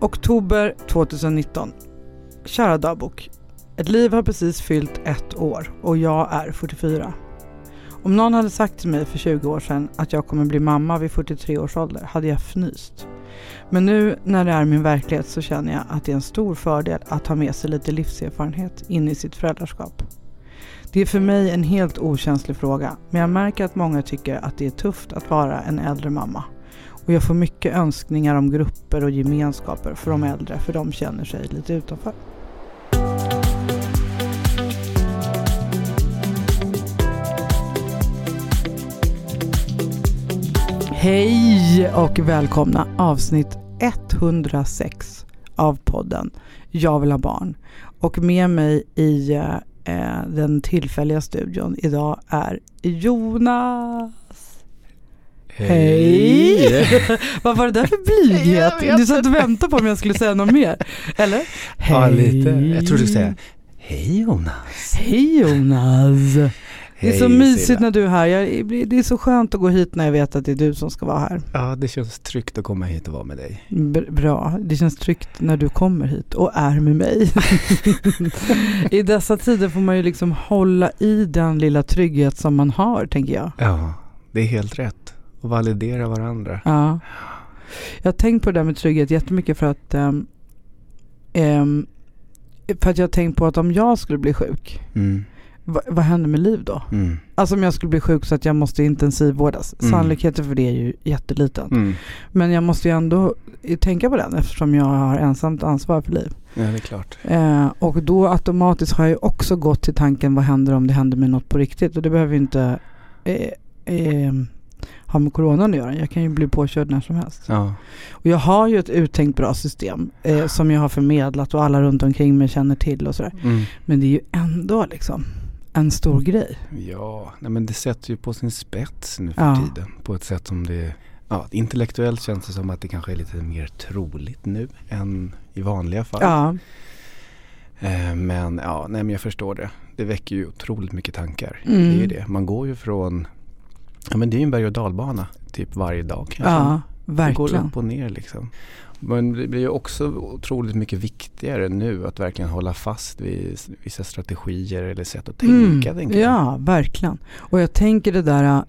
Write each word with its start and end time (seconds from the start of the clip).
Oktober 0.00 0.74
2019. 0.88 1.72
Kära 2.44 2.78
dagbok. 2.78 3.30
Ett 3.76 3.88
liv 3.88 4.12
har 4.12 4.22
precis 4.22 4.60
fyllt 4.60 5.00
ett 5.04 5.36
år 5.36 5.72
och 5.82 5.96
jag 5.96 6.28
är 6.32 6.52
44. 6.52 7.12
Om 8.02 8.16
någon 8.16 8.34
hade 8.34 8.50
sagt 8.50 8.78
till 8.78 8.88
mig 8.88 9.04
för 9.04 9.18
20 9.18 9.48
år 9.48 9.60
sedan 9.60 9.88
att 9.96 10.12
jag 10.12 10.26
kommer 10.26 10.44
bli 10.44 10.60
mamma 10.60 10.98
vid 10.98 11.12
43 11.12 11.58
års 11.58 11.76
ålder 11.76 12.02
hade 12.02 12.26
jag 12.26 12.40
fnyst. 12.40 13.08
Men 13.70 13.86
nu 13.86 14.18
när 14.24 14.44
det 14.44 14.52
är 14.52 14.64
min 14.64 14.82
verklighet 14.82 15.26
så 15.26 15.40
känner 15.40 15.72
jag 15.72 15.82
att 15.88 16.04
det 16.04 16.12
är 16.12 16.16
en 16.16 16.22
stor 16.22 16.54
fördel 16.54 17.00
att 17.08 17.26
ha 17.26 17.34
med 17.34 17.54
sig 17.54 17.70
lite 17.70 17.92
livserfarenhet 17.92 18.84
in 18.88 19.08
i 19.08 19.14
sitt 19.14 19.36
föräldraskap. 19.36 20.02
Det 20.92 21.00
är 21.00 21.06
för 21.06 21.20
mig 21.20 21.50
en 21.50 21.62
helt 21.62 21.98
okänslig 21.98 22.56
fråga, 22.56 22.96
men 23.10 23.20
jag 23.20 23.30
märker 23.30 23.64
att 23.64 23.74
många 23.74 24.02
tycker 24.02 24.44
att 24.44 24.58
det 24.58 24.66
är 24.66 24.70
tufft 24.70 25.12
att 25.12 25.30
vara 25.30 25.60
en 25.60 25.78
äldre 25.78 26.10
mamma. 26.10 26.44
Och 27.08 27.14
jag 27.14 27.22
får 27.22 27.34
mycket 27.34 27.74
önskningar 27.76 28.34
om 28.34 28.50
grupper 28.50 29.04
och 29.04 29.10
gemenskaper 29.10 29.94
för 29.94 30.10
de 30.10 30.24
äldre, 30.24 30.58
för 30.58 30.72
de 30.72 30.92
känner 30.92 31.24
sig 31.24 31.46
lite 31.50 31.74
utanför. 31.74 32.12
Hej 40.90 41.90
och 41.94 42.18
välkomna 42.18 42.86
avsnitt 42.98 43.58
106 43.80 45.26
av 45.56 45.78
podden 45.84 46.30
Jag 46.70 47.00
vill 47.00 47.10
ha 47.10 47.18
barn. 47.18 47.56
Och 48.00 48.18
med 48.18 48.50
mig 48.50 48.82
i 48.94 49.34
eh, 49.34 49.54
eh 49.84 50.22
den 50.28 50.60
tillfälliga 50.60 51.20
studion 51.20 51.76
idag 51.78 52.20
är 52.28 52.60
Jonas. 52.82 54.47
Hej! 55.66 56.88
Vad 57.42 57.56
var 57.56 57.66
det 57.66 57.72
där 57.72 57.86
för 57.86 58.24
blyghet? 58.24 58.98
Du 58.98 59.06
satt 59.06 59.26
och 59.26 59.34
väntade 59.34 59.70
på 59.70 59.76
om 59.76 59.86
jag 59.86 59.98
skulle 59.98 60.14
säga 60.14 60.34
något 60.34 60.52
mer. 60.52 60.76
Eller? 61.16 61.42
Hej! 61.78 61.96
Ja, 61.96 62.08
lite. 62.08 62.48
Jag 62.48 62.86
trodde 62.86 63.02
du 63.02 63.06
skulle 63.06 63.06
säga 63.06 63.34
Hej 63.78 64.20
Jonas! 64.20 64.94
Hej 64.94 65.40
Jonas! 65.40 66.52
Det 67.00 67.08
är 67.08 67.18
så 67.18 67.28
mysigt 67.28 67.80
när 67.80 67.90
du 67.90 68.04
är 68.04 68.08
här. 68.08 68.26
Jag, 68.26 68.66
det 68.88 68.98
är 68.98 69.02
så 69.02 69.18
skönt 69.18 69.54
att 69.54 69.60
gå 69.60 69.68
hit 69.68 69.94
när 69.94 70.04
jag 70.04 70.12
vet 70.12 70.36
att 70.36 70.44
det 70.44 70.52
är 70.52 70.56
du 70.56 70.74
som 70.74 70.90
ska 70.90 71.06
vara 71.06 71.18
här. 71.18 71.40
Ja, 71.52 71.76
det 71.76 71.88
känns 71.88 72.18
tryggt 72.18 72.58
att 72.58 72.64
komma 72.64 72.86
hit 72.86 73.08
och 73.08 73.14
vara 73.14 73.24
med 73.24 73.36
dig. 73.36 73.64
Bra. 74.08 74.58
Det 74.60 74.76
känns 74.76 74.96
tryggt 74.96 75.28
när 75.38 75.56
du 75.56 75.68
kommer 75.68 76.06
hit 76.06 76.34
och 76.34 76.50
är 76.54 76.80
med 76.80 76.96
mig. 76.96 77.32
I 78.90 79.02
dessa 79.02 79.36
tider 79.36 79.68
får 79.68 79.80
man 79.80 79.96
ju 79.96 80.02
liksom 80.02 80.32
hålla 80.32 80.90
i 80.98 81.24
den 81.24 81.58
lilla 81.58 81.82
trygghet 81.82 82.36
som 82.36 82.54
man 82.54 82.70
har, 82.70 83.06
tänker 83.06 83.34
jag. 83.34 83.50
Ja, 83.58 83.94
det 84.32 84.40
är 84.40 84.46
helt 84.46 84.78
rätt. 84.78 85.14
Och 85.40 85.50
validera 85.50 86.08
varandra. 86.08 86.60
Ja. 86.64 87.00
Jag 88.02 88.08
har 88.08 88.16
tänkt 88.16 88.44
på 88.44 88.50
det 88.50 88.60
där 88.60 88.64
med 88.64 88.76
trygghet 88.76 89.10
jättemycket 89.10 89.58
för 89.58 89.66
att 89.66 89.94
um, 89.94 90.26
um, 91.34 91.86
för 92.80 92.90
att 92.90 92.98
jag 92.98 93.02
har 93.02 93.10
tänkt 93.10 93.36
på 93.36 93.46
att 93.46 93.56
om 93.56 93.72
jag 93.72 93.98
skulle 93.98 94.18
bli 94.18 94.34
sjuk 94.34 94.80
mm 94.94 95.24
vad, 95.68 95.82
vad 95.86 96.04
händer 96.04 96.28
med 96.28 96.40
liv 96.40 96.64
då? 96.64 96.82
Mm. 96.92 97.18
Alltså 97.34 97.54
om 97.54 97.62
jag 97.62 97.74
skulle 97.74 97.90
bli 97.90 98.00
sjuk 98.00 98.24
så 98.24 98.34
att 98.34 98.44
jag 98.44 98.56
måste 98.56 98.84
intensivvårdas. 98.84 99.74
Mm. 99.80 99.92
Sannolikheten 99.92 100.44
för 100.44 100.54
det 100.54 100.68
är 100.68 100.72
ju 100.72 100.92
jätteliten. 101.04 101.68
Mm. 101.70 101.94
Men 102.32 102.50
jag 102.50 102.62
måste 102.62 102.88
ju 102.88 102.94
ändå 102.94 103.34
tänka 103.80 104.10
på 104.10 104.16
den 104.16 104.34
eftersom 104.34 104.74
jag 104.74 104.84
har 104.84 105.18
ensamt 105.18 105.62
ansvar 105.62 106.02
för 106.02 106.12
liv. 106.12 106.34
Ja, 106.54 106.62
det 106.62 106.68
är 106.68 106.78
klart. 106.78 107.18
Eh, 107.22 107.66
och 107.78 108.02
då 108.02 108.28
automatiskt 108.28 108.92
har 108.92 109.06
jag 109.06 109.24
också 109.24 109.56
gått 109.56 109.82
till 109.82 109.94
tanken 109.94 110.34
vad 110.34 110.44
händer 110.44 110.74
om 110.74 110.86
det 110.86 110.92
händer 110.92 111.16
med 111.16 111.30
något 111.30 111.48
på 111.48 111.58
riktigt? 111.58 111.96
Och 111.96 112.02
det 112.02 112.10
behöver 112.10 112.32
ju 112.32 112.38
inte 112.38 112.78
eh, 113.24 113.50
eh, 113.84 114.32
ha 115.08 115.18
med 115.18 115.32
coronan 115.32 115.70
att 115.70 115.76
göra. 115.76 115.94
Jag 115.94 116.10
kan 116.10 116.22
ju 116.22 116.28
bli 116.28 116.48
påkörd 116.48 116.90
när 116.90 117.00
som 117.00 117.16
helst. 117.16 117.42
Ja. 117.46 117.74
Och 118.10 118.26
jag 118.26 118.38
har 118.38 118.68
ju 118.68 118.78
ett 118.78 118.88
uttänkt 118.88 119.36
bra 119.36 119.54
system 119.54 120.10
eh, 120.22 120.46
som 120.46 120.70
jag 120.70 120.80
har 120.80 120.88
förmedlat 120.88 121.54
och 121.54 121.64
alla 121.64 121.82
runt 121.82 122.02
omkring 122.02 122.38
mig 122.38 122.48
känner 122.48 122.74
till 122.74 123.06
och 123.06 123.14
sådär. 123.14 123.32
Mm. 123.42 123.62
Men 123.84 124.00
det 124.00 124.06
är 124.06 124.10
ju 124.10 124.20
ändå 124.32 124.86
liksom 124.90 125.24
en 125.72 125.90
stor 125.90 126.20
grej. 126.20 126.58
Ja, 126.88 127.32
nej 127.38 127.50
men 127.50 127.66
det 127.66 127.74
sätter 127.74 128.10
ju 128.10 128.16
på 128.16 128.32
sin 128.32 128.50
spets 128.50 129.20
nu 129.20 129.32
för 129.32 129.42
ja. 129.42 129.56
tiden. 129.56 129.92
På 130.02 130.14
ett 130.14 130.24
sätt 130.24 130.46
som 130.46 130.66
det, 130.66 130.94
ja 131.28 131.46
intellektuellt 131.50 132.22
känns 132.22 132.46
det 132.46 132.52
som 132.52 132.70
att 132.70 132.80
det 132.80 132.88
kanske 132.88 133.12
är 133.12 133.16
lite 133.16 133.36
mer 133.36 133.66
troligt 133.66 134.46
nu 134.46 134.68
än 134.88 135.34
i 135.54 135.62
vanliga 135.62 136.04
fall. 136.04 136.20
Ja. 136.22 136.56
Eh, 137.80 138.14
men 138.14 138.60
ja, 138.64 138.86
nej 138.88 139.02
men 139.02 139.12
jag 139.12 139.20
förstår 139.20 139.54
det. 139.54 139.70
Det 139.96 140.04
väcker 140.04 140.36
ju 140.36 140.46
otroligt 140.46 140.92
mycket 140.92 141.14
tankar. 141.14 141.60
Mm. 141.66 141.82
Det 141.82 141.94
är 141.94 142.00
ju 142.00 142.06
det. 142.06 142.28
Man 142.28 142.46
går 142.46 142.66
ju 142.66 142.74
från, 142.74 143.26
ja 144.10 144.16
men 144.16 144.30
det 144.30 144.36
är 144.36 144.38
ju 144.38 144.44
en 144.44 144.50
berg 144.50 144.66
och 144.66 144.72
dalbana 144.72 145.26
typ 145.52 145.76
varje 145.76 146.02
dag 146.02 146.26
kanske. 146.30 146.52
Ja, 146.52 146.80
verkligen. 147.04 147.52
Det 147.52 147.58
går 147.58 147.66
upp 147.66 147.76
och 147.76 147.84
ner 147.84 148.08
liksom. 148.08 148.50
Men 149.00 149.32
det 149.32 149.48
blir 149.48 149.60
ju 149.60 149.68
också 149.68 150.06
otroligt 150.06 150.76
mycket 150.76 150.98
viktigare 150.98 151.68
nu 151.68 152.06
att 152.06 152.20
verkligen 152.20 152.50
hålla 152.50 152.74
fast 152.74 153.20
vid 153.20 153.58
vissa 153.82 154.04
strategier 154.04 154.82
eller 154.82 155.04
sätt 155.04 155.28
att 155.28 155.38
tänka. 155.38 155.90
Mm, 155.90 156.12
ja, 156.12 156.56
verkligen. 156.60 157.18
Och 157.36 157.60
jag 157.60 157.72
tänker 157.72 158.12
det 158.12 158.22
där 158.22 158.44
äh, 158.44 158.62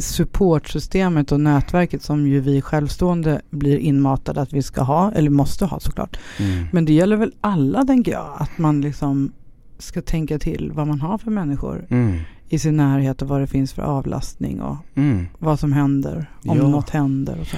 supportsystemet 0.00 1.32
och 1.32 1.40
nätverket 1.40 2.02
som 2.02 2.26
ju 2.26 2.40
vi 2.40 2.62
självstående 2.62 3.40
blir 3.50 3.78
inmatade 3.78 4.40
att 4.40 4.52
vi 4.52 4.62
ska 4.62 4.82
ha, 4.82 5.12
eller 5.12 5.30
måste 5.30 5.64
ha 5.64 5.80
såklart. 5.80 6.18
Mm. 6.38 6.64
Men 6.72 6.84
det 6.84 6.92
gäller 6.92 7.16
väl 7.16 7.32
alla 7.40 7.84
tänker 7.84 8.12
jag, 8.12 8.36
att 8.38 8.58
man 8.58 8.80
liksom 8.80 9.32
ska 9.78 10.02
tänka 10.02 10.38
till 10.38 10.72
vad 10.74 10.86
man 10.86 11.00
har 11.00 11.18
för 11.18 11.30
människor 11.30 11.86
mm. 11.88 12.18
I 12.48 12.58
sin 12.58 12.76
närhet 12.76 13.22
och 13.22 13.28
vad 13.28 13.40
det 13.40 13.46
finns 13.46 13.72
för 13.72 13.82
avlastning 13.82 14.60
och 14.60 14.76
mm. 14.94 15.26
vad 15.38 15.60
som 15.60 15.72
händer 15.72 16.30
om 16.44 16.56
ja. 16.56 16.68
något 16.68 16.90
händer. 16.90 17.40
Och 17.40 17.46
så. 17.46 17.56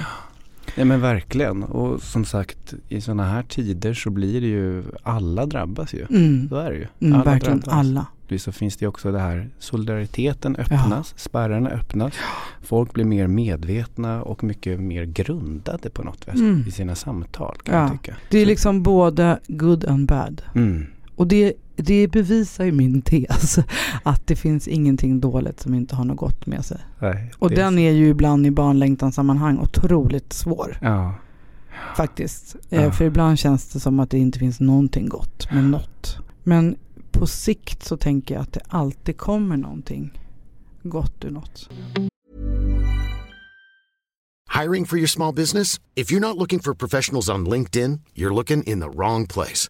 Ja 0.75 0.85
men 0.85 1.01
verkligen. 1.01 1.63
Och 1.63 2.01
som 2.01 2.25
sagt 2.25 2.73
i 2.89 3.01
sådana 3.01 3.25
här 3.25 3.43
tider 3.43 3.93
så 3.93 4.09
blir 4.09 4.41
det 4.41 4.47
ju, 4.47 4.83
alla 5.03 5.45
drabbas 5.45 5.93
ju. 5.93 6.05
Mm. 6.09 6.49
Så 6.49 6.55
är 6.55 6.71
det 6.71 6.77
ju. 6.77 6.87
Mm, 6.99 7.13
alla 7.13 7.23
verkligen 7.23 7.59
drabbas. 7.59 7.79
alla. 7.79 8.05
Så 8.37 8.51
finns 8.51 8.77
det 8.77 8.87
också 8.87 9.11
det 9.11 9.19
här, 9.19 9.49
solidariteten 9.59 10.55
öppnas, 10.55 10.89
ja. 10.89 11.03
spärrarna 11.15 11.69
öppnas. 11.69 12.13
Folk 12.61 12.93
blir 12.93 13.05
mer 13.05 13.27
medvetna 13.27 14.23
och 14.23 14.43
mycket 14.43 14.79
mer 14.79 15.05
grundade 15.05 15.89
på 15.89 16.03
något 16.03 16.23
sätt 16.23 16.35
mm. 16.35 16.63
i 16.67 16.71
sina 16.71 16.95
samtal 16.95 17.57
kan 17.63 17.75
ja. 17.75 17.81
jag 17.81 17.91
tycka. 17.91 18.15
Det 18.29 18.39
är 18.39 18.45
liksom 18.45 18.83
både 18.83 19.39
good 19.47 19.85
and 19.85 20.07
bad. 20.07 20.41
Mm. 20.55 20.85
Och 21.15 21.27
det, 21.27 21.53
det 21.81 22.07
bevisar 22.07 22.65
ju 22.65 22.71
min 22.71 23.01
tes 23.01 23.59
att 24.03 24.27
det 24.27 24.35
finns 24.35 24.67
ingenting 24.67 25.19
dåligt 25.19 25.59
som 25.59 25.73
inte 25.73 25.95
har 25.95 26.05
något 26.05 26.17
gott 26.17 26.45
med 26.45 26.65
sig. 26.65 26.77
Nej, 26.99 27.31
och 27.37 27.49
den 27.49 27.79
är 27.79 27.91
ju 27.91 28.07
ibland 28.09 28.47
i 28.47 28.51
barnlängtansammanhang 28.51 29.59
otroligt 29.59 30.33
svår. 30.33 30.77
Ja. 30.81 31.15
Faktiskt. 31.97 32.55
Eh, 32.69 32.83
ja. 32.83 32.91
För 32.91 33.05
ibland 33.05 33.39
känns 33.39 33.69
det 33.69 33.79
som 33.79 33.99
att 33.99 34.09
det 34.09 34.17
inte 34.17 34.39
finns 34.39 34.59
någonting 34.59 35.09
gott 35.09 35.51
med 35.51 35.63
något. 35.63 36.17
Men 36.43 36.75
på 37.11 37.27
sikt 37.27 37.83
så 37.83 37.97
tänker 37.97 38.35
jag 38.35 38.41
att 38.41 38.53
det 38.53 38.61
alltid 38.67 39.17
kommer 39.17 39.57
någonting 39.57 40.19
gott 40.83 41.25
ur 41.25 41.31
något. 41.31 41.69
Hiring 44.61 44.85
for 44.85 44.97
your 44.97 45.07
small 45.07 45.33
business? 45.33 45.79
If 45.95 46.11
you're 46.11 46.19
not 46.19 46.37
looking 46.37 46.59
for 46.59 46.73
professionals 46.73 47.29
on 47.29 47.45
LinkedIn, 47.45 47.99
you're 48.15 48.33
looking 48.33 48.63
in 48.63 48.81
the 48.81 48.89
wrong 48.89 49.27
place. 49.27 49.69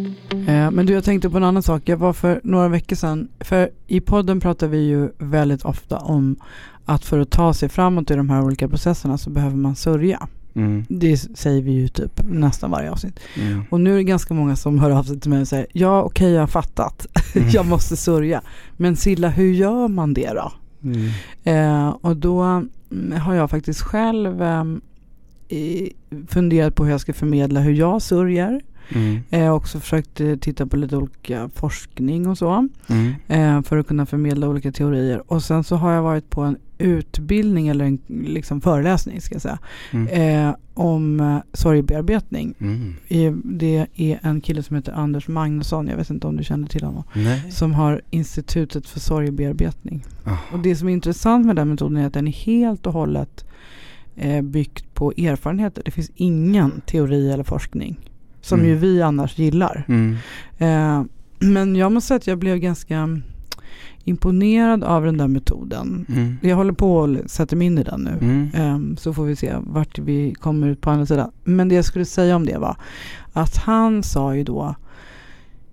Eh, 0.61 0.71
men 0.71 0.85
du, 0.85 0.93
jag 0.93 1.03
tänkte 1.03 1.29
på 1.29 1.37
en 1.37 1.43
annan 1.43 1.63
sak. 1.63 1.81
Jag 1.85 1.97
var 1.97 2.13
för 2.13 2.41
några 2.43 2.67
veckor 2.67 2.95
sedan, 2.95 3.27
för 3.39 3.69
i 3.87 4.01
podden 4.01 4.39
pratar 4.39 4.67
vi 4.67 4.77
ju 4.77 5.09
väldigt 5.17 5.65
ofta 5.65 5.97
om 5.97 6.35
att 6.85 7.05
för 7.05 7.19
att 7.19 7.29
ta 7.29 7.53
sig 7.53 7.69
framåt 7.69 8.11
i 8.11 8.15
de 8.15 8.29
här 8.29 8.43
olika 8.43 8.67
processerna 8.67 9.17
så 9.17 9.29
behöver 9.29 9.55
man 9.55 9.75
sörja. 9.75 10.27
Mm. 10.53 10.85
Det 10.89 11.17
säger 11.17 11.61
vi 11.61 11.71
ju 11.71 11.87
typ 11.87 12.21
nästan 12.29 12.71
varje 12.71 12.91
avsnitt. 12.91 13.19
Mm. 13.35 13.63
Och 13.69 13.81
nu 13.81 13.93
är 13.93 13.97
det 13.97 14.03
ganska 14.03 14.33
många 14.33 14.55
som 14.55 14.79
hör 14.79 14.91
av 14.91 15.03
sig 15.03 15.19
till 15.19 15.29
mig 15.29 15.41
och 15.41 15.47
säger 15.47 15.67
ja 15.71 16.01
okej 16.01 16.25
okay, 16.25 16.33
jag 16.33 16.41
har 16.41 16.47
fattat, 16.47 17.07
mm. 17.35 17.49
jag 17.49 17.65
måste 17.65 17.97
sörja. 17.97 18.41
Men 18.77 18.95
Silla 18.95 19.29
hur 19.29 19.53
gör 19.53 19.87
man 19.87 20.13
det 20.13 20.33
då? 20.33 20.51
Mm. 20.83 21.09
Eh, 21.43 21.89
och 21.89 22.17
då 22.17 22.41
mm, 22.41 23.21
har 23.21 23.33
jag 23.33 23.49
faktiskt 23.49 23.81
själv 23.81 24.41
eh, 24.41 24.63
funderat 26.27 26.75
på 26.75 26.83
hur 26.83 26.91
jag 26.91 27.01
ska 27.01 27.13
förmedla 27.13 27.59
hur 27.59 27.73
jag 27.73 28.01
sörjer. 28.01 28.61
Mm. 28.95 29.19
Jag 29.29 29.39
har 29.39 29.51
också 29.51 29.79
försökt 29.79 30.21
eh, 30.21 30.35
titta 30.35 30.65
på 30.65 30.77
lite 30.77 30.97
olika 30.97 31.49
forskning 31.55 32.27
och 32.27 32.37
så. 32.37 32.67
Mm. 32.87 33.13
Eh, 33.27 33.63
för 33.63 33.77
att 33.77 33.87
kunna 33.87 34.05
förmedla 34.05 34.49
olika 34.49 34.71
teorier. 34.71 35.31
Och 35.31 35.43
sen 35.43 35.63
så 35.63 35.75
har 35.75 35.91
jag 35.91 36.03
varit 36.03 36.29
på 36.29 36.41
en 36.41 36.57
utbildning 36.81 37.67
eller 37.67 37.85
en 37.85 37.99
liksom 38.07 38.61
föreläsning 38.61 39.21
ska 39.21 39.35
jag 39.35 39.41
säga, 39.41 39.59
mm. 39.91 40.07
eh, 40.07 40.55
om 40.73 41.19
eh, 41.19 41.37
sorgbearbetning. 41.53 42.53
Mm. 42.59 42.95
Eh, 43.07 43.33
det 43.43 43.87
är 43.95 44.19
en 44.23 44.41
kille 44.41 44.63
som 44.63 44.75
heter 44.75 44.91
Anders 44.91 45.27
Magnusson, 45.27 45.87
jag 45.87 45.97
vet 45.97 46.09
inte 46.09 46.27
om 46.27 46.37
du 46.37 46.43
känner 46.43 46.67
till 46.67 46.83
honom, 46.83 47.03
Nej. 47.13 47.51
som 47.51 47.73
har 47.73 48.01
Institutet 48.09 48.87
för 48.87 48.99
sorgbearbetning. 48.99 50.05
Oh. 50.25 50.53
Och 50.53 50.59
det 50.59 50.75
som 50.75 50.89
är 50.89 50.93
intressant 50.93 51.45
med 51.45 51.55
den 51.55 51.69
metoden 51.69 51.97
är 51.97 52.07
att 52.07 52.13
den 52.13 52.27
är 52.27 52.31
helt 52.31 52.87
och 52.87 52.93
hållet 52.93 53.45
eh, 54.15 54.41
byggt 54.41 54.93
på 54.93 55.11
erfarenheter. 55.11 55.81
Det 55.85 55.91
finns 55.91 56.11
ingen 56.15 56.81
teori 56.85 57.31
eller 57.31 57.43
forskning 57.43 57.99
som 58.41 58.59
mm. 58.59 58.71
ju 58.71 58.75
vi 58.75 59.01
annars 59.01 59.37
gillar. 59.37 59.85
Mm. 59.87 60.17
Eh, 60.57 61.03
men 61.39 61.75
jag 61.75 61.91
måste 61.91 62.07
säga 62.07 62.17
att 62.17 62.27
jag 62.27 62.37
blev 62.37 62.57
ganska 62.57 63.21
imponerad 64.03 64.83
av 64.83 65.05
den 65.05 65.17
där 65.17 65.27
metoden. 65.27 66.05
Mm. 66.09 66.37
Jag 66.41 66.55
håller 66.55 66.73
på 66.73 67.03
att 67.03 67.31
sätta 67.31 67.55
mig 67.55 67.67
in 67.67 67.77
i 67.77 67.83
den 67.83 68.01
nu. 68.01 68.49
Um, 68.61 68.97
så 68.97 69.13
får 69.13 69.25
vi 69.25 69.35
se 69.35 69.55
vart 69.59 69.99
vi 69.99 70.33
kommer 70.33 70.67
ut 70.67 70.81
på 70.81 70.89
andra 70.89 71.05
sidan. 71.05 71.31
Men 71.43 71.69
det 71.69 71.75
jag 71.75 71.85
skulle 71.85 72.05
säga 72.05 72.35
om 72.35 72.45
det 72.45 72.57
var 72.57 72.75
att 73.33 73.57
han 73.57 74.03
sa 74.03 74.35
ju 74.35 74.43
då 74.43 74.75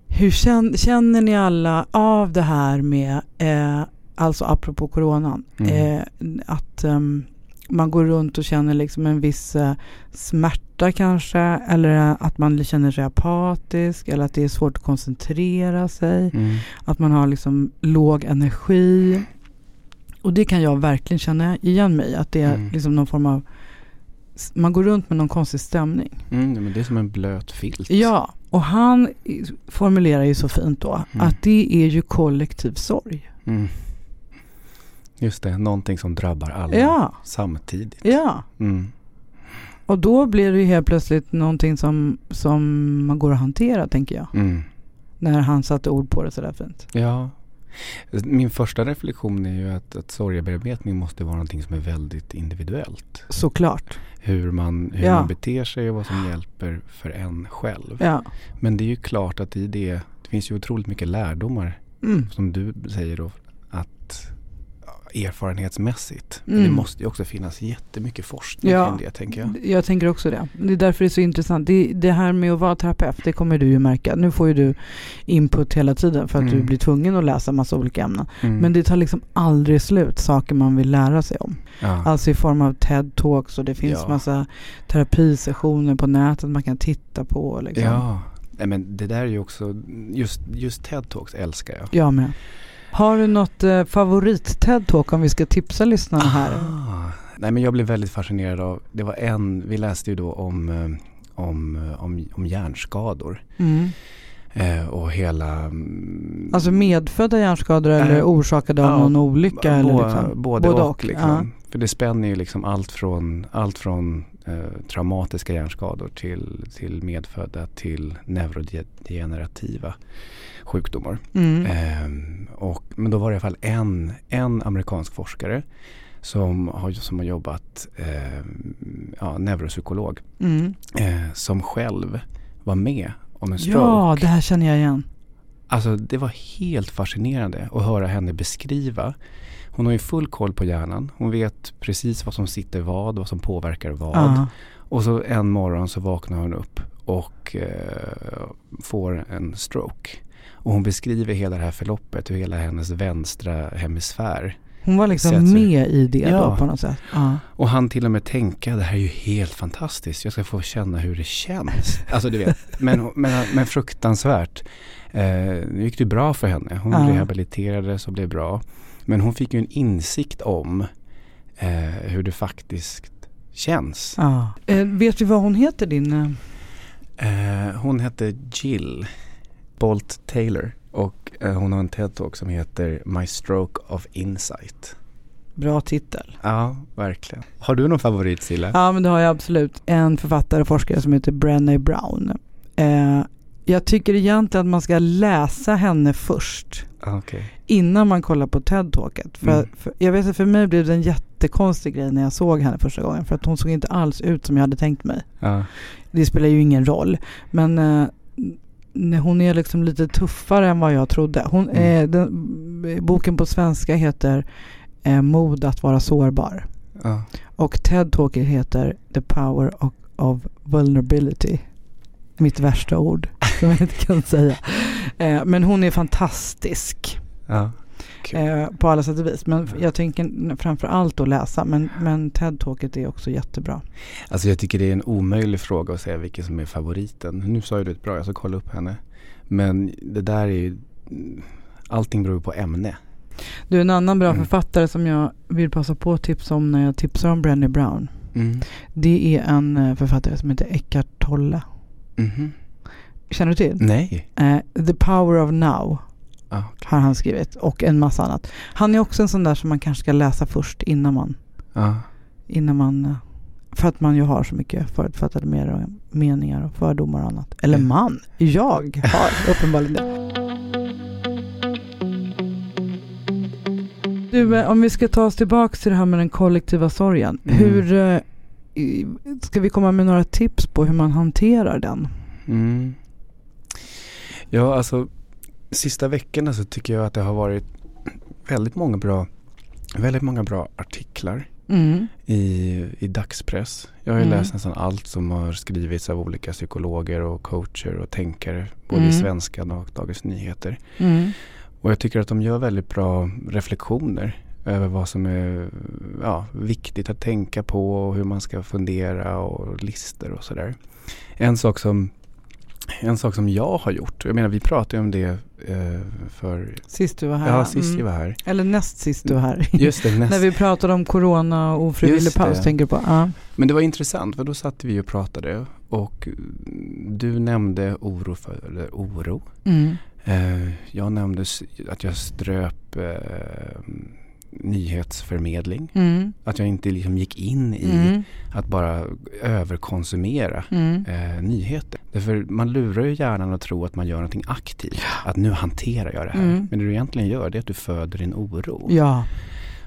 hur 0.07 0.31
känner, 0.31 0.77
känner 0.77 1.21
ni 1.21 1.35
alla 1.35 1.85
av 1.91 2.31
det 2.31 2.41
här 2.41 2.81
med, 2.81 3.21
eh, 3.37 3.81
alltså 4.15 4.45
apropå 4.45 4.87
coronan, 4.87 5.43
mm. 5.57 5.97
eh, 5.97 6.03
att 6.45 6.83
um, 6.83 7.25
man 7.69 7.91
går 7.91 8.05
runt 8.05 8.37
och 8.37 8.43
känner 8.43 8.73
liksom 8.73 9.05
en 9.05 9.21
viss 9.21 9.55
eh, 9.55 9.73
smärta 10.11 10.91
kanske 10.91 11.39
eller 11.39 12.17
att 12.19 12.37
man 12.37 12.63
känner 12.63 12.91
sig 12.91 13.03
apatisk 13.03 14.07
eller 14.07 14.25
att 14.25 14.33
det 14.33 14.43
är 14.43 14.47
svårt 14.47 14.77
att 14.77 14.83
koncentrera 14.83 15.87
sig. 15.87 16.31
Mm. 16.33 16.55
Att 16.85 16.99
man 16.99 17.11
har 17.11 17.27
liksom 17.27 17.71
låg 17.81 18.23
energi. 18.23 19.23
Och 20.21 20.33
det 20.33 20.45
kan 20.45 20.61
jag 20.61 20.81
verkligen 20.81 21.19
känna 21.19 21.57
igen 21.57 21.95
mig 21.95 22.15
att 22.15 22.31
det 22.31 22.41
är 22.41 22.55
mm. 22.55 22.69
liksom 22.71 22.95
någon 22.95 23.07
form 23.07 23.25
av 23.25 23.41
man 24.53 24.73
går 24.73 24.83
runt 24.83 25.09
med 25.09 25.17
någon 25.17 25.27
konstig 25.27 25.59
stämning. 25.59 26.25
Mm, 26.31 26.63
men 26.63 26.73
det 26.73 26.79
är 26.79 26.83
som 26.83 26.97
en 26.97 27.09
blöt 27.09 27.51
filt. 27.51 27.89
Ja, 27.89 28.33
och 28.49 28.61
han 28.61 29.09
formulerar 29.67 30.23
ju 30.23 30.35
så 30.35 30.49
fint 30.49 30.81
då 30.81 31.03
mm. 31.11 31.27
att 31.27 31.41
det 31.41 31.83
är 31.83 31.87
ju 31.87 32.01
kollektiv 32.01 32.73
sorg. 32.73 33.31
Just 35.19 35.43
det, 35.43 35.57
någonting 35.57 35.97
som 35.97 36.15
drabbar 36.15 36.49
alla 36.49 36.77
ja. 36.77 37.13
samtidigt. 37.23 37.95
Ja. 38.03 38.43
Mm. 38.59 38.87
Och 39.85 39.99
då 39.99 40.25
blir 40.25 40.51
det 40.51 40.59
ju 40.59 40.65
helt 40.65 40.87
plötsligt 40.87 41.31
någonting 41.31 41.77
som, 41.77 42.17
som 42.29 42.61
man 43.05 43.19
går 43.19 43.31
att 43.31 43.39
hantera, 43.39 43.87
tänker 43.87 44.15
jag. 44.15 44.27
Mm. 44.33 44.63
När 45.19 45.39
han 45.39 45.63
satte 45.63 45.89
ord 45.89 46.09
på 46.09 46.23
det 46.23 46.31
sådär 46.31 46.51
fint. 46.51 46.87
Ja. 46.91 47.29
Min 48.11 48.49
första 48.49 48.85
reflektion 48.85 49.45
är 49.45 49.53
ju 49.59 49.69
att, 49.69 49.95
att 49.95 50.11
sorgebearbetning 50.11 50.95
måste 50.97 51.23
vara 51.23 51.33
någonting 51.35 51.63
som 51.63 51.75
är 51.75 51.79
väldigt 51.79 52.33
individuellt. 52.33 53.25
Såklart. 53.29 53.99
Hur 54.19 54.51
man, 54.51 54.91
hur 54.93 55.05
Ja. 55.05 55.13
man 55.15 55.27
beter 55.27 55.63
sig 55.63 55.89
och 55.89 55.95
vad 55.95 56.05
som 56.05 56.25
hjälper 56.29 56.79
för 56.87 57.09
en 57.09 57.47
själv. 57.49 57.97
Ja. 57.99 58.23
Men 58.59 58.77
det 58.77 58.83
är 58.83 58.87
ju 58.87 58.95
klart 58.95 59.39
att 59.39 59.55
i 59.57 59.67
det, 59.67 59.91
det 59.93 60.29
finns 60.29 60.51
ju 60.51 60.55
otroligt 60.55 60.87
mycket 60.87 61.07
lärdomar 61.07 61.79
Mm. 62.03 62.29
som 62.29 62.51
du 62.51 62.73
säger 62.89 63.17
då 63.17 63.31
att 63.69 64.31
erfarenhetsmässigt. 65.15 66.41
Mm. 66.47 66.63
Det 66.63 66.69
måste 66.69 67.03
ju 67.03 67.07
också 67.07 67.25
finnas 67.25 67.61
jättemycket 67.61 68.25
forskning 68.25 68.71
Ja. 68.71 68.87
kring 68.87 68.97
det 68.97 69.11
tänker 69.11 69.41
jag. 69.41 69.65
Jag 69.65 69.85
tänker 69.85 70.07
också 70.07 70.31
det. 70.31 70.47
Det 70.53 70.73
är 70.73 70.77
därför 70.77 70.99
det 71.05 71.07
är 71.07 71.09
så 71.09 71.21
intressant. 71.21 71.67
Det, 71.67 71.91
det 71.95 72.11
här 72.11 72.33
med 72.33 72.53
att 72.53 72.59
vara 72.59 72.75
terapeut, 72.75 73.15
det 73.23 73.33
kommer 73.33 73.57
du 73.57 73.67
ju 73.67 73.79
märka. 73.79 74.15
Nu 74.15 74.31
får 74.31 74.47
ju 74.47 74.53
du 74.53 74.73
input 75.25 75.73
hela 75.73 75.95
tiden 75.95 76.27
för 76.27 76.39
att 76.39 76.43
Mm. 76.43 76.57
du 76.59 76.63
blir 76.63 76.77
tvungen 76.77 77.15
att 77.15 77.23
läsa 77.23 77.51
massa 77.51 77.75
olika 77.75 78.03
ämnen. 78.03 78.25
Mm. 78.41 78.57
Men 78.57 78.73
det 78.73 78.83
tar 78.83 78.95
liksom 78.95 79.21
aldrig 79.33 79.81
slut, 79.81 80.19
saker 80.19 80.55
man 80.55 80.75
vill 80.75 80.91
lära 80.91 81.21
sig 81.21 81.37
om. 81.39 81.55
ja. 81.81 82.03
Alltså 82.05 82.29
i 82.31 82.33
form 82.33 82.61
av 82.61 82.73
TED-talks 82.73 83.59
och 83.59 83.65
det 83.65 83.75
finns 83.75 83.99
Ja. 84.01 84.07
massa 84.07 84.45
terapisessioner 84.87 85.95
på 85.95 86.07
nätet 86.07 86.49
man 86.49 86.63
kan 86.63 86.77
titta 86.77 87.25
på. 87.25 87.59
Liksom. 87.63 87.83
Ja, 87.83 88.21
Nej, 88.51 88.67
men 88.67 88.97
det 88.97 89.07
där 89.07 89.21
är 89.21 89.25
ju 89.25 89.39
också, 89.39 89.75
just, 90.13 90.41
just 90.53 90.83
TED-talks 90.83 91.35
älskar 91.35 91.75
jag. 91.77 91.87
Jag 91.91 92.13
med. 92.13 92.31
Har 92.91 93.17
du 93.17 93.27
något 93.27 93.63
eh, 93.63 93.83
favorit-TED-talk 93.83 95.13
om 95.13 95.21
vi 95.21 95.29
ska 95.29 95.45
tipsa 95.45 95.85
lyssnarna 95.85 96.23
här? 96.29 96.51
Ah. 96.51 97.11
Nej 97.37 97.51
men 97.51 97.63
jag 97.63 97.73
blev 97.73 97.87
väldigt 97.87 98.11
fascinerad 98.11 98.59
av, 98.59 98.79
det 98.91 99.03
var 99.03 99.13
en, 99.13 99.63
vi 99.69 99.77
läste 99.77 100.09
ju 100.09 100.15
då 100.15 100.33
om, 100.33 100.69
eh, 100.69 101.43
om, 101.43 101.75
eh, 101.75 102.03
om, 102.03 102.25
om 102.33 102.45
hjärnskador. 102.45 103.43
Mm. 103.57 103.89
Eh, 104.53 104.87
och 104.89 105.11
hela... 105.11 105.53
mm, 105.59 106.49
Alltså 106.53 106.71
medfödda 106.71 107.39
hjärnskador 107.39 107.91
eller 107.91 108.17
Eh, 108.17 108.23
orsakade 108.25 108.83
av 108.83 108.89
ja, 108.89 108.97
någon 108.97 109.15
olycka? 109.15 109.71
eller 109.73 109.93
liksom? 109.93 110.41
Både, 110.41 110.67
Både 110.67 110.81
och. 110.81 110.89
och, 110.89 111.05
liksom. 111.05 111.51
För 111.71 111.79
det 111.79 111.87
spänner 111.87 112.27
ju 112.27 112.35
liksom 112.35 112.65
allt 112.65 112.91
från, 112.91 113.45
allt 113.51 113.77
från 113.77 114.25
eh, 114.49 114.81
traumatiska 114.87 115.53
hjärnskador 115.53 116.09
till, 116.15 116.65
till 116.75 117.03
medfödda 117.03 117.67
till 117.67 118.15
neurodegenerativa 118.25 119.93
sjukdomar. 120.63 121.17
Mm. 121.33 121.65
Ehm, 121.65 122.47
och, 122.55 122.83
men 122.95 123.11
då 123.11 123.17
var 123.17 123.31
det 123.31 123.33
i 123.33 123.35
alla 123.35 123.41
fall 123.41 123.57
en, 123.61 124.13
en 124.29 124.61
amerikansk 124.63 125.13
forskare 125.13 125.63
som 126.21 126.67
har, 126.67 126.91
som 126.91 127.19
har 127.19 127.25
jobbat, 127.25 127.87
ehm, 127.97 128.75
ja, 129.19 129.37
neuropsykolog, 129.37 130.19
Mm. 130.39 130.73
eh, 130.97 131.33
som 131.33 131.61
själv 131.61 132.19
var 132.63 132.75
med 132.75 133.11
om 133.33 133.51
en 133.51 133.59
stroke. 133.59 133.77
Ja, 133.79 134.17
det 134.21 134.27
här 134.27 134.41
känner 134.41 134.65
jag 134.67 134.77
igen. 134.77 135.03
Alltså 135.71 135.95
det 135.95 136.17
var 136.17 136.27
helt 136.59 136.89
fascinerande 136.91 137.69
att 137.71 137.83
höra 137.83 138.07
henne 138.07 138.33
beskriva. 138.33 139.13
Hon 139.71 139.85
har 139.85 139.93
ju 139.93 139.99
full 139.99 140.27
koll 140.27 140.53
på 140.53 140.65
hjärnan. 140.65 141.11
Hon 141.17 141.31
vet 141.31 141.73
precis 141.79 142.25
vad 142.25 142.33
som 142.33 142.47
sitter 142.47 142.81
vad, 142.81 143.15
vad 143.15 143.27
som 143.27 143.39
påverkar 143.39 143.91
vad. 143.91 144.15
Ja. 144.15 144.47
Och 144.75 145.03
så 145.03 145.23
en 145.23 145.49
morgon 145.49 145.89
så 145.89 145.99
vaknar 145.99 146.37
hon 146.37 146.53
upp 146.53 146.79
och 147.05 147.55
eh, 147.55 148.49
får 148.83 149.25
en 149.29 149.55
stroke. 149.55 150.09
Och 150.51 150.71
hon 150.71 150.83
beskriver 150.83 151.33
hela 151.33 151.57
det 151.57 151.63
här 151.63 151.71
förloppet, 151.71 152.31
hur 152.31 152.35
hela 152.35 152.57
hennes 152.57 152.89
vänstra 152.89 153.69
hemisfär. 153.69 154.57
Hon 154.83 154.97
var 154.97 155.07
liksom 155.07 155.53
med 155.53 155.87
i 155.87 156.07
det 156.07 156.19
Ja. 156.19 156.37
då 156.37 156.55
på 156.55 156.65
något 156.65 156.79
sätt. 156.79 156.97
Ja. 157.13 157.37
Och 157.45 157.69
han 157.69 157.89
till 157.89 158.05
och 158.05 158.11
med 158.11 158.23
tänka, 158.23 158.75
det 158.75 158.83
här 158.83 158.93
är 158.95 158.99
ju 159.01 159.07
helt 159.07 159.51
fantastiskt. 159.53 160.23
Jag 160.23 160.33
ska 160.33 160.43
få 160.43 160.61
känna 160.61 160.97
hur 160.97 161.15
det 161.15 161.25
känns. 161.25 161.99
Alltså 162.11 162.29
du 162.29 162.37
vet, 162.37 162.57
men, 162.79 163.11
men, 163.15 163.45
men 163.55 163.65
fruktansvärt. 163.65 164.63
Eh, 165.11 165.23
nu 165.71 165.79
gick 165.83 165.97
det 165.97 166.05
bra 166.05 166.33
för 166.33 166.47
henne. 166.47 166.75
Hon 166.83 166.91
Ja. 166.91 166.99
rehabiliterades 166.99 168.07
och 168.07 168.13
blev 168.13 168.29
bra. 168.29 168.61
Men 169.05 169.21
hon 169.21 169.33
fick 169.33 169.53
ju 169.53 169.59
en 169.59 169.67
insikt 169.69 170.41
om 170.41 170.85
eh, 171.57 171.69
hur 172.01 172.23
det 172.23 172.31
faktiskt 172.31 173.11
känns. 173.53 174.13
Ja. 174.17 174.51
Eh, 174.65 174.85
vet 174.85 175.17
du 175.17 175.25
vad 175.25 175.39
hon 175.41 175.55
heter 175.55 175.85
din? 175.85 176.13
eh, 176.13 176.29
Eh, 177.21 177.75
hon 177.75 177.99
hette 177.99 178.33
Jill 178.53 179.07
Bolt 179.79 180.19
Taylor 180.25 180.71
och 180.91 181.31
eh, 181.39 181.53
hon 181.53 181.71
har 181.73 181.79
en 181.79 181.89
TED-talk 181.89 182.35
som 182.35 182.49
heter 182.49 183.01
My 183.05 183.27
Stroke 183.27 183.81
of 183.87 184.07
Insight. 184.11 184.95
Bra 185.55 185.81
titel. 185.81 186.37
Ja, 186.41 186.75
verkligen. 186.95 187.43
Har 187.59 187.75
du 187.75 187.87
någon 187.87 187.99
favorit 187.99 188.43
Silla? 188.43 188.71
Ja 188.73 188.91
men 188.91 189.03
det 189.03 189.09
har 189.09 189.19
jag 189.19 189.29
absolut. 189.29 189.81
En 189.85 190.17
författare 190.17 190.61
och 190.61 190.67
forskare 190.67 191.01
som 191.01 191.13
heter 191.13 191.31
Brené 191.31 191.77
Brown. 191.77 192.31
Eh, 192.75 193.21
jag 193.65 193.85
tycker 193.85 194.13
egentligen 194.15 194.65
att 194.67 194.69
man 194.71 194.81
ska 194.81 194.99
läsa 194.99 195.75
henne 195.75 196.13
först. 196.13 196.85
Ah, 197.01 197.17
Okej. 197.17 197.53
Innan 197.67 198.07
man 198.07 198.21
kollar 198.21 198.47
på 198.47 198.59
TED-talket. 198.61 199.37
För, 199.37 199.47
Mm. 199.53 199.69
för, 199.77 199.93
jag 199.97 200.11
vet 200.11 200.25
att 200.27 200.37
för 200.37 200.45
mig 200.45 200.67
blev 200.67 200.85
det 200.85 200.93
en 200.93 201.01
jättekonstig 201.01 201.95
grej 201.95 202.11
när 202.11 202.21
jag 202.21 202.33
såg 202.33 202.61
henne 202.61 202.77
första 202.77 203.01
gången. 203.01 203.25
För 203.25 203.35
att 203.35 203.45
hon 203.45 203.57
såg 203.57 203.71
inte 203.71 203.87
alls 203.87 204.21
ut 204.21 204.45
som 204.45 204.57
jag 204.57 204.63
hade 204.63 204.77
tänkt 204.77 205.03
mig. 205.03 205.21
Ja. 205.39 205.63
Det 206.11 206.25
spelar 206.25 206.47
ju 206.47 206.61
ingen 206.61 206.85
roll. 206.85 207.17
Men 207.51 207.77
eh, 207.79 208.07
hon 209.23 209.41
är 209.41 209.53
liksom 209.53 209.83
lite 209.83 210.07
tuffare 210.07 210.69
än 210.69 210.79
vad 210.79 210.93
jag 210.93 211.09
trodde. 211.09 211.43
Hon, 211.51 211.69
Mm. 211.69 212.03
eh, 212.03 212.09
den, 212.09 213.05
boken 213.05 213.37
på 213.37 213.45
svenska 213.45 213.95
heter 213.95 214.45
eh, 215.03 215.21
Mod 215.21 215.63
att 215.65 215.83
vara 215.83 215.99
sårbar. 215.99 216.65
Ja. 217.03 217.23
Och 217.55 217.75
TED-talket 217.83 218.43
heter 218.43 218.95
The 219.13 219.21
Power 219.21 219.83
of, 219.85 219.93
of 220.15 220.41
Vulnerability. 220.63 221.57
Mitt 222.37 222.59
värsta 222.59 222.97
ord 222.97 223.29
som 223.59 223.69
jag 223.69 223.81
inte 223.81 224.05
kan 224.05 224.21
säga. 224.21 224.55
Eh, 225.17 225.45
men 225.45 225.63
hon 225.63 225.83
är 225.83 225.91
fantastisk 225.91 227.19
ja. 227.47 227.71
Eh, 228.33 228.67
på 228.79 228.89
alla 228.89 229.03
sätt 229.03 229.19
och 229.19 229.27
vis. 229.27 229.45
Men 229.45 229.69
jag 229.79 229.93
tänker 229.93 230.55
framför 230.55 230.87
allt 230.87 231.19
att 231.19 231.27
läsa. 231.27 231.65
Men, 231.65 231.89
men 232.01 232.31
TED-talket 232.31 232.97
är 232.97 233.07
också 233.07 233.29
jättebra. 233.31 233.81
Alltså 234.29 234.49
jag 234.49 234.59
tycker 234.59 234.79
det 234.79 234.89
är 234.89 234.93
en 234.93 235.03
omöjlig 235.03 235.59
fråga 235.59 235.93
att 235.93 236.01
säga 236.01 236.17
vilken 236.17 236.45
som 236.45 236.59
är 236.59 236.65
favoriten. 236.65 237.37
Nu 237.47 237.61
sa 237.61 237.77
ju 237.77 237.83
du 237.83 237.91
ett 237.91 238.03
bra, 238.03 238.15
jag 238.15 238.25
ska 238.25 238.33
kolla 238.33 238.57
upp 238.57 238.73
henne. 238.73 238.95
Men 239.43 239.91
det 240.01 240.21
där 240.21 240.41
är 240.41 240.47
ju, 240.47 240.77
allting 241.87 242.23
beror 242.23 242.39
på 242.39 242.53
ämne. 242.53 242.97
Du, 243.67 243.81
en 243.81 243.89
annan 243.89 244.19
bra 244.19 244.29
Mm. 244.29 244.39
författare 244.45 244.87
som 244.87 245.07
jag 245.07 245.31
vill 245.47 245.69
passa 245.69 245.95
på 245.95 246.13
att 246.13 246.23
tipsa 246.23 246.55
om 246.55 246.71
när 246.71 246.85
jag 246.85 246.97
tipsar 246.97 247.29
om 247.29 247.41
Brené 247.41 247.67
Brown. 247.67 248.07
Mm. 248.35 248.59
Det 248.93 249.35
är 249.37 249.41
en 249.43 249.77
eh, 249.77 249.95
författare 249.95 250.37
som 250.37 250.49
heter 250.49 250.67
Eckart 250.69 251.07
Tolle. 251.19 251.61
Mhm. 252.15 252.51
Känner 253.31 253.51
du 253.51 253.55
till? 253.55 253.77
Nej. 253.79 254.27
Eh, 254.35 254.57
The 254.85 254.93
Power 254.93 255.41
of 255.41 255.51
Now. 255.51 255.97
Ah, 256.49 256.57
okay. 256.57 256.87
Har 256.89 256.99
han 256.99 257.15
skrivit. 257.15 257.55
Och 257.55 257.83
en 257.83 257.99
massa 257.99 258.23
annat. 258.23 258.51
Han 258.73 258.95
är 258.95 258.99
också 258.99 259.21
en 259.21 259.27
sån 259.27 259.43
där 259.43 259.55
som 259.55 259.69
man 259.69 259.79
kanske 259.79 260.01
ska 260.01 260.11
läsa 260.11 260.45
först 260.45 260.83
innan 260.83 261.13
man... 261.13 261.35
Ah. 261.73 261.93
Innan 262.47 262.75
man... 262.75 263.05
Eh, 263.05 263.15
för 263.71 263.87
att 263.87 263.99
man 263.99 264.15
ju 264.15 264.21
har 264.21 264.43
så 264.43 264.55
mycket 264.55 264.91
förutfattade 264.95 265.45
meningar 266.11 266.65
och 266.65 266.73
fördomar 266.73 267.21
och 267.21 267.27
annat. 267.27 267.55
Eller 267.61 267.77
mm. 267.77 267.87
man. 267.87 268.19
Jag 268.37 269.01
har 269.03 269.51
uppenbarligen 269.51 269.93
det. 269.93 270.19
Du, 274.31 274.57
eh, 274.57 274.71
om 274.71 274.81
vi 274.81 274.89
ska 274.89 275.07
ta 275.07 275.25
oss 275.25 275.35
tillbaka 275.35 275.75
till 275.75 275.91
det 275.91 275.97
här 275.97 276.05
med 276.05 276.19
den 276.19 276.29
kollektiva 276.29 276.89
sorgen. 276.89 277.39
Mm. 277.43 277.57
Hur 277.57 277.93
eh, 277.93 278.19
ska 279.41 279.59
vi 279.59 279.69
komma 279.69 279.91
med 279.91 280.05
några 280.05 280.23
tips 280.23 280.67
på 280.67 280.85
hur 280.85 280.93
man 280.93 281.11
hanterar 281.11 281.79
den? 281.79 282.07
Mm. 282.47 282.95
Ja, 284.49 284.75
alltså 284.75 285.07
sista 285.71 286.07
veckorna 286.07 286.53
så 286.53 286.63
tycker 286.63 286.93
jag 286.93 287.05
att 287.05 287.13
det 287.13 287.21
har 287.21 287.33
varit 287.33 287.63
väldigt 288.47 288.75
många 288.75 288.97
bra, 288.97 289.27
väldigt 289.97 290.21
många 290.21 290.43
bra 290.43 290.67
artiklar 290.75 291.47
mm. 291.67 292.07
i, 292.25 292.85
i 292.99 293.07
dagspress. 293.07 293.87
Jag 294.03 294.13
har 294.13 294.19
ju 294.19 294.25
mm. 294.25 294.37
läst 294.37 294.53
nästan 294.53 294.73
allt 294.73 295.07
som 295.07 295.31
har 295.31 295.53
skrivits 295.53 296.09
av 296.09 296.19
olika 296.19 296.51
psykologer 296.51 297.21
och 297.21 297.41
coacher 297.41 297.95
och 297.95 298.09
tänkare, 298.09 298.67
både 298.87 299.01
mm. 299.01 299.09
i 299.09 299.13
Svenskan 299.13 299.71
och 299.71 299.89
Dagens 299.93 300.23
Nyheter. 300.23 300.79
Mm. 300.97 301.31
Och 301.81 301.91
jag 301.91 301.99
tycker 301.99 302.19
att 302.19 302.27
de 302.27 302.41
gör 302.41 302.57
väldigt 302.57 302.89
bra 302.89 303.29
reflektioner 303.49 304.43
över 304.65 304.87
vad 304.87 305.09
som 305.09 305.25
är 305.25 305.69
ja, 306.21 306.45
viktigt 306.51 307.09
att 307.09 307.19
tänka 307.19 307.63
på 307.63 308.07
och 308.07 308.15
hur 308.15 308.23
man 308.23 308.41
ska 308.41 308.63
fundera 308.63 309.37
och 309.39 309.83
listor 309.83 310.31
och 310.31 310.43
sådär. 310.43 310.75
En 311.37 311.57
sak 311.57 311.79
som 311.79 312.09
en 312.99 313.17
sak 313.17 313.35
som 313.35 313.49
jag 313.49 313.77
har 313.77 313.91
gjort, 313.91 314.25
jag 314.25 314.35
menar 314.35 314.49
vi 314.49 314.59
pratade 314.59 314.97
ju 314.97 315.01
om 315.01 315.11
det 315.11 315.37
eh, 315.67 315.99
för... 316.29 316.75
Sist 316.87 317.17
du 317.17 317.27
var 317.27 317.37
här. 317.37 317.57
Ja, 317.57 317.65
sist 317.65 317.89
mm. 317.89 317.99
jag 317.99 318.05
var 318.05 318.11
här. 318.11 318.35
Eller 318.45 318.63
näst 318.63 318.97
sist 318.97 319.27
du 319.27 319.33
var 319.33 319.41
här. 319.41 319.67
Just 319.71 320.03
det, 320.03 320.19
näst. 320.19 320.31
När 320.31 320.39
vi 320.39 320.51
pratade 320.51 320.93
om 320.93 321.05
corona 321.05 321.75
och 321.75 321.83
ofrivillig 321.83 322.33
paus, 322.33 322.63
tänker 322.63 322.85
du 322.85 322.89
på? 322.89 323.01
Ja. 323.05 323.31
Men 323.55 323.67
det 323.67 323.73
var 323.73 323.81
intressant, 323.81 324.35
för 324.35 324.43
då 324.43 324.53
satt 324.53 324.83
vi 324.83 324.99
och 324.99 325.05
pratade 325.05 325.65
och 325.89 326.27
du 327.07 327.39
nämnde 327.39 327.95
oro 328.01 328.35
för, 328.35 328.65
eller 328.67 328.87
oro. 328.91 329.41
Mm. 329.63 329.95
Eh, 330.23 330.71
jag 330.91 331.11
nämnde 331.11 331.45
att 331.89 332.03
jag 332.03 332.17
ströp 332.17 332.95
eh, 332.95 333.03
nyhetsförmedling. 334.51 335.91
Mm. 335.93 336.33
Att 336.43 336.59
jag 336.59 336.67
inte 336.67 336.91
liksom 336.91 337.17
gick 337.17 337.39
in 337.39 337.73
i 337.73 337.91
mm. 337.91 338.23
att 338.53 338.67
bara 338.67 339.05
överkonsumera 339.41 340.63
mm. 340.69 341.05
eh, 341.05 341.41
nyheter. 341.41 342.01
Därför 342.11 342.45
man 342.49 342.71
lurar 342.71 343.05
ju 343.05 343.13
hjärnan 343.13 343.53
att 343.53 343.61
tro 343.61 343.85
att 343.85 343.95
man 343.95 344.07
gör 344.07 344.15
någonting 344.15 344.43
aktivt. 344.47 345.01
Att 345.25 345.35
nu 345.35 345.51
hanterar 345.51 346.13
jag 346.13 346.25
det 346.25 346.31
här. 346.31 346.43
Mm. 346.43 346.67
Men 346.69 346.79
det 346.79 346.85
du 346.85 346.91
egentligen 346.91 347.27
gör 347.27 347.49
det 347.49 347.57
är 347.57 347.59
att 347.59 347.67
du 347.67 347.73
föder 347.73 348.17
din 348.17 348.33
oro. 348.33 348.87
Ja. 348.89 349.25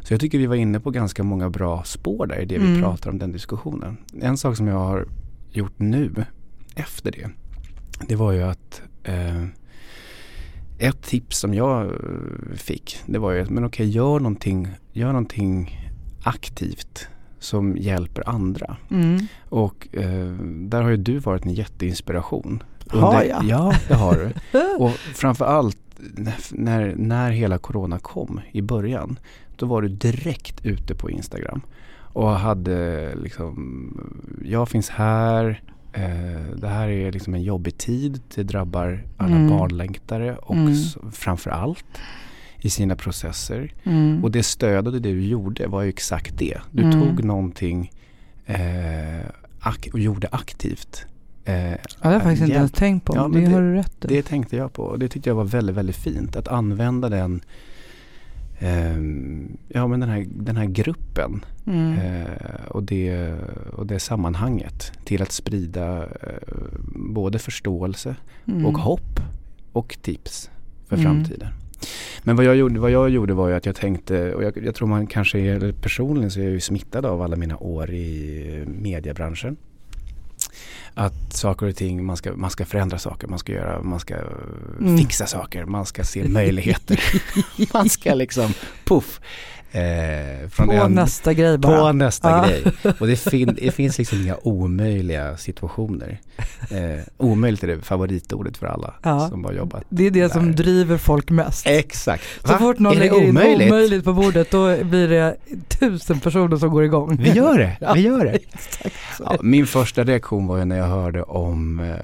Så 0.02 0.12
jag 0.14 0.20
tycker 0.20 0.38
vi 0.38 0.46
var 0.46 0.56
inne 0.56 0.80
på 0.80 0.90
ganska 0.90 1.22
många 1.22 1.50
bra 1.50 1.82
spår 1.84 2.26
där 2.26 2.40
i 2.40 2.44
det 2.44 2.58
vi 2.58 2.66
mm. 2.66 2.82
pratar 2.82 3.10
om 3.10 3.18
den 3.18 3.32
diskussionen. 3.32 3.96
En 4.20 4.36
sak 4.36 4.56
som 4.56 4.66
jag 4.66 4.78
har 4.78 5.06
gjort 5.50 5.78
nu 5.78 6.24
efter 6.74 7.12
det. 7.12 7.30
Det 8.08 8.16
var 8.16 8.32
ju 8.32 8.42
att 8.42 8.82
eh, 9.04 9.44
ett 10.82 11.02
tips 11.02 11.38
som 11.38 11.54
jag 11.54 11.86
eh, 11.86 12.56
fick 12.56 12.98
det 13.06 13.18
var 13.18 13.32
ju 13.32 13.46
men 13.48 13.64
okej 13.64 13.88
gör 13.88 14.20
någonting, 14.20 14.68
gör 14.92 15.06
någonting 15.06 15.80
aktivt 16.22 17.08
som 17.38 17.76
hjälper 17.76 18.28
andra. 18.28 18.76
Mm. 18.90 19.26
Och 19.48 19.88
eh, 19.92 20.32
där 20.42 20.82
har 20.82 20.90
ju 20.90 20.96
du 20.96 21.18
varit 21.18 21.44
en 21.44 21.54
jätteinspiration. 21.54 22.62
Har 22.88 23.22
jag? 23.22 23.44
Ja, 23.44 23.74
det 23.88 23.94
har 23.94 24.14
du. 24.14 24.58
Och 24.84 24.90
framförallt 24.90 25.78
när, 26.50 26.94
när 26.96 27.30
hela 27.30 27.58
corona 27.58 27.98
kom 27.98 28.40
i 28.52 28.62
början. 28.62 29.18
Då 29.56 29.66
var 29.66 29.82
du 29.82 29.88
direkt 29.88 30.66
ute 30.66 30.94
på 30.94 31.10
Instagram. 31.10 31.60
Och 31.94 32.28
hade 32.28 33.14
liksom, 33.14 34.10
jag 34.44 34.68
finns 34.68 34.88
här, 34.90 35.62
det 36.56 36.68
här 36.68 36.88
är 36.88 37.12
liksom 37.12 37.34
en 37.34 37.42
jobbig 37.42 37.78
tid. 37.78 38.20
Det 38.34 38.42
drabbar 38.42 39.04
alla 39.16 39.36
mm. 39.36 39.48
barnlängtare 39.48 40.36
och 40.36 40.54
mm. 40.54 40.74
framför 41.12 41.50
allt 41.50 41.84
i 42.60 42.70
sina 42.70 42.96
processer. 42.96 43.74
Mm. 43.84 44.24
Och 44.24 44.30
det 44.30 44.42
stöd 44.42 44.86
och 44.86 44.92
det 44.92 45.00
du 45.00 45.22
gjorde 45.26 45.66
var 45.66 45.82
ju 45.82 45.88
exakt 45.88 46.38
det. 46.38 46.58
Du 46.70 46.82
mm. 46.82 47.00
tog 47.00 47.24
någonting 47.24 47.92
eh, 48.46 49.26
och 49.92 50.00
gjorde 50.00 50.28
aktivt. 50.32 51.06
Eh, 51.44 51.70
ja, 51.70 51.76
det 52.02 52.08
har 52.08 52.12
jag 52.12 52.22
faktiskt 52.22 52.42
inte 52.42 52.56
ens 52.56 52.72
tänkt 52.72 53.04
på. 53.04 53.16
Ja, 53.16 53.28
det, 53.28 53.40
det 53.40 53.46
har 53.46 53.60
du 53.60 53.74
rätt 53.74 54.04
i. 54.04 54.08
Det 54.08 54.22
tänkte 54.22 54.56
jag 54.56 54.72
på 54.72 54.82
och 54.82 54.98
det 54.98 55.08
tyckte 55.08 55.30
jag 55.30 55.34
var 55.34 55.44
väldigt, 55.44 55.76
väldigt 55.76 55.96
fint. 55.96 56.36
Att 56.36 56.48
använda 56.48 57.08
den 57.08 57.40
ja 59.68 59.86
men 59.86 60.00
den 60.00 60.08
här, 60.08 60.26
den 60.28 60.56
här 60.56 60.66
gruppen 60.66 61.44
mm. 61.66 61.98
eh, 61.98 62.66
och, 62.68 62.82
det, 62.82 63.34
och 63.72 63.86
det 63.86 63.98
sammanhanget 63.98 64.92
till 65.04 65.22
att 65.22 65.32
sprida 65.32 66.02
eh, 66.02 66.08
både 66.94 67.38
förståelse 67.38 68.16
mm. 68.46 68.66
och 68.66 68.78
hopp 68.78 69.20
och 69.72 69.98
tips 70.02 70.50
för 70.88 70.96
mm. 70.96 71.06
framtiden. 71.06 71.48
Men 72.22 72.36
vad 72.36 72.44
jag, 72.44 72.56
gjorde, 72.56 72.80
vad 72.80 72.90
jag 72.90 73.10
gjorde 73.10 73.34
var 73.34 73.48
ju 73.48 73.54
att 73.54 73.66
jag 73.66 73.76
tänkte, 73.76 74.34
och 74.34 74.44
jag, 74.44 74.56
jag 74.56 74.74
tror 74.74 74.88
man 74.88 75.06
kanske 75.06 75.38
är, 75.38 75.72
personligen 75.72 76.30
så 76.30 76.40
är 76.40 76.44
jag 76.44 76.52
ju 76.52 76.60
smittad 76.60 77.06
av 77.06 77.22
alla 77.22 77.36
mina 77.36 77.56
år 77.56 77.90
i 77.90 78.64
mediebranschen 78.66 79.56
att 80.94 81.32
saker 81.32 81.66
och 81.66 81.76
ting, 81.76 82.04
man 82.04 82.16
ska, 82.16 82.32
man 82.36 82.50
ska 82.50 82.64
förändra 82.64 82.98
saker, 82.98 83.28
man 83.28 83.38
ska 83.38 83.52
göra, 83.52 83.82
man 83.82 84.00
ska 84.00 84.14
mm. 84.80 84.98
fixa 84.98 85.26
saker, 85.26 85.64
man 85.64 85.86
ska 85.86 86.04
se 86.04 86.28
möjligheter. 86.28 87.00
man 87.72 87.88
ska 87.88 88.14
liksom, 88.14 88.54
puff. 88.84 89.20
Eh, 89.72 90.48
på 90.56 90.72
en, 90.72 90.92
nästa 90.92 91.34
grej 91.34 91.58
bara. 91.58 91.80
På 91.80 91.92
nästa 91.92 92.34
ah. 92.34 92.46
grej. 92.46 92.64
Och 93.00 93.06
det, 93.06 93.16
fin, 93.16 93.58
det, 93.62 93.70
finns 93.70 93.98
liksom 93.98 94.22
inga 94.22 94.36
omöjliga 94.42 95.36
situationer. 95.36 96.20
Eh, 96.70 97.04
omöjligt 97.16 97.64
är 97.64 97.66
det 97.68 97.80
favoritordet 97.82 98.56
för 98.56 98.66
alla 98.66 98.94
ah. 99.02 99.28
som 99.28 99.44
har 99.44 99.52
jobbat. 99.52 99.84
Det 99.88 100.06
är 100.06 100.10
det 100.10 100.20
där. 100.20 100.28
som 100.28 100.54
driver 100.54 100.96
folk 100.98 101.30
mest. 101.30 101.66
Exakt. 101.66 102.24
Så 102.44 102.52
fort 102.58 102.78
någon 102.78 102.98
lägger 102.98 103.22
in 103.22 103.30
omöjligt 103.30 104.04
på 104.04 104.12
bordet 104.12 104.50
då 104.50 104.84
blir 104.84 105.08
det 105.08 105.36
tusen 105.68 106.20
personer 106.20 106.56
som 106.56 106.70
går 106.70 106.84
igång. 106.84 107.16
Vi 107.16 107.30
gör 107.30 107.58
det, 107.58 107.92
vi 107.94 108.00
gör 108.00 108.24
det. 108.24 108.38
Ja, 109.18 109.36
min 109.42 109.66
första 109.66 110.04
reaktion 110.04 110.46
var 110.46 110.58
ju 110.58 110.64
när 110.64 110.76
jag 110.76 110.88
hörde 110.88 111.22
om, 111.22 111.80
eh, 111.80 111.96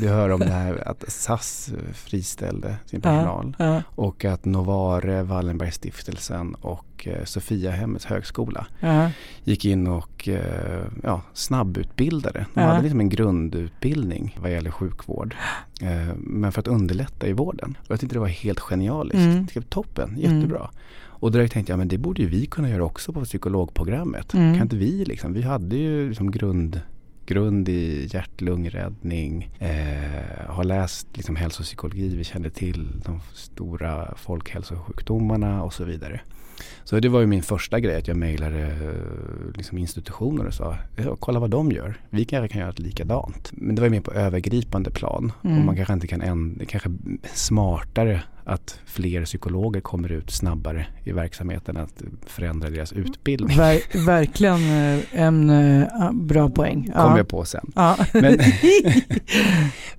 du 0.00 0.08
hör 0.08 0.28
om 0.28 0.40
det 0.40 0.52
här 0.52 0.88
att 0.88 1.04
SAS 1.08 1.70
friställde 1.94 2.76
sin 2.86 3.00
personal 3.00 3.56
och 3.94 4.24
att 4.24 4.44
Novare, 4.44 5.22
Wallenbergstiftelsen 5.22 6.54
och 6.54 6.84
och 6.98 7.08
eh, 7.08 7.24
Sofiahemmets 7.24 8.04
högskola. 8.04 8.66
Uh-huh. 8.80 9.10
Gick 9.44 9.64
in 9.64 9.86
och 9.86 10.28
eh, 10.28 10.84
ja, 11.02 11.22
snabbutbildade. 11.32 12.46
De 12.54 12.60
uh-huh. 12.60 12.66
hade 12.66 12.82
liksom 12.82 13.00
en 13.00 13.08
grundutbildning 13.08 14.36
vad 14.40 14.50
gäller 14.50 14.70
sjukvård. 14.70 15.34
Eh, 15.82 16.14
men 16.16 16.52
för 16.52 16.60
att 16.60 16.68
underlätta 16.68 17.26
i 17.26 17.32
vården. 17.32 17.78
Och 17.80 17.90
jag 17.90 18.00
tyckte 18.00 18.16
det 18.16 18.20
var 18.20 18.26
helt 18.26 18.60
genialiskt. 18.60 19.54
Mm. 19.54 19.64
Toppen, 19.68 20.16
jättebra. 20.18 20.58
Mm. 20.58 20.70
Och 21.20 21.32
direkt 21.32 21.52
tänkte 21.52 21.72
jag, 21.72 21.78
men 21.78 21.88
det 21.88 21.98
borde 21.98 22.22
ju 22.22 22.28
vi 22.28 22.46
kunna 22.46 22.70
göra 22.70 22.84
också 22.84 23.12
på 23.12 23.24
psykologprogrammet. 23.24 24.34
Mm. 24.34 24.54
Kan 24.54 24.62
inte 24.62 24.76
vi 24.76 25.04
liksom, 25.04 25.32
vi 25.32 25.42
hade 25.42 25.76
ju 25.76 26.08
liksom 26.08 26.30
grund 26.30 26.80
grund 27.26 27.68
i 27.68 28.08
hjärt-lungräddning, 28.12 29.50
eh, 29.58 30.46
har 30.46 30.64
läst 30.64 31.16
liksom 31.16 31.36
hälsopsykologi, 31.36 32.16
vi 32.16 32.24
kände 32.24 32.50
till 32.50 33.00
de 33.04 33.20
stora 33.34 34.14
folkhälsosjukdomarna 34.16 35.62
och 35.62 35.74
så 35.74 35.84
vidare. 35.84 36.20
Så 36.84 37.00
det 37.00 37.08
var 37.08 37.20
ju 37.20 37.26
min 37.26 37.42
första 37.42 37.80
grej 37.80 37.96
att 37.96 38.08
jag 38.08 38.16
mejlade 38.16 38.60
eh, 38.60 39.56
liksom 39.56 39.78
institutioner 39.78 40.46
och 40.46 40.54
sa 40.54 40.76
kolla 41.18 41.40
vad 41.40 41.50
de 41.50 41.72
gör. 41.72 42.00
Vi 42.10 42.24
kanske 42.24 42.48
kan 42.48 42.60
göra 42.60 42.70
ett 42.70 42.78
likadant. 42.78 43.50
Men 43.52 43.74
det 43.74 43.80
var 43.80 43.86
ju 43.86 43.90
mer 43.90 44.00
på 44.00 44.12
övergripande 44.12 44.90
plan. 44.90 45.32
Mm. 45.44 45.58
Och 45.58 45.64
man 45.64 45.76
kanske 45.76 45.94
inte 45.94 46.06
kan 46.06 46.54
det 46.58 46.66
kanske 46.66 46.90
smartare 47.34 48.22
att 48.44 48.80
fler 48.84 49.24
psykologer 49.24 49.80
kommer 49.80 50.12
ut 50.12 50.30
snabbare 50.30 50.86
i 51.04 51.12
verksamheten 51.12 51.76
att 51.76 52.02
förändra 52.26 52.70
deras 52.70 52.92
utbildning. 52.92 53.56
Ver, 53.56 54.04
verkligen 54.06 54.54
eh, 54.54 55.00
en 55.12 55.50
uh, 55.50 56.12
bra 56.12 56.50
poäng. 56.50 56.82
Kommer 56.82 57.10
ja. 57.10 57.18
jag 57.18 57.28
på 57.28 57.44
sen. 57.44 57.72
Ja. 57.74 57.96
Men, 58.12 58.38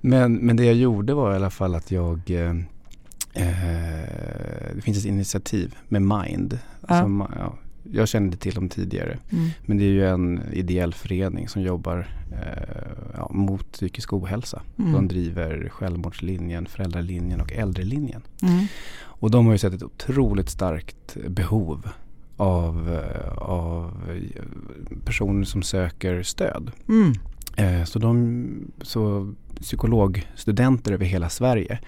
men, 0.00 0.34
men, 0.34 0.56
det 0.56 0.64
jag 0.64 0.74
gjorde 0.74 1.14
var 1.14 1.32
i 1.32 1.36
alla 1.36 1.50
fall 1.50 1.74
att 1.74 1.90
jag 1.90 2.30
uh, 2.30 2.54
det 4.80 4.84
finns 4.84 4.98
ett 4.98 5.04
initiativ 5.04 5.76
med 5.88 6.02
Mind 6.02 6.58
Ja. 6.88 7.00
Som, 7.00 7.26
ja, 7.38 7.58
jag 7.92 8.08
kände 8.08 8.36
till 8.36 8.54
dem 8.54 8.68
tidigare. 8.68 9.18
Mm. 9.32 9.48
Men 9.66 9.78
det 9.78 9.84
är 9.84 9.88
ju 9.88 10.06
en 10.06 10.40
ideell 10.52 10.94
förening 10.94 11.48
som 11.48 11.62
jobbar 11.62 12.08
eh, 12.32 12.92
ja, 13.16 13.30
mot 13.32 13.72
psykisk 13.72 14.12
ohälsa. 14.12 14.62
Mm. 14.78 14.92
De 14.92 15.08
driver 15.08 15.68
självmordslinjen, 15.68 16.66
föräldralinjen 16.66 17.40
och 17.40 17.52
äldrelinjen. 17.52 18.22
Mm. 18.42 18.66
Och 19.02 19.30
de 19.30 19.46
har 19.46 19.52
ju 19.52 19.58
sett 19.58 19.74
ett 19.74 19.82
otroligt 19.82 20.50
starkt 20.50 21.16
behov 21.28 21.88
av, 22.36 22.94
eh, 22.94 23.32
av 23.38 23.92
personer 25.04 25.44
som 25.44 25.62
söker 25.62 26.22
stöd. 26.22 26.70
Mm. 26.88 27.12
Eh, 27.56 27.84
så, 27.84 27.98
de, 27.98 28.46
så 28.82 29.34
psykologstudenter 29.60 30.92
över 30.92 31.04
hela 31.04 31.28
Sverige 31.28 31.78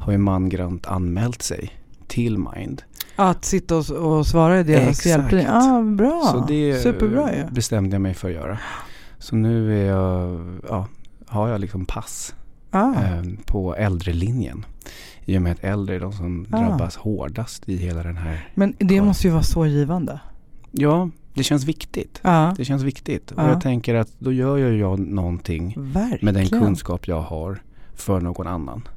har 0.00 0.12
ju 0.12 0.18
mangrant 0.18 0.86
anmält 0.86 1.42
sig 1.42 1.83
till 2.14 2.38
Mind. 2.38 2.82
Att 3.16 3.44
sitta 3.44 3.76
och, 3.76 3.90
och 3.90 4.26
svara 4.26 4.60
i 4.60 4.62
deras 4.62 5.06
hjälplinje? 5.06 5.46
Ja, 5.46 5.78
ah, 5.78 5.82
bra. 5.82 6.22
Så 6.32 6.44
det 6.48 6.82
Superbra 6.82 7.36
ja. 7.36 7.44
bestämde 7.50 7.94
jag 7.94 8.00
mig 8.00 8.14
för 8.14 8.28
att 8.28 8.34
göra. 8.34 8.58
Så 9.18 9.36
nu 9.36 9.80
är 9.80 9.86
jag, 9.86 10.40
ja, 10.68 10.88
har 11.26 11.48
jag 11.48 11.60
liksom 11.60 11.86
pass 11.86 12.34
ah. 12.70 12.92
eh, 12.92 13.22
på 13.46 13.76
äldrelinjen. 13.76 14.66
I 15.24 15.38
och 15.38 15.42
med 15.42 15.52
att 15.52 15.64
äldre 15.64 15.96
är 15.96 16.00
de 16.00 16.12
som 16.12 16.46
ah. 16.50 16.58
drabbas 16.58 16.96
hårdast 16.96 17.68
i 17.68 17.76
hela 17.76 18.02
den 18.02 18.16
här. 18.16 18.48
Men 18.54 18.74
det 18.78 19.02
måste 19.02 19.26
ju 19.26 19.32
vara 19.32 19.42
så 19.42 19.66
givande. 19.66 20.20
Ja, 20.70 21.10
det 21.34 21.42
känns 21.42 21.64
viktigt. 21.64 22.20
Ja. 22.22 22.54
Det 22.56 22.64
känns 22.64 22.82
viktigt. 22.82 23.30
Och 23.30 23.42
jag 23.42 23.60
tänker 23.60 23.94
att 23.94 24.08
då 24.18 24.32
gör 24.32 24.58
jag, 24.58 24.74
jag 24.74 24.98
någonting 24.98 25.74
Verkligen. 25.76 26.24
med 26.24 26.34
den 26.34 26.48
kunskap 26.48 27.08
jag 27.08 27.20
har 27.20 27.62
för 27.94 28.20
någon 28.20 28.46
annan. 28.46 28.88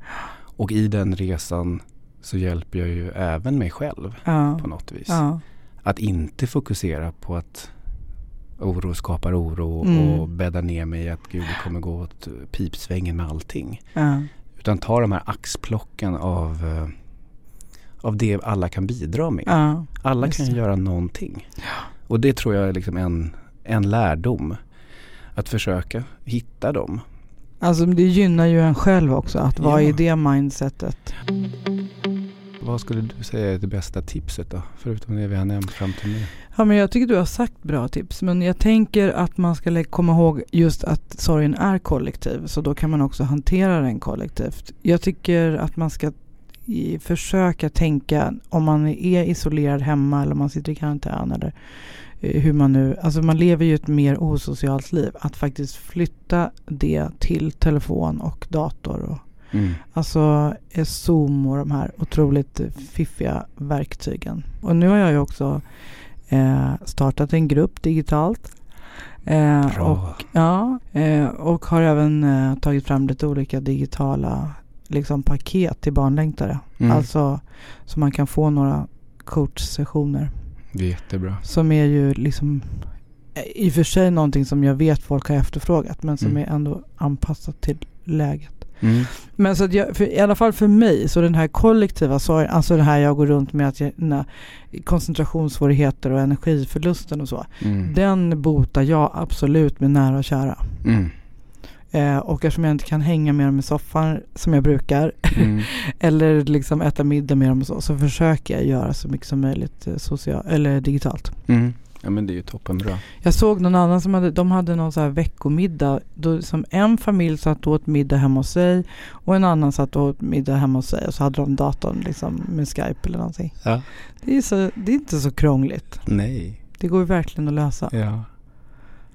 Och 0.58 0.72
i 0.72 0.88
den 0.88 1.16
resan 1.16 1.82
så 2.22 2.38
hjälper 2.38 2.80
jag 2.80 2.88
ju 2.88 3.10
även 3.10 3.58
mig 3.58 3.70
själv 3.70 4.16
ja. 4.26 4.60
på 4.62 4.68
något 4.68 4.92
vis. 4.92 5.08
Ja. 5.08 5.40
Att 5.84 6.00
inte 6.00 6.48
fokusera 6.48 7.12
på 7.12 7.36
att 7.36 7.72
oro 8.60 8.94
skapar 8.94 9.42
oro 9.42 9.86
mm. 9.86 10.20
och 10.20 10.30
bäddar 10.30 10.62
ner 10.62 10.86
mig 10.86 11.04
i 11.04 11.10
att 11.10 11.28
gud 11.32 11.42
det 11.42 11.64
kommer 11.64 11.80
gå 11.80 12.02
åt 12.02 12.28
pipsvängen 12.52 13.18
med 13.18 13.26
allting. 13.26 13.82
Ja. 13.94 14.22
Utan 14.58 14.78
ta 14.78 15.02
de 15.02 15.12
här 15.12 15.24
axplocken 15.26 16.16
av, 16.16 16.66
eh, 16.66 16.88
av 18.02 18.18
det 18.18 18.44
alla 18.44 18.70
kan 18.70 18.88
bidra 18.88 19.30
med. 19.30 19.46
alla 20.02 20.32
kan 20.32 20.46
göra 20.46 20.76
någonting. 20.76 21.48
Och 22.08 22.20
det 22.20 22.38
tror 22.38 22.56
jag 22.56 22.70
är 22.70 22.74
liksom 22.74 22.98
en, 22.98 23.36
en 23.64 23.90
lärdom. 23.90 24.56
Att 25.36 25.50
försöka 25.50 26.04
hitta 26.24 26.72
dem. 26.72 27.02
Alltså 27.60 27.86
det 27.86 28.04
gynnar 28.04 28.46
ju 28.46 28.62
en 28.62 28.76
själv 28.76 29.14
också 29.14 29.40
att 29.40 29.60
vara 29.60 29.82
ja. 29.82 29.90
i 29.90 29.92
det 29.92 30.16
mindsetet. 30.16 31.14
Vad 32.68 32.82
skulle 32.82 33.02
du 33.02 33.24
säga 33.24 33.54
är 33.54 33.58
det 33.58 33.68
bästa 33.68 34.02
tipset 34.02 34.50
då? 34.50 34.62
Förutom 34.78 35.16
det 35.16 35.28
vi 35.28 35.36
har 35.36 35.46
nämnt 35.46 35.72
fram 35.72 35.94
till 36.02 36.10
nu. 36.10 36.24
Ja 36.58 36.66
men 36.66 36.78
jag 36.78 36.92
tycker 36.92 37.08
du 37.08 37.16
har 37.16 37.26
sagt 37.26 37.64
bra 37.64 37.88
tips. 37.88 38.22
Men 38.22 38.42
jag 38.42 38.58
tänker 38.58 39.10
att 39.10 39.38
man 39.38 39.56
ska 39.56 39.84
komma 39.84 40.14
ihåg 40.14 40.44
just 40.52 40.84
att 40.84 41.20
sorgen 41.20 41.56
är 41.56 41.80
kollektiv. 41.80 42.46
Så 42.46 42.62
då 42.62 42.76
kan 42.76 42.90
man 42.90 43.02
också 43.02 43.24
hantera 43.24 43.82
den 43.82 44.00
kollektivt. 44.00 44.74
Jag 44.82 45.02
tycker 45.02 45.54
att 45.54 45.76
man 45.76 45.90
ska 45.90 46.12
försöka 47.00 47.70
tänka 47.70 48.34
om 48.50 48.64
man 48.64 48.88
är 48.88 49.24
isolerad 49.24 49.82
hemma 49.82 50.22
eller 50.22 50.32
om 50.32 50.38
man 50.38 50.50
sitter 50.50 50.72
i 50.72 50.76
karantän 50.76 51.32
eller 51.32 51.54
eh, 52.22 52.42
hur 52.42 52.54
man 52.54 52.74
nu, 52.74 52.96
alltså 53.02 53.22
man 53.22 53.38
lever 53.38 53.66
ju 53.66 53.76
ett 53.76 53.88
mer 53.88 54.24
osocialt 54.24 54.92
liv. 54.92 55.12
Att 55.20 55.36
faktiskt 55.36 55.76
flytta 55.76 56.52
det 56.66 57.10
till 57.20 57.52
telefon 57.52 58.22
och 58.22 58.48
dator. 58.50 59.00
Och, 59.00 59.18
mm. 59.52 59.74
Alltså 59.94 60.54
Zoom 60.84 61.48
och 61.48 61.58
de 61.58 61.72
här 61.72 61.92
otroligt 61.98 62.62
fiffiga 62.92 63.46
verktygen. 63.56 64.44
Och 64.62 64.76
nu 64.76 64.88
har 64.88 64.98
jag 64.98 65.12
ju 65.12 65.18
också 65.18 65.62
eh, 66.30 66.72
startat 66.86 67.34
en 67.34 67.48
grupp 67.48 67.82
digitalt. 67.82 68.52
Eh, 69.26 69.82
och, 69.82 70.24
ja, 70.32 70.80
eh, 70.92 71.26
och 71.26 71.66
har 71.66 71.82
även 71.82 72.24
eh, 72.24 72.56
tagit 72.56 72.88
fram 72.88 73.08
lite 73.08 73.28
olika 73.28 73.60
digitala 73.60 74.52
liksom 74.88 75.24
paket 75.24 75.82
till 75.82 75.94
barnlängtare. 75.94 76.60
Mm. 76.78 76.92
Alltså 76.92 77.40
så 77.86 78.00
man 78.00 78.12
kan 78.12 78.28
få 78.28 78.50
några 78.50 78.88
coachsessioner. 79.18 80.32
Det 80.72 80.84
är 80.84 80.90
jättebra. 80.90 81.36
Som 81.44 81.72
är 81.72 81.86
ju 81.86 82.14
liksom 82.14 82.62
i 83.56 83.70
och 83.70 83.74
för 83.74 83.84
sig 83.84 84.12
någonting 84.12 84.46
som 84.46 84.64
jag 84.64 84.76
vet 84.76 85.04
folk 85.04 85.30
har 85.30 85.36
efterfrågat 85.36 86.04
men 86.04 86.18
som 86.18 86.28
mm. 86.28 86.44
är 86.44 86.56
ändå 86.56 86.82
anpassat 86.96 87.62
till 87.62 87.78
läget. 88.04 88.57
Mm. 88.80 89.06
Men 89.36 89.56
så 89.56 89.64
att 89.64 89.74
jag, 89.74 89.96
för, 89.98 90.14
i 90.14 90.20
alla 90.20 90.36
fall 90.36 90.54
för 90.54 90.68
mig, 90.68 91.10
så 91.10 91.22
den 91.22 91.36
här 91.36 91.48
kollektiva 91.48 92.20
sorgen, 92.20 92.50
alltså 92.50 92.78
det 92.78 92.84
här 92.84 92.98
jag 92.98 93.16
går 93.16 93.26
runt 93.26 93.54
med 93.54 93.68
att 93.68 93.80
jag, 93.80 93.92
na, 93.96 94.26
koncentrationssvårigheter 94.84 96.12
och 96.12 96.20
energiförlusten 96.20 97.22
och 97.22 97.30
så. 97.30 97.46
Mm. 97.60 97.94
Den 97.94 98.42
botar 98.42 98.82
jag 98.82 99.12
absolut 99.14 99.80
med 99.80 99.92
nära 99.92 100.18
och 100.18 100.24
kära. 100.24 100.58
Mm. 100.86 101.10
Eh, 101.92 102.18
och 102.18 102.46
eftersom 102.46 102.64
jag 102.64 102.72
inte 102.72 102.86
kan 102.86 103.02
hänga 103.02 103.34
med 103.34 103.48
dem 103.48 103.60
i 103.60 103.62
soffan 103.62 104.20
som 104.36 104.54
jag 104.54 104.64
brukar 104.64 105.12
mm. 105.38 105.62
eller 106.00 106.42
liksom 106.42 106.82
äta 106.82 107.04
middag 107.04 107.36
med 107.36 107.50
dem 107.50 107.62
och 107.62 107.68
så, 107.68 107.82
så 107.82 107.98
försöker 107.98 108.54
jag 108.54 108.66
göra 108.66 108.94
så 108.94 109.08
mycket 109.08 109.28
som 109.28 109.42
möjligt 109.42 109.88
eh, 109.88 109.96
social, 109.98 110.44
eller 110.48 110.82
digitalt. 110.82 111.32
Ja 112.02 112.10
men 112.10 112.28
det 112.28 112.34
är 112.34 112.36
ju 112.36 112.42
toppenbra. 112.42 112.98
Jag 113.22 113.34
såg 113.34 113.62
någon 113.62 113.76
annan 113.76 114.02
som 114.02 114.14
hade, 114.14 114.32
de 114.32 114.52
hade 114.52 114.76
någon 114.76 114.92
så 114.92 115.02
här 115.02 115.10
veckomiddag. 115.10 116.00
Då, 116.14 116.42
som 116.42 116.66
en 116.70 116.98
familj 116.98 117.38
satt 117.38 117.68
och 117.68 117.74
åt 117.74 117.88
middag 117.88 118.18
hemma 118.18 118.40
hos 118.40 118.50
sig 118.50 118.84
och 119.10 119.36
en 119.36 119.44
annan 119.44 119.72
satt 119.72 119.96
och 119.96 120.04
åt 120.04 120.22
middag 120.22 120.56
hemma 120.56 120.80
hos 120.80 120.88
sig 120.88 121.08
och 121.08 121.14
så 121.14 121.24
hade 121.24 121.42
de 121.42 121.56
datorn 121.56 122.04
liksom 122.06 122.42
med 122.50 122.68
Skype 122.68 123.00
eller 123.04 123.18
någonting. 123.18 123.54
Ja. 123.64 123.82
Det, 124.22 124.38
är 124.38 124.42
så, 124.42 124.56
det 124.76 124.92
är 124.92 124.96
inte 124.96 125.20
så 125.20 125.32
krångligt. 125.32 126.00
Nej. 126.06 126.62
Det 126.78 126.88
går 126.88 127.00
ju 127.00 127.06
verkligen 127.06 127.48
att 127.48 127.54
lösa. 127.54 127.90
Ja. 127.92 128.24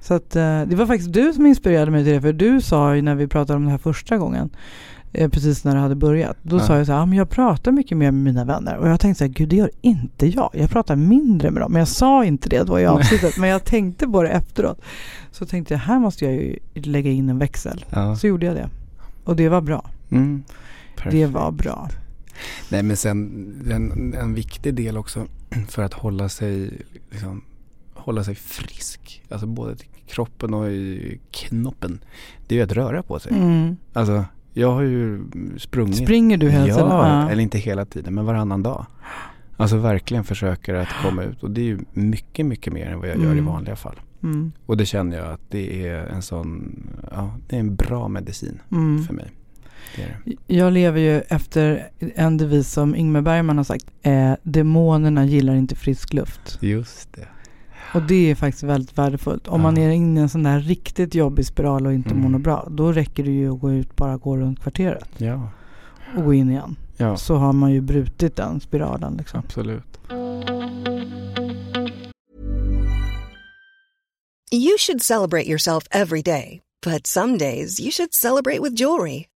Så 0.01 0.15
att, 0.15 0.37
eh, 0.37 0.63
det 0.63 0.77
var 0.77 0.87
faktiskt 0.87 1.13
du 1.13 1.33
som 1.33 1.47
inspirerade 1.47 1.91
mig 1.91 2.05
till 2.05 2.13
det. 2.13 2.21
För 2.21 2.33
du 2.33 2.61
sa 2.61 2.97
ju 2.97 3.03
när 3.03 3.15
vi 3.15 3.29
pratade 3.29 3.57
om 3.57 3.65
det 3.65 3.71
här 3.71 3.79
första 3.79 4.19
gången. 4.19 4.51
Eh, 5.13 5.31
precis 5.31 5.65
när 5.65 5.75
det 5.75 5.81
hade 5.81 5.95
börjat. 5.95 6.37
Då 6.43 6.57
ja. 6.57 6.67
sa 6.67 6.77
jag 6.77 6.87
så 6.87 6.93
här, 6.93 7.07
men 7.07 7.19
jag 7.19 7.31
pratar 7.31 7.73
mycket 7.73 7.99
mer 7.99 8.11
med 8.11 8.23
mina 8.23 8.45
vänner. 8.45 8.77
Och 8.77 8.89
jag 8.89 9.01
tänkte 9.01 9.19
så 9.19 9.25
här, 9.25 9.33
gud 9.33 9.49
det 9.49 9.57
gör 9.57 9.71
inte 9.81 10.27
jag. 10.27 10.51
Jag 10.53 10.71
pratar 10.71 10.97
mindre 10.97 11.51
med 11.51 11.63
dem. 11.63 11.73
Men 11.73 11.79
jag 11.79 11.89
sa 11.89 12.25
inte 12.25 12.49
det 12.49 12.63
då 12.63 12.81
i 12.81 12.87
avsnittet. 12.87 13.39
men 13.39 13.51
jag 13.51 13.65
tänkte 13.65 14.07
på 14.07 14.23
det 14.23 14.29
efteråt. 14.29 14.81
Så 15.31 15.47
tänkte 15.47 15.75
jag, 15.75 15.79
här 15.79 15.99
måste 15.99 16.25
jag 16.25 16.35
ju 16.35 16.59
lägga 16.75 17.11
in 17.11 17.29
en 17.29 17.39
växel. 17.39 17.85
Ja. 17.91 18.17
Så 18.17 18.27
gjorde 18.27 18.47
jag 18.47 18.55
det. 18.55 18.71
Och 19.25 19.37
det 19.37 19.49
var 19.49 19.61
bra. 19.61 19.91
Mm. 20.11 20.43
Det 21.11 21.27
var 21.27 21.51
bra. 21.51 21.89
Nej 22.69 22.83
men 22.83 22.97
sen 22.97 23.19
en, 23.71 24.15
en 24.15 24.35
viktig 24.35 24.75
del 24.75 24.97
också 24.97 25.27
för 25.69 25.83
att 25.83 25.95
hålla 25.95 26.29
sig, 26.29 26.71
liksom, 27.11 27.43
hålla 27.95 28.25
sig 28.25 28.35
frisk. 28.35 29.23
Alltså 29.31 29.47
både 29.47 29.77
till 29.77 29.89
kroppen 30.07 30.55
och 30.55 30.71
i 30.71 31.21
knoppen. 31.31 31.99
Det 32.47 32.55
är 32.55 32.57
ju 32.57 32.65
att 32.65 32.73
röra 32.73 33.03
på 33.03 33.19
sig. 33.19 33.33
Mm. 33.33 33.77
Alltså 33.93 34.25
jag 34.53 34.73
har 34.73 34.83
ju 34.83 35.25
sprungit. 35.59 35.97
Springer 35.97 36.37
du 36.37 36.51
hela 36.51 36.65
tiden? 36.65 36.89
Ja, 36.89 37.31
eller 37.31 37.43
inte 37.43 37.59
hela 37.59 37.85
tiden 37.85 38.15
men 38.15 38.25
varannan 38.25 38.63
dag. 38.63 38.87
Alltså 39.57 39.77
verkligen 39.77 40.25
försöker 40.25 40.75
att 40.75 40.89
komma 41.03 41.23
ut 41.23 41.43
och 41.43 41.51
det 41.51 41.61
är 41.61 41.65
ju 41.65 41.79
mycket, 41.93 42.47
mycket 42.47 42.73
mer 42.73 42.87
än 42.87 42.99
vad 42.99 43.09
jag 43.09 43.15
mm. 43.15 43.27
gör 43.27 43.35
i 43.35 43.39
mm. 43.39 43.53
vanliga 43.53 43.77
fall. 43.77 44.01
Mm. 44.23 44.53
Och 44.67 44.77
det 44.77 44.87
känner 44.87 45.17
jag 45.17 45.27
att 45.27 45.41
det 45.49 45.87
är 45.89 46.07
en 46.07 46.23
sån, 46.23 46.83
ja 47.11 47.35
det 47.49 47.57
är 47.57 47.61
en 47.61 47.77
bra 47.77 48.09
medicin 48.09 48.61
mm. 48.71 49.05
för 49.05 49.15
mig. 49.15 49.31
Jag 50.47 50.73
lever 50.73 51.01
ju 51.01 51.21
efter 51.21 51.89
en 51.99 52.37
devis 52.37 52.73
som 52.73 52.95
Ingmar 52.95 53.21
Bergman 53.21 53.57
har 53.57 53.65
sagt. 53.65 53.87
Eh, 54.03 54.33
demonerna 54.43 55.25
gillar 55.25 55.55
inte 55.55 55.77
frisk 55.77 56.13
luft. 56.13 56.59
Just 56.61 57.13
det. 57.13 57.29
Och 57.95 58.03
det 58.03 58.31
är 58.31 58.35
faktiskt 58.35 58.63
väldigt 58.63 58.99
värdefullt. 58.99 59.49
Om 59.49 59.61
ja. 59.61 59.63
man 59.63 59.79
är 59.79 59.91
inne 59.91 60.21
i 60.21 60.23
en 60.23 60.29
sån 60.29 60.43
där 60.43 60.61
riktigt 60.61 61.15
jobbig 61.15 61.47
spiral 61.47 61.87
och 61.87 61.93
inte 61.93 62.11
mm. 62.11 62.33
mår 62.33 62.39
bra, 62.39 62.69
då 62.71 62.93
räcker 62.93 63.25
det 63.25 63.31
ju 63.31 63.53
att 63.55 63.61
gå 63.61 63.73
ut, 63.73 63.97
bara 63.97 64.17
gå 64.17 64.37
runt 64.37 64.61
kvarteret. 64.61 65.09
Ja. 65.19 65.49
Och 66.17 66.25
gå 66.25 66.35
in 66.35 66.51
igen. 66.51 66.77
Ja. 66.97 67.17
Så 67.17 67.35
har 67.37 67.53
man 67.53 67.73
ju 67.73 67.81
brutit 67.81 68.37
den 68.37 68.61
spiralen 68.61 69.17
liksom. 69.17 69.41
Absolut. 69.41 69.99
You 74.53 74.77
should 74.79 75.03
celebrate 75.03 75.49
yourself 75.49 75.87
every 75.91 76.23
day. 76.23 76.61
But 76.87 77.07
some 77.07 77.39
days 77.39 77.81
you 77.81 77.91
should 77.91 78.15
celebrate 78.15 78.63
with 78.63 78.75
jewelry. 78.81 79.32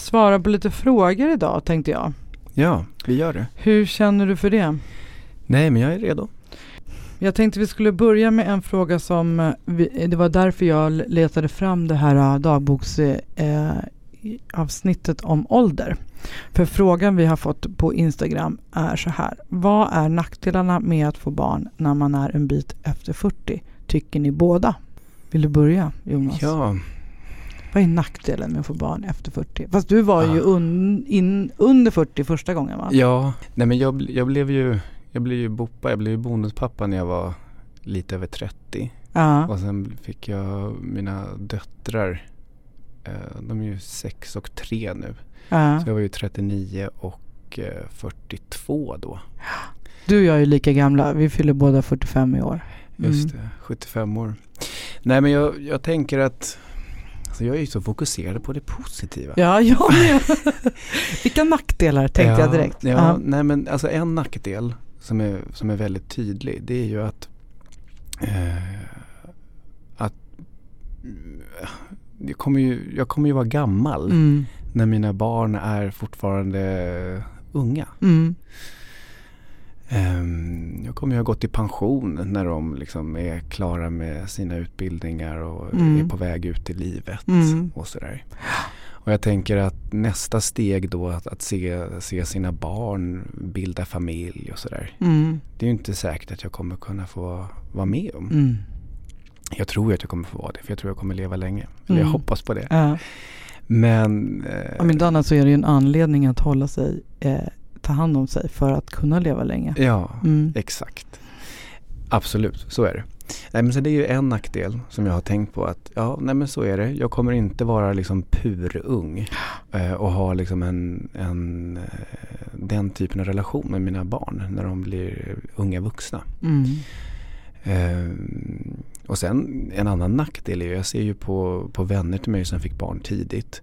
svara 0.00 0.40
på 0.40 0.50
lite 0.50 0.70
frågor 0.70 1.30
idag 1.30 1.64
tänkte 1.64 1.90
jag. 1.90 2.12
Ja, 2.54 2.84
vi 3.06 3.16
gör 3.16 3.32
det. 3.32 3.46
Hur 3.54 3.86
känner 3.86 4.26
du 4.26 4.36
för 4.36 4.50
det? 4.50 4.78
Nej, 5.46 5.70
men 5.70 5.82
jag 5.82 5.94
är 5.94 5.98
redo. 5.98 6.28
Jag 7.18 7.34
tänkte 7.34 7.60
vi 7.60 7.66
skulle 7.66 7.92
börja 7.92 8.30
med 8.30 8.48
en 8.48 8.62
fråga 8.62 8.98
som, 8.98 9.40
eh, 9.40 9.50
vi, 9.64 10.06
det 10.06 10.16
var 10.16 10.28
därför 10.28 10.66
jag 10.66 10.92
letade 10.92 11.48
fram 11.48 11.88
det 11.88 11.94
här 11.94 12.16
eh, 12.16 12.38
dagboksavsnittet 12.38 15.24
eh, 15.24 15.30
om 15.30 15.46
ålder. 15.48 15.96
För 16.52 16.64
frågan 16.64 17.16
vi 17.16 17.26
har 17.26 17.36
fått 17.36 17.76
på 17.76 17.94
Instagram 17.94 18.58
är 18.72 18.96
så 18.96 19.10
här. 19.10 19.34
Vad 19.48 19.88
är 19.92 20.08
nackdelarna 20.08 20.80
med 20.80 21.08
att 21.08 21.18
få 21.18 21.30
barn 21.30 21.68
när 21.76 21.94
man 21.94 22.14
är 22.14 22.36
en 22.36 22.46
bit 22.46 22.74
efter 22.82 23.12
40? 23.12 23.62
Tycker 23.86 24.20
ni 24.20 24.30
båda? 24.30 24.74
Vill 25.30 25.42
du 25.42 25.48
börja 25.48 25.92
Jonas? 26.04 26.42
Ja. 26.42 26.76
Vad 27.72 27.82
är 27.82 27.86
nackdelen 27.86 28.52
med 28.52 28.60
att 28.60 28.66
få 28.66 28.74
barn 28.74 29.04
efter 29.04 29.30
40? 29.30 29.68
Fast 29.70 29.88
du 29.88 30.02
var 30.02 30.22
ja. 30.22 30.34
ju 30.34 30.40
un, 30.40 31.04
in, 31.06 31.50
under 31.56 31.90
40 31.90 32.24
första 32.24 32.54
gången 32.54 32.78
va? 32.78 32.88
Ja, 32.92 33.32
nej 33.54 33.66
men 33.66 33.78
jag, 33.78 34.02
jag 34.10 34.26
blev 34.26 34.50
ju 34.50 34.78
jag 35.12 35.22
blev 35.22 35.38
ju 35.38 35.48
boppa, 35.48 35.90
jag 35.90 35.98
blev 35.98 36.10
ju 36.10 36.16
bonuspappa 36.16 36.86
när 36.86 36.96
jag 36.96 37.06
var 37.06 37.34
lite 37.80 38.14
över 38.14 38.26
30. 38.26 38.92
Ja. 39.12 39.46
Och 39.46 39.58
sen 39.58 39.98
fick 40.02 40.28
jag 40.28 40.74
mina 40.82 41.26
döttrar, 41.36 42.26
eh, 43.04 43.40
de 43.48 43.60
är 43.60 43.64
ju 43.64 43.78
6 43.78 44.36
och 44.36 44.54
3 44.54 44.94
nu. 44.94 45.14
Ja. 45.48 45.80
Så 45.80 45.88
jag 45.88 45.94
var 45.94 46.00
ju 46.00 46.08
39 46.08 46.88
och 46.96 47.58
eh, 47.58 47.88
42 47.90 48.96
då. 48.96 49.20
Du 50.06 50.18
och 50.18 50.24
jag 50.24 50.36
är 50.36 50.40
ju 50.40 50.46
lika 50.46 50.72
gamla, 50.72 51.12
vi 51.12 51.30
fyller 51.30 51.52
båda 51.52 51.82
45 51.82 52.36
i 52.36 52.42
år. 52.42 52.60
Mm. 52.98 53.10
Just 53.10 53.32
det, 53.32 53.48
75 53.60 54.16
år. 54.16 54.34
Nej 55.02 55.20
men 55.20 55.30
jag, 55.30 55.60
jag 55.60 55.82
tänker 55.82 56.18
att 56.18 56.58
Alltså 57.30 57.44
jag 57.44 57.56
är 57.56 57.60
ju 57.60 57.66
så 57.66 57.80
fokuserad 57.80 58.42
på 58.42 58.52
det 58.52 58.60
positiva. 58.60 59.34
Ja, 59.36 59.60
jag 59.60 59.92
med. 59.92 60.22
Vilka 61.22 61.44
nackdelar 61.44 62.08
tänkte 62.08 62.22
ja, 62.22 62.40
jag 62.40 62.52
direkt. 62.52 62.84
Ja, 62.84 62.90
ja, 62.90 63.18
nej 63.24 63.42
men 63.42 63.68
alltså 63.68 63.90
en 63.90 64.14
nackdel 64.14 64.74
som 65.00 65.20
är, 65.20 65.40
som 65.54 65.70
är 65.70 65.76
väldigt 65.76 66.08
tydlig 66.08 66.62
det 66.62 66.74
är 66.74 66.84
ju 66.84 67.02
att, 67.02 67.28
eh, 68.20 68.80
att 69.96 70.14
jag, 72.18 72.38
kommer 72.38 72.60
ju, 72.60 72.94
jag 72.96 73.08
kommer 73.08 73.28
ju 73.28 73.32
vara 73.32 73.44
gammal 73.44 74.10
mm. 74.10 74.46
när 74.72 74.86
mina 74.86 75.12
barn 75.12 75.54
är 75.54 75.90
fortfarande 75.90 77.22
unga. 77.52 77.86
Mm. 78.02 78.34
Um, 79.92 80.84
jag 80.84 80.94
kommer 80.94 81.14
ju 81.14 81.18
ha 81.18 81.24
gått 81.24 81.44
i 81.44 81.48
pension 81.48 82.20
när 82.32 82.44
de 82.44 82.74
liksom 82.74 83.16
är 83.16 83.38
klara 83.38 83.90
med 83.90 84.30
sina 84.30 84.56
utbildningar 84.56 85.36
och 85.36 85.74
mm. 85.74 86.00
är 86.00 86.08
på 86.08 86.16
väg 86.16 86.44
ut 86.44 86.70
i 86.70 86.72
livet 86.72 87.28
mm. 87.28 87.70
och 87.74 87.88
sådär. 87.88 88.24
Och 89.02 89.12
jag 89.12 89.20
tänker 89.20 89.56
att 89.56 89.92
nästa 89.92 90.40
steg 90.40 90.90
då 90.90 91.08
att, 91.08 91.26
att 91.26 91.42
se, 91.42 91.86
se 92.00 92.24
sina 92.24 92.52
barn 92.52 93.28
bilda 93.32 93.84
familj 93.84 94.50
och 94.52 94.58
sådär. 94.58 94.96
Mm. 95.00 95.40
Det 95.58 95.64
är 95.64 95.68
ju 95.68 95.72
inte 95.72 95.94
säkert 95.94 96.32
att 96.32 96.42
jag 96.42 96.52
kommer 96.52 96.76
kunna 96.76 97.06
få 97.06 97.46
vara 97.72 97.86
med 97.86 98.10
om. 98.14 98.30
Mm. 98.30 98.56
Jag 99.56 99.68
tror 99.68 99.94
att 99.94 100.02
jag 100.02 100.10
kommer 100.10 100.24
få 100.24 100.38
vara 100.38 100.52
det 100.52 100.62
för 100.62 100.70
jag 100.70 100.78
tror 100.78 100.90
att 100.90 100.94
jag 100.94 101.00
kommer 101.00 101.14
leva 101.14 101.36
länge. 101.36 101.66
Eller 101.86 101.98
jag 101.98 102.06
mm. 102.06 102.12
hoppas 102.12 102.42
på 102.42 102.54
det. 102.54 102.66
Ja. 102.70 102.98
Men... 103.66 104.44
Eh, 104.44 104.80
Om 104.80 104.90
inte 104.90 105.06
annat 105.06 105.26
så 105.26 105.34
är 105.34 105.42
det 105.42 105.48
ju 105.48 105.54
en 105.54 105.64
anledning 105.64 106.26
att 106.26 106.40
hålla 106.40 106.68
sig, 106.68 107.02
eh, 107.20 107.38
ta 107.82 107.92
hand 107.92 108.16
om 108.16 108.26
sig 108.26 108.48
för 108.48 108.72
att 108.72 108.90
kunna 108.90 109.18
leva 109.18 109.44
länge. 109.44 109.74
Ja, 109.76 110.10
mm. 110.24 110.52
exakt. 110.56 111.20
Absolut, 112.08 112.66
så 112.68 112.84
är 112.84 112.94
det. 112.94 113.04
Nej 113.52 113.62
men 113.62 113.72
så 113.72 113.80
det 113.80 113.90
är 113.90 113.92
ju 113.92 114.06
en 114.06 114.28
nackdel 114.28 114.80
som 114.88 115.06
jag 115.06 115.12
har 115.12 115.20
tänkt 115.20 115.54
på 115.54 115.64
att 115.64 115.90
ja, 115.94 116.18
nej 116.20 116.34
men 116.34 116.48
så 116.48 116.62
är 116.62 116.76
det. 116.76 116.90
Jag 116.90 117.10
kommer 117.10 117.32
inte 117.32 117.64
vara 117.64 117.92
liksom 117.92 118.22
purung 118.22 119.28
eh, 119.72 119.92
och 119.92 120.12
ha 120.12 120.34
liksom 120.34 120.62
en, 120.62 121.08
en, 121.14 121.76
eh, 121.76 121.82
den 122.52 122.90
typen 122.90 123.20
av 123.20 123.26
relation 123.26 123.66
med 123.70 123.82
mina 123.82 124.04
barn 124.04 124.46
när 124.50 124.64
de 124.64 124.82
blir 124.82 125.36
unga 125.56 125.80
vuxna. 125.80 126.20
Mm. 126.42 126.64
Eh, 127.62 128.14
och 129.06 129.18
sen 129.18 129.70
en 129.74 129.86
annan 129.86 130.16
nackdel 130.16 130.62
är 130.62 130.66
ju, 130.66 130.74
jag 130.74 130.86
ser 130.86 131.02
ju 131.02 131.14
på, 131.14 131.68
på 131.72 131.84
vänner 131.84 132.18
till 132.18 132.32
mig 132.32 132.44
som 132.44 132.60
fick 132.60 132.78
barn 132.78 133.00
tidigt 133.00 133.62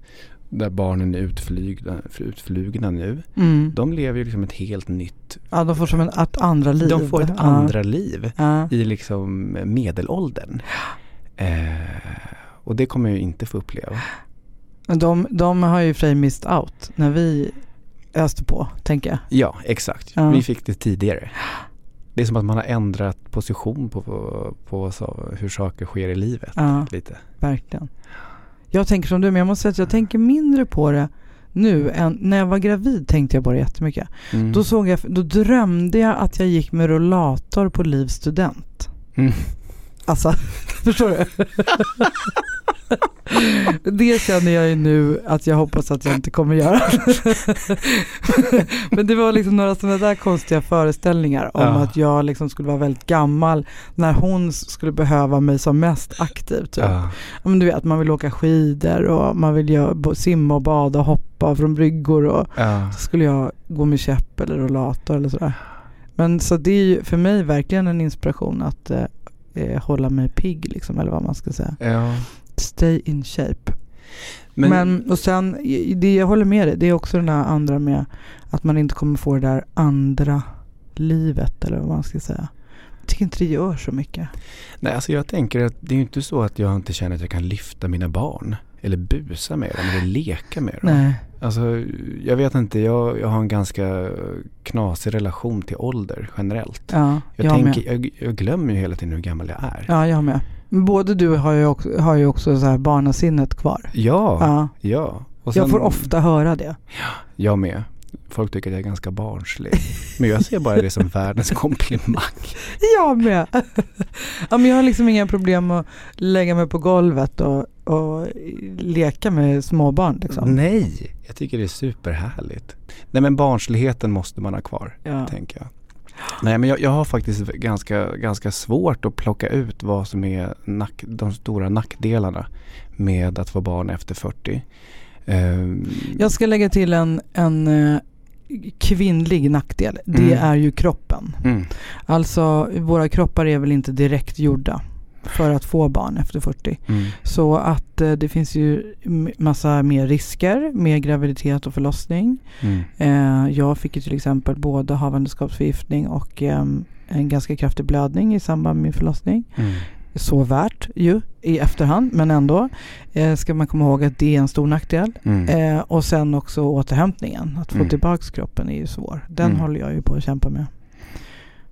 där 0.50 0.70
barnen 0.70 1.16
är 1.16 1.20
utflygna, 1.20 2.02
utflugna 2.20 2.92
nu. 2.92 3.24
Mm. 3.36 3.72
De 3.76 3.94
lever 3.94 4.18
ju 4.18 4.24
liksom 4.24 4.44
ett 4.44 4.52
helt 4.52 4.88
nytt... 4.88 5.38
Ja, 5.50 5.64
de 5.64 5.76
får 5.76 5.86
som 5.86 6.02
en, 6.02 6.10
ett 6.10 6.38
andra 6.38 6.72
liv. 6.72 6.90
De 6.90 7.10
får 7.10 7.22
ett 7.22 7.32
ja. 7.38 7.44
andra 7.44 7.84
liv 7.84 8.32
ja. 8.38 8.68
i 8.72 8.84
liksom 8.86 9.58
medelåldern. 9.66 10.62
Eh, 11.36 11.48
och 12.64 12.76
det 12.76 12.86
kommer 12.86 13.10
jag 13.10 13.20
inte 13.20 13.46
få 13.46 13.58
uppleva. 13.58 14.02
De, 14.86 15.28
de 15.30 15.64
har 15.64 15.82
ju 15.82 15.94
för 15.94 16.16
missed 16.16 16.52
out 16.52 16.92
när 16.96 17.12
vi 17.12 17.52
öste 18.14 18.44
på, 18.44 18.68
tänker 18.84 19.10
jag. 19.10 19.20
Ja, 19.30 19.56
exakt. 19.64 20.12
Ja. 20.16 20.30
Vi 20.30 20.42
fick 20.42 20.66
det 20.66 20.74
tidigare. 20.74 21.32
Det 22.14 22.22
är 22.22 22.26
som 22.26 22.36
att 22.36 22.46
man 22.46 22.58
har 22.58 22.64
ändrat 22.64 23.32
position 23.32 23.90
på, 23.90 24.02
på, 24.02 24.54
på 24.70 24.92
så, 24.92 25.30
hur 25.40 25.50
saker 25.50 25.86
sker 25.86 26.10
i 26.10 26.16
livet. 26.16 26.54
lite. 26.92 27.18
Verkligen. 27.40 27.90
Jag 28.70 28.88
tänker 28.88 29.08
som 29.08 29.22
du, 29.22 29.32
men 29.32 29.40
jag 29.40 29.48
måste 29.48 29.62
säga 29.62 29.72
att 29.72 29.78
jag 29.78 29.90
tänker 29.90 30.18
mindre 30.18 30.66
på 30.66 30.92
det 30.92 31.10
nu 31.52 31.90
än 31.90 32.18
när 32.22 32.38
jag 32.38 32.46
var 32.46 32.58
gravid 32.58 33.08
tänkte 33.08 33.38
jag 33.38 33.44
på 33.44 33.52
det 33.52 33.58
jättemycket. 33.58 34.08
Mm. 34.34 34.52
Då, 34.52 34.64
såg 34.64 34.88
jag, 34.88 35.00
då 35.04 35.22
drömde 35.22 36.00
jag 36.00 36.16
att 36.18 36.40
jag 36.40 36.48
gick 36.48 36.72
med 36.72 36.88
rullator 36.88 37.70
på 37.70 37.84
Livs 37.84 38.14
student. 38.14 38.90
Mm. 39.16 39.34
Alltså, 40.06 40.32
förstår 40.84 41.10
du? 41.10 41.26
det 43.84 44.21
känner 44.21 44.52
jag 44.52 44.69
ju 44.69 44.76
nu 44.76 45.21
att 45.26 45.47
jag 45.47 45.56
hoppas 45.56 45.91
att 45.91 46.06
jag 46.06 46.15
inte 46.15 46.32
kommer 46.32 46.56
göra. 46.56 46.82
Men 48.91 49.08
det 49.08 49.15
var 49.15 49.32
liksom 49.32 49.56
några 49.56 49.76
sådana 49.76 49.97
där 49.97 50.15
konstiga 50.15 50.62
föreställningar 50.62 51.58
om 51.58 51.63
ja. 51.63 51.84
att 51.84 51.95
jag 51.95 52.26
liksom 52.26 52.50
skulle 52.50 52.67
vara 52.67 52.78
väldigt 52.78 53.06
gammal 53.06 53.67
när 53.95 54.13
hon 54.13 54.54
skulle 54.54 54.91
behöva 54.91 55.39
mig 55.39 55.60
som 55.60 55.80
mest 55.80 56.21
aktiv. 56.21 56.65
Typ. 56.65 56.84
Ja. 56.84 57.10
Men 57.43 57.60
du 57.60 57.65
vet, 57.65 57.84
man 57.84 58.00
vill 58.00 58.12
åka 58.12 58.32
skidor 58.32 59.04
och 59.04 59.36
man 59.36 59.54
vill 59.54 59.69
göra, 59.69 60.15
simma 60.15 60.56
och 60.56 60.62
bada 60.62 61.00
och 61.00 61.06
hoppa 61.06 61.56
från 61.56 61.76
bryggor 61.76 62.26
och 62.26 62.47
ja. 62.56 62.91
så 62.91 63.00
skulle 63.00 63.23
jag 63.23 63.52
gå 63.67 63.86
med 63.86 64.00
käpp 64.00 64.39
eller 64.39 64.56
rollator 64.56 65.15
eller 65.15 65.30
sådär. 65.30 65.54
Men 66.15 66.39
så 66.39 66.58
det 66.58 66.71
är 66.71 66.84
ju 66.84 67.04
för 67.04 67.17
mig 67.17 67.43
verkligen 67.43 67.88
en 67.88 68.02
inspiration 68.02 68.62
att 68.62 68.91
eh, 68.91 69.04
eh, 69.54 69.84
hålla 69.84 70.10
mig 70.10 70.30
pigg 70.30 70.65
liksom, 70.69 71.00
eller 71.00 71.12
vad 71.12 71.23
man 71.23 71.36
ska 71.36 71.52
säga. 71.52 71.76
Ja. 71.80 72.13
Stay 72.58 73.02
in 73.06 73.24
shape. 73.24 73.74
Men, 74.54 74.70
Men, 74.70 75.12
och 75.12 75.20
sen, 75.20 75.58
det 75.96 76.15
jag 76.15 76.28
håller 76.28 76.46
med 76.46 76.67
dig, 76.67 76.78
det 76.78 76.89
är 76.89 76.93
också 76.93 77.17
den 77.17 77.26
där 77.26 77.34
andra 77.34 77.80
med 77.80 78.06
att 78.50 78.63
man 78.63 78.78
inte 78.78 78.96
kommer 78.96 79.17
få 79.17 79.34
det 79.36 79.41
där 79.41 79.65
andra 79.74 80.41
livet 80.96 81.65
eller 81.65 81.78
vad 81.78 81.88
man 81.88 82.04
ska 82.04 82.20
säga. 82.20 82.48
Jag 83.00 83.08
tycker 83.08 83.24
inte 83.24 83.38
det 83.38 83.46
gör 83.46 83.76
så 83.76 83.91
mycket. 83.91 84.28
Nej, 84.80 84.93
alltså 84.93 85.12
jag 85.12 85.28
tänker 85.28 85.65
att 85.65 85.76
det 85.80 85.96
är 85.96 86.00
inte 86.00 86.22
så 86.22 86.41
att 86.41 86.60
jag 86.60 86.76
inte 86.76 86.93
känner 86.93 87.15
att 87.15 87.22
jag 87.22 87.30
kan 87.30 87.48
lyfta 87.48 87.88
mina 87.88 88.10
barn. 88.10 88.56
Eller 88.82 88.98
busa 88.98 89.56
med 89.56 89.72
dem 89.76 89.86
eller 89.89 90.08
leka 90.08 90.62
med 90.62 90.74
dem. 90.74 90.93
Nej. 90.93 91.13
Alltså, 91.39 91.84
jag 92.24 92.36
vet 92.36 92.56
inte, 92.56 92.80
jag, 92.80 93.20
jag 93.20 93.28
har 93.28 93.39
en 93.39 93.48
ganska 93.48 94.10
knasig 94.63 95.13
relation 95.13 95.62
till 95.62 95.76
ålder 95.80 96.30
generellt. 96.38 96.84
Ja, 96.91 97.22
jag, 97.36 97.46
jag, 97.46 97.54
tänker, 97.54 97.91
jag, 97.91 98.10
jag, 98.20 98.36
glömmer 98.36 98.74
ju 98.74 98.80
hela 98.80 98.96
tiden 98.96 99.13
hur 99.13 99.22
gammal 99.22 99.50
jag 99.50 99.63
är. 99.63 99.86
Ja, 99.88 100.08
jag 100.08 100.24
med. 100.24 100.39
Både 100.70 101.16
du 101.16 101.30
har 101.30 101.52
ju 101.52 101.66
också, 101.66 101.98
har 102.00 102.16
ju 102.16 102.26
också 102.26 102.60
så 102.60 102.66
här 102.66 102.78
barnasinnet 102.78 103.56
kvar. 103.56 103.90
Ja, 103.94 104.38
ja. 104.40 104.68
ja. 104.80 105.26
Sen, 105.44 105.54
jag 105.62 105.70
får 105.70 105.80
ofta 105.80 106.20
höra 106.20 106.56
det. 106.56 106.76
Ja, 106.88 107.10
jag 107.36 107.60
med. 107.60 107.84
Folk 108.30 108.52
tycker 108.52 108.70
att 108.70 108.72
jag 108.72 108.80
är 108.80 108.84
ganska 108.84 109.12
barnslig. 109.12 109.74
Men 110.20 110.30
jag 110.30 110.46
ser 110.46 110.60
bara 110.60 110.82
det 110.82 110.90
som 110.90 111.08
världens 111.08 111.50
komplimang. 111.50 112.24
Jag 112.98 113.18
med. 113.18 113.48
Ja, 114.50 114.58
men 114.58 114.66
jag 114.66 114.76
har 114.76 114.84
liksom 114.84 115.10
inga 115.10 115.28
problem 115.28 115.72
att 115.72 115.86
lägga 116.16 116.56
mig 116.56 116.68
på 116.68 116.78
golvet 116.78 117.42
och, 117.42 117.66
och 117.84 118.28
leka 118.78 119.32
med 119.32 119.66
småbarn. 119.66 120.20
Liksom. 120.22 120.56
Nej, 120.56 121.16
jag 121.28 121.36
tycker 121.36 121.58
det 121.58 121.64
är 121.64 121.68
superhärligt. 121.68 122.76
Nej 123.12 123.22
men 123.22 123.36
barnsligheten 123.36 124.12
måste 124.12 124.42
man 124.42 124.54
ha 124.54 124.62
kvar, 124.62 124.98
ja. 125.04 125.28
tänker 125.28 125.58
jag. 125.58 125.68
Nej 126.44 126.58
men 126.58 126.70
jag, 126.70 126.80
jag, 126.80 126.90
har 126.90 127.06
faktiskt 127.06 127.42
ganska, 127.42 128.16
ganska 128.16 128.52
svårt 128.52 129.06
att 129.06 129.16
plocka 129.16 129.48
ut 129.48 129.84
vad 129.84 130.08
som 130.08 130.24
är 130.24 130.54
nack, 130.66 131.04
de 131.08 131.34
stora 131.34 131.70
nackdelarna 131.70 132.48
med 132.96 133.40
att 133.40 133.50
få 133.50 133.62
barn 133.62 133.90
efter 133.90 134.16
40. 134.16 134.62
Um, 135.26 135.90
jag 136.20 136.32
ska 136.32 136.46
lägga 136.46 136.70
till 136.70 136.94
en, 136.94 137.22
en 137.34 137.68
uh, 137.68 138.00
kvinnlig 138.78 139.52
nackdel. 139.52 140.00
Det 140.06 140.34
mm. 140.34 140.44
är 140.44 140.56
ju 140.56 140.72
kroppen. 140.72 141.36
Mm. 141.44 141.66
Alltså 142.06 142.70
våra 142.80 143.10
kroppar 143.10 143.46
är 143.46 143.60
väl 143.60 143.72
inte 143.72 143.92
direkt 143.92 144.40
gjorda 144.40 144.82
för 145.30 145.52
att 145.52 145.66
få 145.66 145.90
barn 145.90 146.18
efter 146.18 146.40
40. 146.40 146.80
Mm. 146.88 147.04
Så 147.24 147.56
att 147.56 148.02
eh, 148.02 148.12
det 148.12 148.30
finns 148.30 148.56
ju 148.56 148.94
massa 149.38 149.84
mer 149.84 150.08
risker 150.08 150.72
med 150.74 151.04
graviditet 151.04 151.68
och 151.68 151.74
förlossning. 151.74 152.38
Mm. 152.62 152.84
Eh, 152.98 153.52
jag 153.58 153.78
fick 153.78 153.96
ju 153.96 154.02
till 154.02 154.16
exempel 154.16 154.56
både 154.56 154.94
havandeskapsförgiftning 154.94 156.08
och 156.08 156.44
eh, 156.44 156.66
en 157.08 157.30
ganska 157.30 157.56
kraftig 157.56 157.86
blödning 157.86 158.36
i 158.36 158.40
samband 158.40 158.76
med 158.76 158.84
min 158.84 158.94
förlossning. 158.94 159.44
Mm. 159.56 159.72
så 160.16 160.44
värt 160.44 160.90
ju 160.96 161.22
i 161.42 161.60
efterhand, 161.60 162.13
men 162.13 162.32
ändå 162.32 162.70
eh, 163.13 163.36
ska 163.36 163.54
man 163.54 163.68
komma 163.68 163.86
ihåg 163.86 164.04
att 164.04 164.18
det 164.18 164.36
är 164.36 164.40
en 164.40 164.48
stor 164.48 164.68
nackdel. 164.68 165.12
Mm. 165.24 165.76
Eh, 165.76 165.82
och 165.82 166.06
sen 166.06 166.34
också 166.34 166.62
återhämtningen, 166.62 167.58
att 167.62 167.72
få 167.72 167.78
mm. 167.78 167.90
tillbaka 167.90 168.24
kroppen 168.34 168.70
är 168.70 168.76
ju 168.76 168.88
svår. 168.88 169.26
Den 169.30 169.46
mm. 169.46 169.60
håller 169.60 169.80
jag 169.80 169.94
ju 169.94 170.02
på 170.02 170.13
att 170.16 170.24
kämpa 170.24 170.50
med 170.50 170.66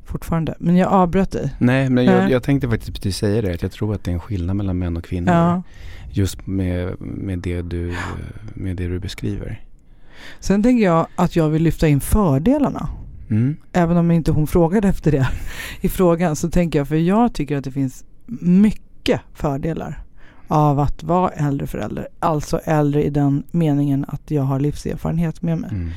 fortfarande. 0.06 0.56
Men 0.60 0.76
jag 0.76 0.92
avbröt 0.92 1.32
dig. 1.32 1.56
Nej, 1.60 1.90
men 1.90 2.06
jag, 2.06 2.32
jag, 2.32 2.44
tänkte 2.44 2.70
faktiskt 2.70 2.94
precis 2.94 3.18
säga 3.18 3.42
det. 3.42 3.54
Att 3.54 3.62
jag 3.62 3.72
tror 3.72 3.96
att 3.96 4.04
det 4.04 4.12
är 4.12 4.14
en 4.14 4.20
skillnad 4.20 4.56
mellan 4.56 4.78
män 4.78 4.98
och 4.98 5.04
kvinnor. 5.04 5.34
Ja. 5.34 5.64
Just 6.12 6.48
med, 6.48 7.02
med, 7.02 7.40
det 7.40 7.62
du, 7.62 7.96
med 8.54 8.78
det 8.78 8.88
du 8.88 9.00
beskriver. 9.00 9.62
Sen 10.40 10.64
tänker 10.64 10.86
jag 10.86 11.08
att 11.16 11.36
jag 11.36 11.50
vill 11.50 11.64
lyfta 11.64 11.88
in 11.88 12.02
fördelarna. 12.02 12.90
Mm. 13.30 13.58
Även 13.72 13.98
om 13.98 14.12
inte 14.12 14.32
hon 14.32 14.48
frågade 14.48 14.88
efter 14.88 15.12
det 15.12 15.30
i 15.82 15.90
frågan 15.90 16.36
så 16.36 16.50
tänker 16.50 16.80
jag, 16.80 16.88
för 16.88 16.96
jag 16.96 17.34
tycker 17.34 17.58
att 17.58 17.64
det 17.64 17.72
finns 17.72 18.06
mycket 18.42 19.22
fördelar 19.34 20.04
av 20.48 20.80
att 20.80 21.04
vara 21.04 21.30
äldre 21.30 21.68
förälder. 21.68 22.08
Alltså 22.20 22.58
äldre 22.58 23.04
i 23.04 23.10
den 23.10 23.44
meningen 23.52 24.06
att 24.08 24.32
jag 24.32 24.44
har 24.44 24.60
livserfarenhet 24.60 25.42
med 25.42 25.58
mig. 25.58 25.70
Mm. 25.72 25.92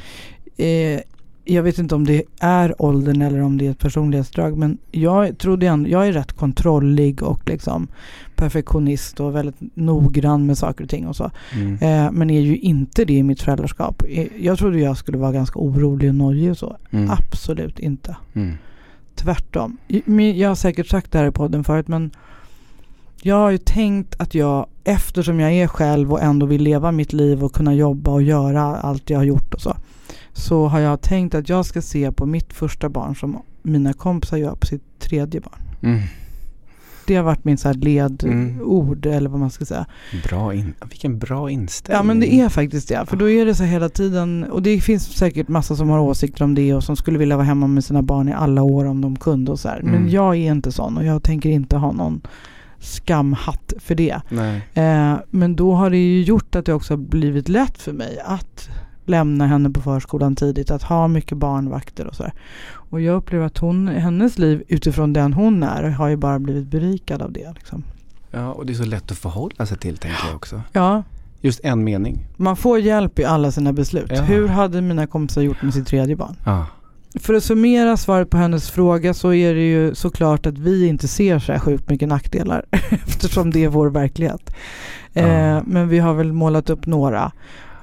Eh, 0.57 1.01
jag 1.49 1.63
vet 1.63 1.79
inte 1.79 1.95
om 1.95 2.07
det 2.07 2.23
är 2.41 2.83
åldern 2.83 3.23
eller 3.23 3.43
om 3.43 3.59
det 3.59 3.67
är 3.67 3.71
ett 3.71 3.79
personlighetsdrag 3.79 4.59
men 4.59 4.79
jag 4.91 5.39
trodde 5.39 5.67
ändå, 5.67 5.89
jag 5.91 6.09
är 6.09 6.13
rätt 6.13 6.33
kontrollig 6.33 7.23
och 7.23 7.49
liksom 7.49 7.89
perfektionist 8.37 9.21
och 9.21 9.37
väldigt 9.37 9.57
noggrann 9.75 10.47
med 10.47 10.59
saker 10.59 10.85
och 10.85 10.91
ting 10.91 11.07
och 11.07 11.17
så. 11.17 11.31
Mm. 11.55 11.73
Eh, 11.75 12.13
men 12.13 12.31
är 12.31 12.41
ju 12.41 12.57
inte 12.57 13.05
det 13.05 13.13
i 13.13 13.23
mitt 13.23 13.43
föräldraskap. 13.43 14.03
Eh, 14.09 14.27
jag 14.39 14.59
trodde 14.59 14.79
jag 14.79 14.97
skulle 14.97 15.19
vara 15.19 15.33
ganska 15.33 15.59
orolig 15.59 16.09
och 16.09 16.15
nojig 16.15 16.51
och 16.51 16.59
så. 16.59 16.77
Mm. 16.91 17.11
Absolut 17.11 17.79
inte. 17.79 18.17
Mm. 18.35 18.55
Tvärtom. 19.15 19.77
Jag 20.35 20.49
har 20.49 20.55
säkert 20.55 20.87
sagt 20.87 21.13
det 21.13 21.19
här 21.19 21.29
i 21.29 21.31
podden 21.31 21.65
förut 21.65 21.89
men 21.89 22.11
jag 23.23 23.37
har 23.37 23.51
ju 23.51 23.59
tänkt 23.59 24.21
att 24.21 24.35
jag, 24.35 24.67
eftersom 24.85 25.41
jag 25.41 25.53
är 25.53 25.67
själv 25.67 26.13
och 26.13 26.23
ändå 26.23 26.47
vill 26.47 26.63
leva 26.63 26.93
mitt 26.93 27.13
liv 27.13 27.45
och 27.45 27.53
kunna 27.53 27.75
jobba 27.75 28.11
och 28.11 28.23
göra 28.23 28.63
allt 28.63 29.11
jag 29.11 29.19
har 29.19 29.25
gjort 29.25 29.55
och 29.55 29.61
så 29.61 29.77
så 30.39 30.67
har 30.67 30.81
jag 30.81 31.01
tänkt 31.01 31.35
att 31.35 31.49
jag 31.49 31.67
ska 31.67 31.83
se 31.83 32.13
på 32.13 32.27
mitt 32.27 32.53
första 32.53 32.89
barn 32.89 33.17
som 33.17 33.43
mina 33.63 33.93
kompisar 33.93 34.37
gör 34.37 34.55
på 34.55 34.67
sitt 34.67 34.83
tredje 34.99 35.41
barn. 35.41 35.61
Mm. 35.83 36.01
Det 37.07 37.17
har 37.17 37.23
varit 37.23 37.45
min 37.45 37.59
så 37.59 37.73
ledord 37.73 39.07
mm. 39.07 39.17
eller 39.17 39.31
vad 39.31 39.41
man 39.41 39.51
ska 39.51 39.65
säga. 39.65 39.87
Bra 40.29 40.55
in, 40.55 40.75
vilken 40.91 41.19
bra 41.19 41.51
inställning. 41.51 41.97
Ja 41.99 42.03
men 42.03 42.21
det 42.21 42.35
är 42.35 42.49
faktiskt 42.49 42.89
det. 42.89 43.07
För 43.07 43.17
då 43.17 43.31
är 43.31 43.47
det 43.47 43.55
så 43.55 43.65
hela 43.65 43.89
tiden 43.89 44.45
och 44.45 44.63
det 44.63 44.81
finns 44.81 45.17
säkert 45.17 45.49
massa 45.49 45.77
som 45.77 45.89
har 45.89 45.99
åsikter 45.99 46.45
om 46.45 46.55
det 46.55 46.75
och 46.75 46.85
som 46.85 46.97
skulle 46.97 47.19
vilja 47.19 47.37
vara 47.37 47.47
hemma 47.47 47.67
med 47.67 47.85
sina 47.85 48.03
barn 48.03 48.29
i 48.29 48.33
alla 48.33 48.63
år 48.63 48.85
om 48.85 49.01
de 49.01 49.17
kunde 49.17 49.53
och 49.53 49.61
så 49.61 49.69
här. 49.69 49.81
Men 49.83 49.95
mm. 49.95 50.09
jag 50.09 50.37
är 50.37 50.53
inte 50.53 50.73
sån 50.73 50.97
och 50.97 51.05
jag 51.05 51.23
tänker 51.23 51.51
inte 51.51 51.77
ha 51.77 51.93
någon 51.93 52.21
skamhatt 52.81 53.73
för 53.79 53.95
det. 53.95 54.21
Eh, 54.75 55.15
men 55.31 55.57
då 55.57 55.75
har 55.75 55.91
det 55.91 55.99
ju 55.99 56.23
gjort 56.23 56.55
att 56.55 56.67
det 56.67 56.75
också 56.75 56.93
har 56.93 56.99
blivit 56.99 57.49
lätt 57.49 57.79
för 57.79 57.93
mig 57.93 58.19
att 58.25 58.69
lämna 59.09 59.47
henne 59.47 59.71
på 59.71 59.81
förskolan 59.81 60.37
tidigt, 60.37 60.71
att 60.71 60.83
ha 60.83 61.09
mycket 61.09 61.39
barnvakter 61.39 62.07
och 62.07 62.15
sådär. 62.15 62.33
Och 62.91 63.01
jag 63.01 63.17
upplever 63.17 63.47
att 63.47 63.59
hon, 63.59 63.89
hennes 63.89 64.39
liv 64.39 64.63
utifrån 64.69 65.13
den 65.13 65.33
hon 65.33 65.63
är 65.63 65.83
har 65.83 66.09
ju 66.09 66.17
bara 66.17 66.39
blivit 66.39 66.67
berikad 66.67 67.23
av 67.23 67.33
det. 67.33 67.53
Liksom. 67.55 67.85
Ja, 68.31 68.53
och 68.53 68.67
det 68.67 68.73
är 68.73 68.75
så 68.75 68.85
lätt 68.85 69.11
att 69.11 69.19
förhålla 69.19 69.67
sig 69.67 69.79
till 69.79 69.97
tänker 69.97 70.27
jag 70.27 70.37
också. 70.37 70.63
Ja. 70.73 71.03
Just 71.41 71.61
en 71.63 71.85
mening. 71.85 72.27
Man 72.37 72.57
får 72.57 72.79
hjälp 72.79 73.19
i 73.19 73.25
alla 73.25 73.53
sina 73.53 73.73
beslut. 73.73 74.11
Ja. 74.15 74.23
Hur 74.23 74.49
hade 74.49 74.81
mina 74.81 75.07
kompisar 75.07 75.43
gjort 75.43 75.63
med 75.63 75.75
sitt 75.75 75.87
tredje 75.87 76.17
barn? 76.17 76.37
Ja. 76.45 76.67
För 77.15 77.35
att 77.35 77.45
summera 77.45 77.97
svaret 77.97 78.31
på 78.31 78.37
hennes 78.37 78.71
fråga 78.71 79.15
så 79.15 79.33
är 79.33 79.55
det 79.55 79.69
ju 79.69 79.95
såklart 79.95 80.47
att 80.47 80.59
vi 80.59 80.87
inte 80.87 81.09
ser 81.09 81.39
så 81.39 81.53
här 81.53 81.59
sjukt 81.59 81.91
mycket 81.91 82.09
nackdelar 82.09 82.65
eftersom 82.91 83.51
det 83.51 83.65
är 83.65 83.69
vår 83.69 83.91
verklighet. 83.91 84.55
Ja. 85.13 85.23
Eh, 85.23 85.63
men 85.67 85.89
vi 85.89 85.99
har 85.99 86.15
väl 86.15 86.33
målat 86.33 86.71
upp 86.71 86.87
några. 86.87 87.33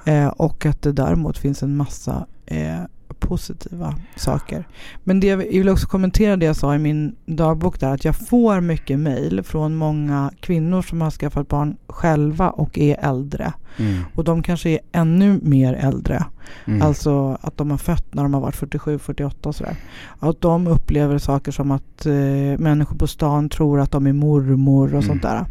Eh, 0.06 0.28
och 0.28 0.66
att 0.66 0.82
det 0.82 0.92
däremot 0.92 1.38
finns 1.38 1.64
en 1.64 1.78
massa 1.78 2.26
eh, 2.46 2.82
positiva 3.20 3.96
saker. 4.16 4.68
Men 5.04 5.20
det, 5.20 5.28
jag 5.28 5.38
vill 5.38 5.70
också 5.70 5.88
kommentera 5.88 6.38
det 6.38 6.46
jag 6.46 6.56
sa 6.56 6.76
i 6.76 6.80
min 6.80 7.16
dagbok 7.26 7.80
där, 7.80 7.94
att 7.94 8.06
jag 8.06 8.16
får 8.16 8.62
mycket 8.62 9.00
mejl 9.00 9.44
från 9.44 9.76
många 9.76 10.32
kvinnor 10.40 10.82
som 10.82 11.02
har 11.02 11.12
skaffat 11.12 11.48
barn 11.48 11.78
själva 11.88 12.50
och 12.50 12.80
är 12.80 12.98
äldre. 13.02 13.54
Mm. 13.78 14.04
Och 14.14 14.24
de 14.24 14.44
kanske 14.44 14.70
är 14.70 14.80
ännu 14.92 15.40
mer 15.42 15.74
äldre. 15.74 16.26
Mm. 16.66 16.82
Alltså 16.82 17.38
att 17.42 17.58
de 17.58 17.72
har 17.72 17.78
fött 17.78 18.14
när 18.14 18.24
de 18.24 18.34
har 18.34 18.42
varit 18.42 18.56
47, 18.56 19.00
48 19.00 19.50
och 19.50 19.56
sådär. 19.56 19.76
Att 20.20 20.42
de 20.42 20.68
upplever 20.68 21.18
saker 21.18 21.52
som 21.52 21.72
att 21.72 22.06
eh, 22.06 22.14
människor 22.58 22.98
på 22.98 23.08
stan 23.08 23.50
tror 23.50 23.80
att 23.80 23.92
de 23.92 24.08
är 24.08 24.14
mormor 24.14 24.86
och 24.86 25.04
mm. 25.04 25.04
sånt 25.04 25.22
där. 25.22 25.46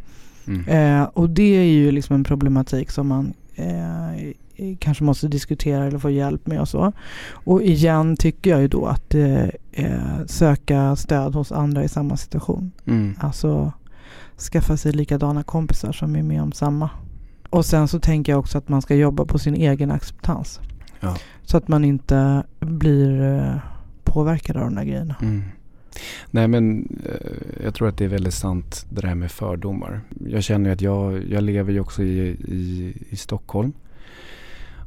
Mm. 0.47 0.69
Eh, 0.69 1.09
och 1.13 1.31
det 1.31 1.57
är 1.57 1.65
ju 1.65 1.91
liksom 1.91 2.15
en 2.15 2.25
problematik 2.25 2.91
som 2.91 3.09
man 3.09 3.35
eh, 3.55 4.77
kanske 4.79 5.05
måste 5.05 5.29
diskutera 5.29 5.85
eller 5.85 5.99
få 5.99 6.11
hjälp 6.11 6.47
med 6.47 6.61
och 6.61 6.69
så. 6.69 6.93
Och 7.33 7.63
igen 7.63 8.17
tycker 8.17 8.51
jag 8.51 8.61
ju 8.61 8.69
då 8.69 8.87
att 8.87 9.15
eh, 9.15 10.27
söka 10.27 10.97
stöd 10.97 11.35
hos 11.35 11.53
andra 11.53 11.85
i 11.85 11.89
samma 11.89 12.17
situation. 12.17 12.73
Mm. 12.87 13.17
Alltså 13.21 13.73
skaffa 14.53 14.77
sig 14.77 14.93
likadana 14.93 15.43
kompisar 15.43 15.93
som 15.93 16.17
är 16.17 16.23
med 16.23 16.43
om 16.43 16.53
samma. 16.53 16.91
Och 17.51 17.67
sen 17.67 17.89
så 17.89 18.01
tänker 18.01 18.33
jag 18.33 18.39
också 18.39 18.59
att 18.59 18.69
man 18.69 18.83
ska 18.83 18.95
jobba 18.95 19.25
på 19.25 19.39
sin 19.39 19.55
egen 19.55 19.91
acceptans. 19.91 20.61
Ja. 21.01 21.17
Så 21.43 21.57
att 21.57 21.69
man 21.69 21.85
inte 21.85 22.43
blir 22.61 23.23
eh, 23.23 23.57
påverkad 24.05 24.57
av 24.57 24.63
de 24.63 24.75
där 24.75 24.85
grejerna. 24.85 25.17
Mm. 25.23 25.43
Nej 26.31 26.49
men 26.49 26.89
eh, 27.05 27.65
jag 27.65 27.75
tror 27.75 27.89
att 27.89 27.99
det 27.99 28.05
är 28.05 28.09
väldigt 28.09 28.35
sant 28.35 28.87
det 28.91 29.07
här 29.07 29.15
med 29.15 29.31
fördomar. 29.31 30.01
Jag 30.27 30.43
känner 30.43 30.71
att 30.71 30.81
jag, 30.81 31.25
jag 31.31 31.43
lever 31.43 31.73
ju 31.73 31.81
också 31.81 32.03
i, 32.03 32.19
i, 32.49 32.95
i 33.11 33.17
Stockholm. 33.17 33.73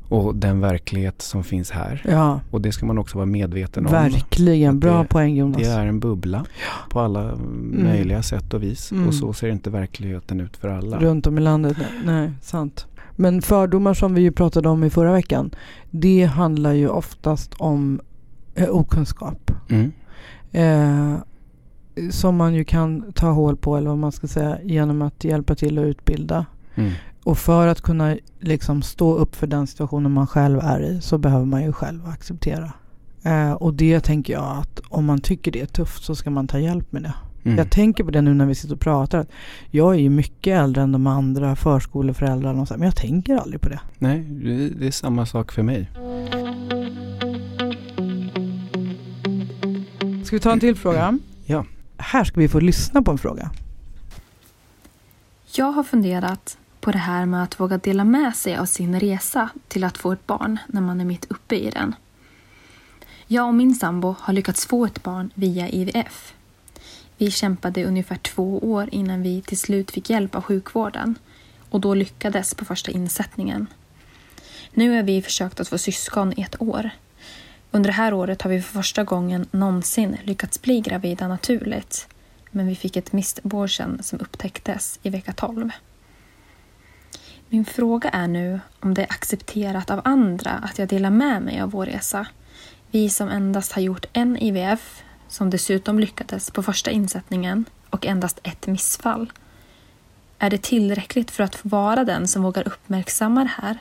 Och 0.10 0.36
den 0.36 0.60
verklighet 0.60 1.22
som 1.22 1.44
finns 1.44 1.72
här. 1.72 2.06
Ja. 2.08 2.40
Och 2.52 2.62
det 2.62 2.72
ska 2.72 2.86
man 2.86 2.98
också 2.98 3.18
vara 3.18 3.26
medveten 3.26 3.86
om. 3.86 3.92
Verkligen, 3.92 4.80
bra 4.80 5.02
det, 5.02 5.08
poäng 5.08 5.36
Jonas. 5.36 5.62
Det 5.62 5.68
är 5.68 5.86
en 5.86 6.00
bubbla 6.00 6.46
ja. 6.48 6.90
på 6.90 7.00
alla 7.00 7.22
mm. 7.22 7.84
möjliga 7.84 8.24
sätt 8.24 8.54
och 8.54 8.64
vis. 8.64 8.92
Mm. 8.92 9.08
Och 9.08 9.14
så 9.14 9.34
ser 9.34 9.50
inte 9.50 9.70
verkligheten 9.70 10.42
ut 10.42 10.58
för 10.58 10.70
alla. 10.70 11.00
Runt 11.00 11.28
om 11.28 11.38
i 11.38 11.42
landet, 11.42 11.78
nej, 12.06 12.32
sant. 12.42 12.86
Men 13.16 13.42
fördomar 13.42 13.94
som 13.94 14.14
vi 14.14 14.22
ju 14.22 14.32
pratade 14.32 14.70
om 14.70 14.84
i 14.84 14.90
förra 14.90 15.12
veckan. 15.12 15.52
Det 15.92 16.24
handlar 16.24 16.74
ju 16.74 16.90
oftast 16.90 17.54
om 17.58 18.00
eh, 18.56 18.70
okunskap. 18.70 19.52
Mm. 19.70 19.92
Eh, 20.58 21.18
som 22.12 22.36
man 22.36 22.54
ju 22.54 22.64
kan 22.64 23.12
ta 23.14 23.30
hål 23.30 23.58
på 23.58 23.78
eller 23.78 23.90
vad 23.90 23.98
man 23.98 24.12
ska 24.12 24.28
säga 24.28 24.58
genom 24.64 25.02
att 25.02 25.24
hjälpa 25.24 25.56
till 25.56 25.80
att 25.80 25.86
utbilda. 25.86 26.46
Mm. 26.76 26.92
Och 27.24 27.38
för 27.38 27.68
att 27.68 27.82
kunna 27.82 28.18
liksom 28.40 28.82
stå 28.82 29.16
upp 29.16 29.36
för 29.36 29.48
den 29.48 29.68
situationen 29.68 30.12
man 30.12 30.28
själv 30.28 30.60
är 30.60 30.80
i 30.80 31.02
så 31.02 31.18
behöver 31.18 31.46
man 31.46 31.64
ju 31.64 31.74
själv 31.74 32.08
acceptera. 32.08 32.72
Eh, 33.24 33.52
och 33.52 33.74
det 33.74 34.00
tänker 34.00 34.34
jag 34.34 34.58
att 34.58 34.82
om 34.90 35.06
man 35.06 35.22
tycker 35.22 35.52
det 35.52 35.62
är 35.62 35.66
tufft 35.66 36.04
så 36.04 36.16
ska 36.16 36.30
man 36.30 36.48
ta 36.48 36.60
hjälp 36.60 36.92
med 36.92 37.04
det. 37.04 37.14
Mm. 37.44 37.58
Jag 37.58 37.72
tänker 37.72 38.04
på 38.04 38.12
det 38.12 38.22
nu 38.22 38.34
när 38.34 38.46
vi 38.46 38.56
sitter 38.56 38.76
och 38.76 38.82
pratar. 38.82 39.20
Att 39.20 39.30
jag 39.72 39.96
är 39.96 40.00
ju 40.00 40.10
mycket 40.10 40.60
äldre 40.60 40.84
än 40.84 40.92
de 40.92 41.08
andra 41.08 41.56
förskoleföräldrarna 41.56 42.62
och 42.62 42.68
så, 42.68 42.74
men 42.74 42.86
jag 42.86 42.96
tänker 42.96 43.36
aldrig 43.36 43.62
på 43.62 43.70
det. 43.70 43.80
Nej, 43.98 44.20
det 44.80 44.88
är 44.88 44.92
samma 44.92 45.26
sak 45.26 45.52
för 45.52 45.64
mig. 45.64 45.90
Ska 50.28 50.36
vi 50.36 50.40
ta 50.40 50.52
en 50.52 50.60
till 50.60 50.76
fråga? 50.76 51.20
Ja. 51.46 51.66
Här 51.98 52.24
ska 52.24 52.40
vi 52.40 52.48
få 52.48 52.60
lyssna 52.60 53.02
på 53.02 53.12
en 53.12 53.18
fråga. 53.18 53.52
Jag 55.56 55.72
har 55.72 55.84
funderat 55.84 56.58
på 56.80 56.92
det 56.92 56.98
här 56.98 57.26
med 57.26 57.44
att 57.44 57.60
våga 57.60 57.78
dela 57.78 58.04
med 58.04 58.36
sig 58.36 58.58
av 58.58 58.66
sin 58.66 59.00
resa 59.00 59.50
till 59.68 59.84
att 59.84 59.98
få 59.98 60.12
ett 60.12 60.28
barn 60.28 60.58
när 60.68 60.82
man 60.82 61.02
är 61.02 61.06
mitt 61.06 61.26
uppe 61.32 61.56
i 61.56 61.70
den. 61.70 61.96
Jag 63.28 63.48
och 63.48 63.54
min 63.54 63.76
sambo 63.76 64.16
har 64.20 64.34
lyckats 64.34 64.66
få 64.66 64.86
ett 64.86 65.04
barn 65.04 65.30
via 65.34 65.70
IVF. 65.70 66.34
Vi 67.18 67.32
kämpade 67.32 67.86
ungefär 67.86 68.18
två 68.18 68.58
år 68.58 68.90
innan 68.92 69.22
vi 69.22 69.42
till 69.42 69.60
slut 69.60 69.92
fick 69.92 70.10
hjälp 70.10 70.36
av 70.36 70.42
sjukvården 70.42 71.16
och 71.70 71.82
då 71.82 71.94
lyckades 71.94 72.54
på 72.54 72.66
första 72.66 72.92
insättningen. 72.92 73.68
Nu 74.74 74.96
har 74.96 75.04
vi 75.04 75.22
försökt 75.22 75.60
att 75.60 75.68
få 75.68 75.78
syskon 75.78 76.34
i 76.40 76.42
ett 76.42 76.62
år. 76.62 76.90
Under 77.72 77.88
det 77.90 77.94
här 77.94 78.14
året 78.14 78.42
har 78.42 78.50
vi 78.50 78.62
för 78.62 78.74
första 78.74 79.04
gången 79.04 79.46
någonsin 79.52 80.18
lyckats 80.24 80.62
bli 80.62 80.82
gravida 80.82 81.28
naturligt 81.28 82.08
men 82.52 82.68
vi 82.68 82.76
fick 82.76 82.98
ett 82.98 83.14
missabortion 83.14 84.04
som 84.04 84.20
upptäcktes 84.20 85.00
i 85.04 85.10
vecka 85.10 85.34
12. 85.34 85.70
Min 87.50 87.66
fråga 87.66 88.10
är 88.10 88.28
nu 88.28 88.60
om 88.80 88.94
det 88.94 89.02
är 89.02 89.12
accepterat 89.12 89.92
av 89.92 90.02
andra 90.04 90.52
att 90.52 90.80
jag 90.80 90.88
delar 90.88 91.10
med 91.10 91.42
mig 91.42 91.62
av 91.62 91.72
vår 91.72 91.86
resa. 91.86 92.28
Vi 92.92 93.10
som 93.10 93.30
endast 93.30 93.72
har 93.72 93.82
gjort 93.82 94.06
en 94.14 94.38
IVF, 94.38 95.04
som 95.28 95.50
dessutom 95.50 96.00
lyckades 96.00 96.52
på 96.52 96.64
första 96.64 96.92
insättningen 96.92 97.66
och 97.90 98.06
endast 98.06 98.40
ett 98.44 98.68
missfall. 98.68 99.32
Är 100.40 100.50
det 100.50 100.62
tillräckligt 100.62 101.32
för 101.32 101.44
att 101.44 101.56
få 101.56 101.70
vara 101.70 102.04
den 102.04 102.28
som 102.28 102.44
vågar 102.44 102.68
uppmärksamma 102.68 103.44
det 103.44 103.62
här? 103.62 103.78